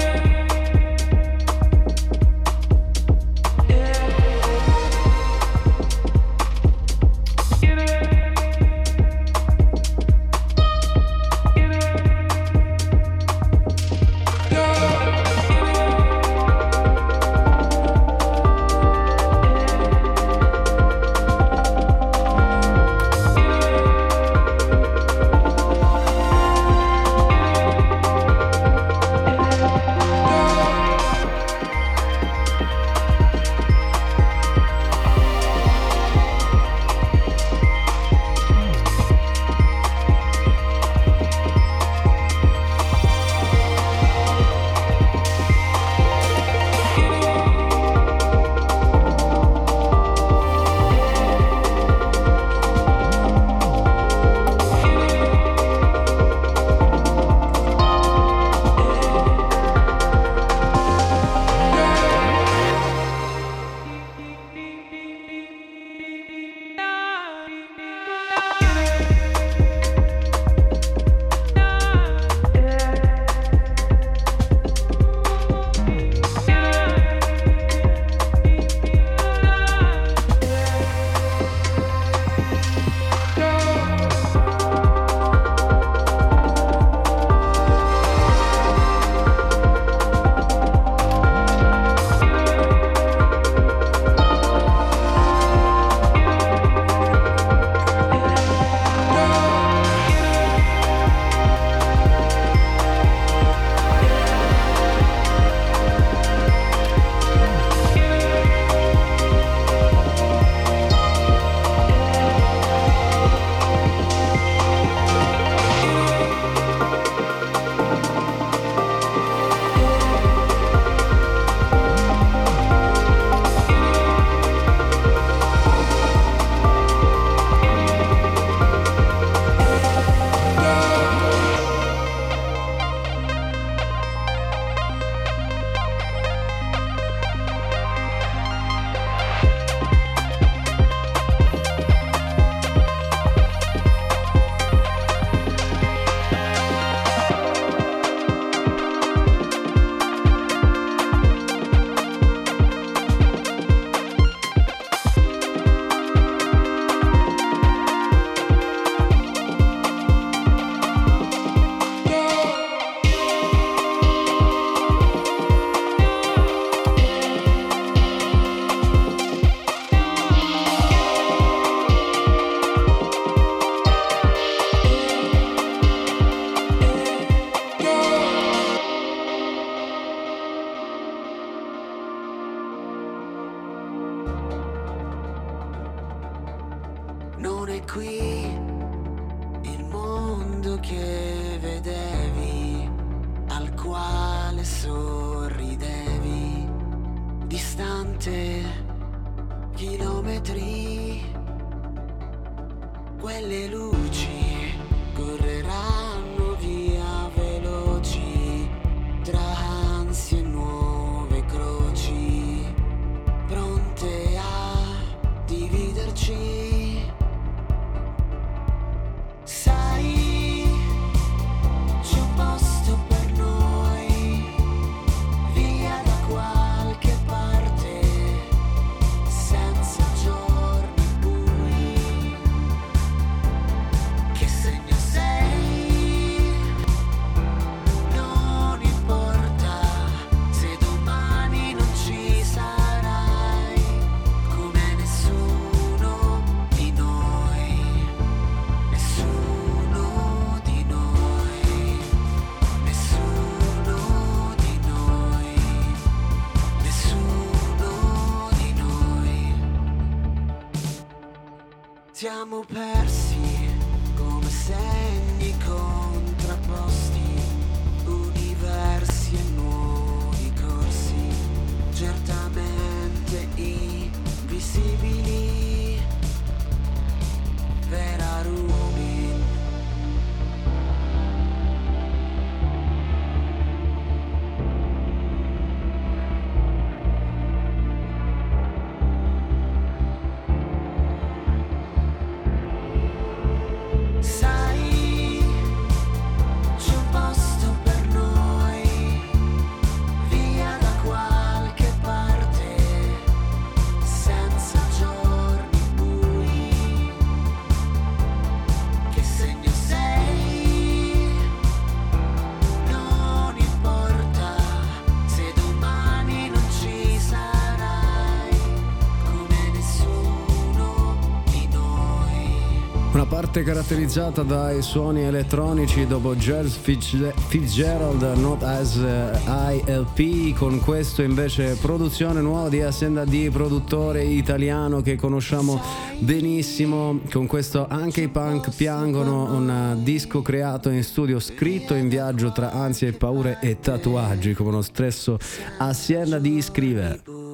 parte 323.58 323.64
caratterizzata 323.64 324.44
dai 324.44 324.82
suoni 324.82 325.24
elettronici 325.24 326.06
dopo 326.06 326.36
Giles 326.36 326.76
Fitz- 326.76 327.34
Fitzgerald 327.48 328.22
Not 328.36 328.62
As 328.62 328.98
eh, 328.98 329.84
ILP 329.86 330.56
con 330.56 330.80
questo 330.80 331.24
invece 331.24 331.76
produzione 331.80 332.42
nuova 332.42 332.70
di 332.70 332.82
azienda 332.82 333.26
di 333.26 333.50
produttore 333.50 334.24
italiano 334.24 335.02
che 335.02 335.16
conosciamo 335.16 335.82
benissimo. 336.20 337.20
Con 337.32 337.48
questo 337.48 337.88
anche 337.88 338.22
i 338.22 338.28
punk 338.28 338.76
piangono 338.76 339.56
un 339.56 339.70
eh, 339.70 340.04
disco 340.04 340.42
creato 340.42 340.90
in 340.90 341.04
studio 341.04 341.40
scritto 341.40 341.96
in 341.96 342.10
viaggio 342.10 342.52
tra 342.52 342.72
ansie 342.72 343.10
e 343.10 343.14
paure 343.14 343.60
e 343.62 343.80
tatuaggi 343.80 344.54
come 344.54 344.72
lo 344.72 344.82
stesso 344.82 345.38
azienda 345.78 346.38
di 346.38 346.62
scrive 346.62 347.47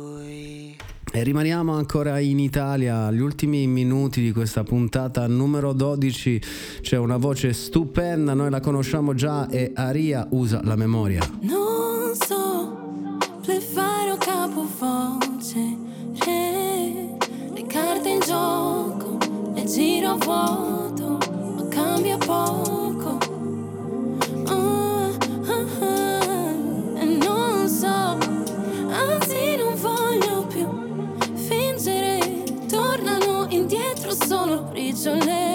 e 1.13 1.23
rimaniamo 1.23 1.73
ancora 1.73 2.19
in 2.19 2.39
Italia, 2.39 3.05
agli 3.05 3.19
ultimi 3.19 3.67
minuti 3.67 4.21
di 4.21 4.31
questa 4.31 4.63
puntata 4.63 5.27
numero 5.27 5.71
12 5.71 6.41
c'è 6.81 6.97
una 6.97 7.17
voce 7.17 7.53
stupenda, 7.53 8.33
noi 8.33 8.49
la 8.49 8.59
conosciamo 8.59 9.13
già 9.13 9.47
e 9.47 9.71
Aria 9.75 10.27
usa 10.31 10.61
la 10.63 10.75
memoria. 10.75 11.21
Non 11.41 12.15
so 12.15 12.73
fare 13.73 14.11
o 14.11 14.17
capovoce 14.17 15.77
re, 16.25 17.17
Le 17.53 17.65
carte 17.67 18.09
in 18.09 18.19
gioco 18.19 19.17
Le 19.53 19.65
giro 19.65 20.11
a 20.11 20.15
vuoto 20.15 21.17
Ma 21.55 21.67
cambia 21.69 22.17
poco 22.17 22.92
solo 35.03 35.17
briciole 35.17 35.52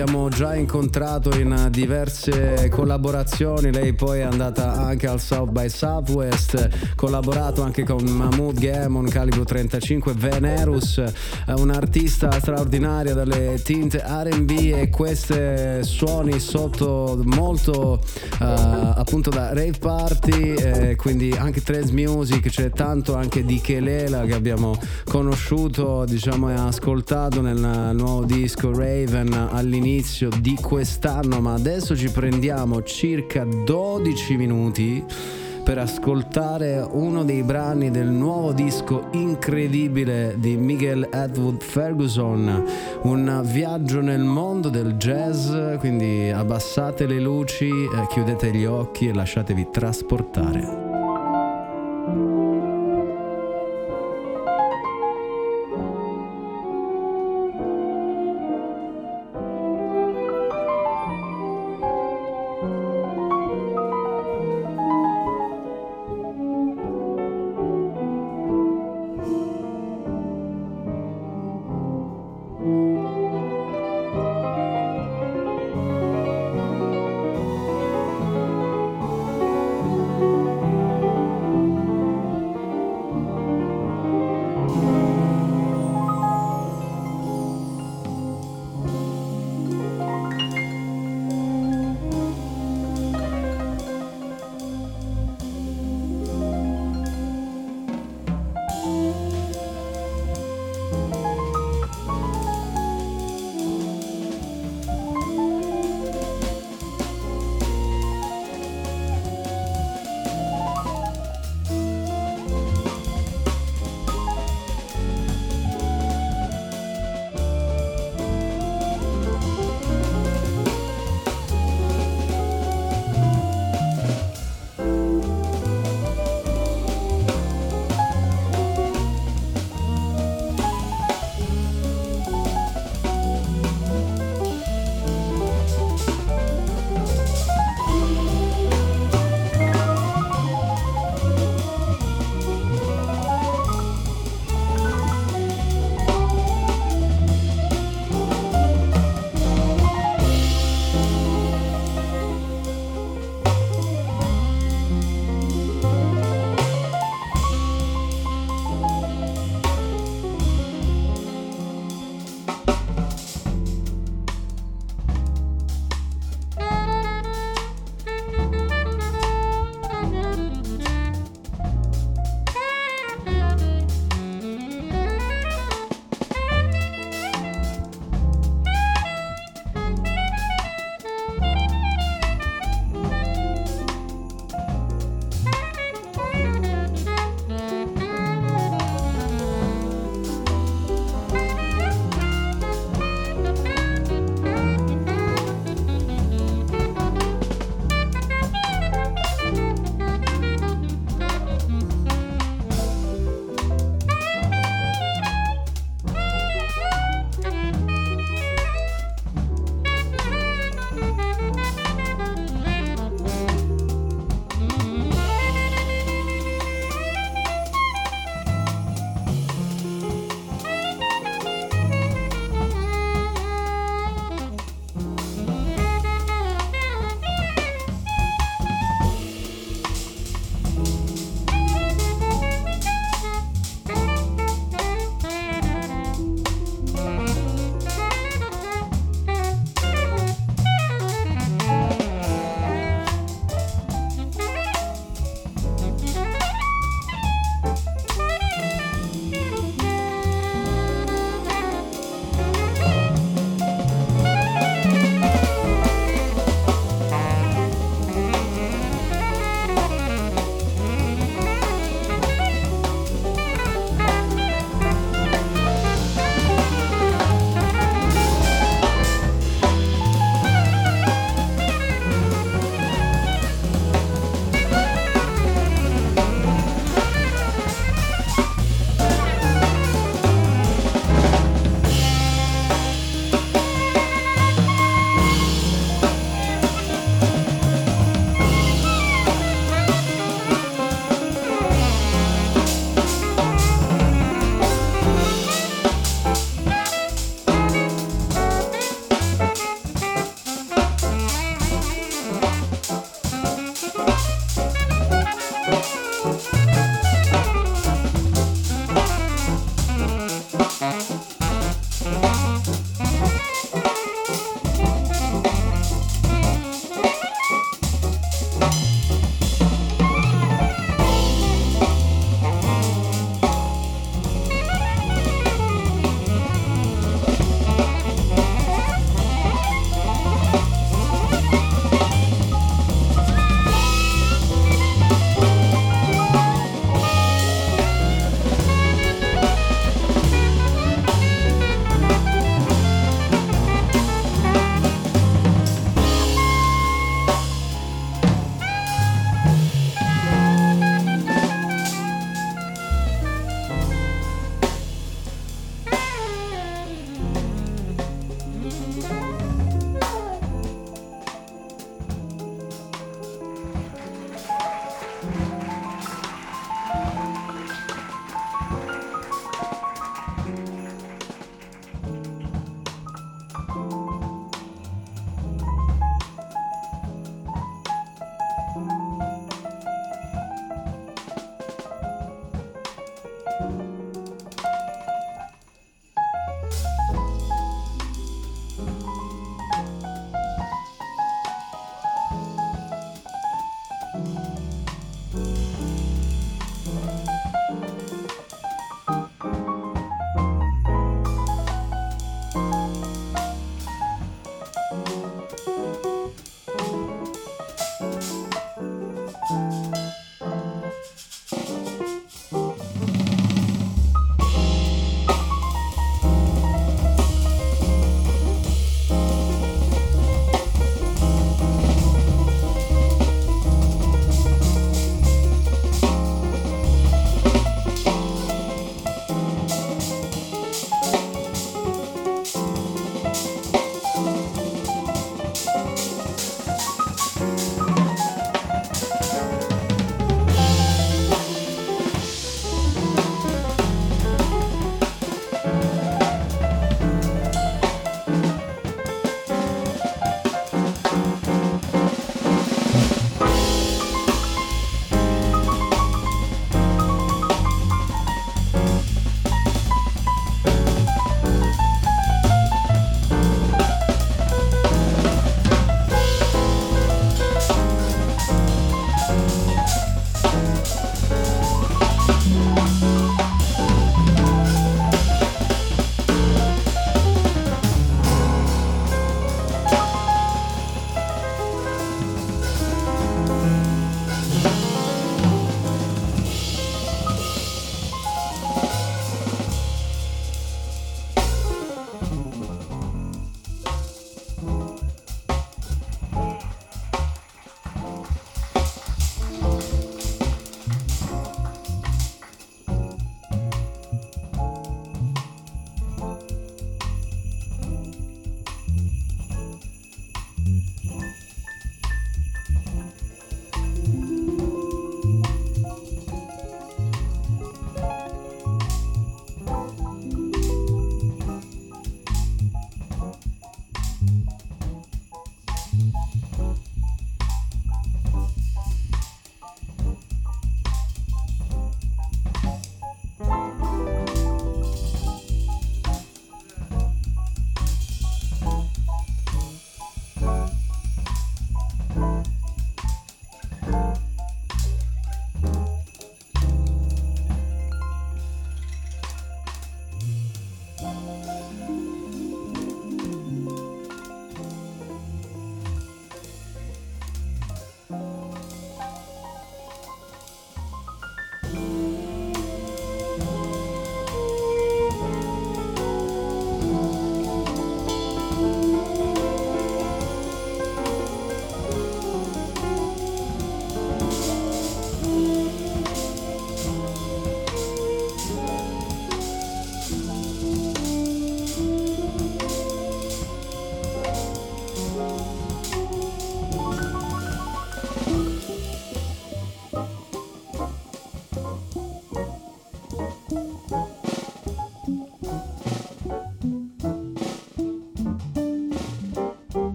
abbiamo 0.00 0.28
già 0.28 0.56
incontrato 0.56 1.38
in 1.38 1.68
diverse 1.70 2.68
collaborazioni. 2.68 3.70
Lei 3.70 3.92
poi 3.92 4.18
è 4.18 4.22
andata 4.22 4.72
anche 4.72 5.06
al 5.06 5.20
South 5.20 5.50
by 5.50 5.68
Southwest, 5.68 6.96
collaborato 6.96 7.62
anche 7.62 7.84
con 7.84 8.02
Mahmood 8.02 8.58
Gammon, 8.58 9.08
Calibro 9.08 9.44
35, 9.44 10.14
Venerus, 10.14 10.98
è 10.98 11.52
un'artista 11.52 12.28
straordinaria 12.40 13.14
dalle 13.14 13.60
tinte 13.62 14.02
RB 14.04 14.50
e 14.50 14.90
questi 14.90 15.38
suoni 15.82 16.40
sotto 16.40 17.20
molto 17.26 18.00
eh, 18.40 18.44
appunto 18.44 19.30
da 19.30 19.50
rave 19.50 19.78
party, 19.78 20.54
eh, 20.54 20.96
quindi 20.96 21.30
anche 21.38 21.62
trance 21.62 21.92
music, 21.92 22.48
c'è 22.48 22.70
tanto 22.70 23.14
anche 23.14 23.44
di 23.44 23.60
Kelela 23.60 24.24
che 24.24 24.34
abbiamo 24.34 24.76
conosciuto, 25.04 26.04
diciamo 26.04 26.50
e 26.50 26.54
ascoltato 26.54 27.40
nel 27.40 27.92
nuovo 27.94 28.24
disco 28.24 28.76
Raven 28.76 29.32
a 29.52 29.60
all'inizio 29.84 30.30
di 30.40 30.54
quest'anno, 30.54 31.40
ma 31.40 31.52
adesso 31.52 31.94
ci 31.94 32.10
prendiamo 32.10 32.82
circa 32.82 33.44
12 33.44 34.36
minuti 34.36 35.04
per 35.62 35.76
ascoltare 35.76 36.86
uno 36.90 37.22
dei 37.22 37.42
brani 37.42 37.90
del 37.90 38.08
nuovo 38.08 38.52
disco 38.52 39.08
incredibile 39.12 40.36
di 40.38 40.56
Miguel 40.56 41.08
Edward 41.12 41.62
Ferguson, 41.62 42.64
un 43.02 43.42
viaggio 43.44 44.00
nel 44.00 44.24
mondo 44.24 44.70
del 44.70 44.94
jazz, 44.94 45.52
quindi 45.78 46.30
abbassate 46.30 47.06
le 47.06 47.20
luci, 47.20 47.68
eh, 47.68 48.06
chiudete 48.08 48.54
gli 48.54 48.64
occhi 48.64 49.08
e 49.08 49.12
lasciatevi 49.12 49.68
trasportare. 49.70 50.83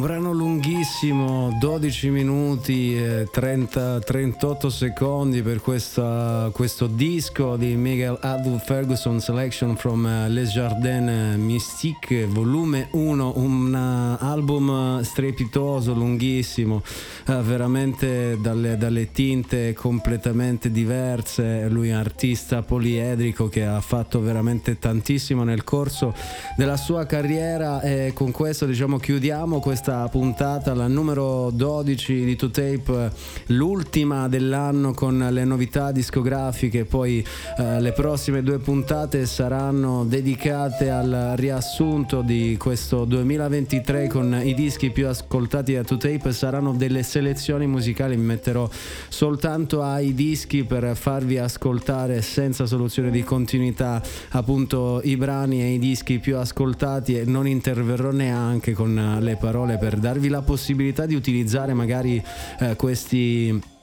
Un 0.00 0.06
brano 0.06 0.32
lunghissimo, 0.32 1.54
12 1.60 2.08
minuti 2.08 2.96
e 2.96 3.28
30, 3.30 3.98
38 3.98 4.70
secondi 4.70 5.42
per 5.42 5.60
questa- 5.60 6.48
questo 6.54 6.86
disco 6.86 7.56
di 7.56 7.76
Miguel 7.76 8.16
Adul 8.22 8.60
Ferguson 8.60 9.20
Selection 9.20 9.76
from 9.76 10.06
eh, 10.06 10.30
Les 10.30 10.52
Jardins 10.52 11.36
Mystique, 11.36 12.24
volume 12.24 12.88
1, 12.92 13.32
un 13.36 13.74
eh, 13.74 13.99
album 14.18 15.02
strepitoso, 15.02 15.94
lunghissimo, 15.94 16.82
eh, 17.26 17.34
veramente 17.42 18.38
dalle, 18.40 18.76
dalle 18.76 19.12
tinte 19.12 19.72
completamente 19.74 20.70
diverse. 20.70 21.68
Lui 21.68 21.88
è 21.88 21.92
un 21.92 21.98
artista 21.98 22.62
poliedrico 22.62 23.48
che 23.48 23.64
ha 23.64 23.80
fatto 23.80 24.20
veramente 24.20 24.78
tantissimo 24.78 25.44
nel 25.44 25.64
corso 25.64 26.14
della 26.56 26.76
sua 26.76 27.06
carriera 27.06 27.80
e 27.80 28.12
con 28.14 28.30
questo 28.30 28.66
diciamo 28.66 28.98
chiudiamo 28.98 29.60
questa 29.60 30.06
puntata, 30.08 30.74
la 30.74 30.86
numero 30.86 31.50
12 31.50 32.24
di 32.24 32.36
2Tape, 32.36 33.10
l'ultima 33.46 34.28
dell'anno 34.28 34.92
con 34.92 35.18
le 35.30 35.44
novità 35.44 35.92
discografiche, 35.92 36.84
poi 36.84 37.24
eh, 37.58 37.80
le 37.80 37.92
prossime 37.92 38.42
due 38.42 38.58
puntate 38.58 39.26
saranno 39.26 40.04
dedicate 40.04 40.90
al 40.90 41.34
riassunto 41.36 42.22
di 42.22 42.56
questo 42.58 43.04
2023 43.04 43.99
con 44.08 44.40
i 44.42 44.54
dischi 44.54 44.90
più 44.90 45.08
ascoltati 45.08 45.74
da 45.74 45.80
2Tape, 45.80 46.30
saranno 46.30 46.72
delle 46.72 47.02
selezioni 47.02 47.66
musicali, 47.66 48.16
mi 48.16 48.24
metterò 48.24 48.68
soltanto 49.08 49.82
ai 49.82 50.14
dischi 50.14 50.64
per 50.64 50.96
farvi 50.96 51.38
ascoltare 51.38 52.22
senza 52.22 52.66
soluzione 52.66 53.10
di 53.10 53.22
continuità 53.22 54.02
appunto 54.30 55.00
i 55.04 55.16
brani 55.16 55.62
e 55.62 55.74
i 55.74 55.78
dischi 55.78 56.18
più 56.18 56.36
ascoltati. 56.36 57.18
E 57.18 57.24
non 57.24 57.46
interverrò 57.46 58.10
neanche 58.10 58.72
con 58.72 59.18
le 59.20 59.36
parole 59.36 59.78
per 59.78 59.96
darvi 59.96 60.28
la 60.28 60.42
possibilità 60.42 61.06
di 61.06 61.14
utilizzare 61.14 61.74
magari 61.74 62.22
eh, 62.60 62.76
questi 62.76 63.78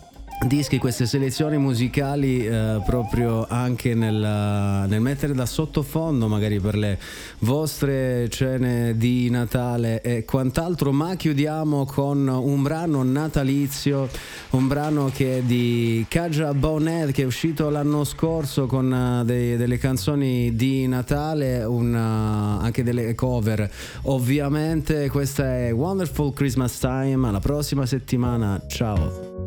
dischi, 0.46 0.78
queste 0.78 1.08
selezioni 1.08 1.58
musicali 1.58 2.46
eh, 2.46 2.82
proprio 2.86 3.48
anche 3.50 3.96
nel, 3.96 4.86
nel 4.88 5.02
mettere 5.02 5.34
da 5.34 5.46
sottofondo 5.46 6.28
magari 6.28 6.60
per 6.60 6.76
le 6.76 7.00
vostre 7.40 8.30
cene 8.30 8.96
di 8.98 9.30
Natale 9.30 10.02
e 10.02 10.26
quant'altro, 10.26 10.92
ma 10.92 11.16
chiudiamo 11.16 11.86
con 11.86 12.28
un 12.28 12.62
brano 12.62 13.02
natalizio, 13.04 14.10
un 14.52 14.68
brano 14.68 15.10
che 15.14 15.40
è 15.40 15.42
di 15.42 16.06
Kaja 16.08 16.54
Bonnet 16.54 17.12
che 17.12 17.24
è 17.24 17.26
uscito 17.26 17.70
l'anno 17.70 18.04
scorso 18.04 18.68
con 18.68 18.94
eh, 18.94 19.26
dei- 19.26 19.58
delle 19.58 19.78
canzoni 19.78 20.56
di 20.56 20.88
Natale, 20.88 21.64
un, 21.64 21.94
eh, 21.96 22.64
anche 22.64 22.84
delle 22.84 23.16
cover. 23.16 23.70
Ovviamente 24.04 25.10
questa 25.10 25.58
è 25.58 25.74
Wonderful 25.74 26.34
Christmas 26.34 26.78
Time, 26.78 27.28
alla 27.28 27.40
prossima 27.40 27.86
settimana, 27.86 28.62
ciao. 28.68 29.47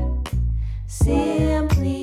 Simply 1.03 2.00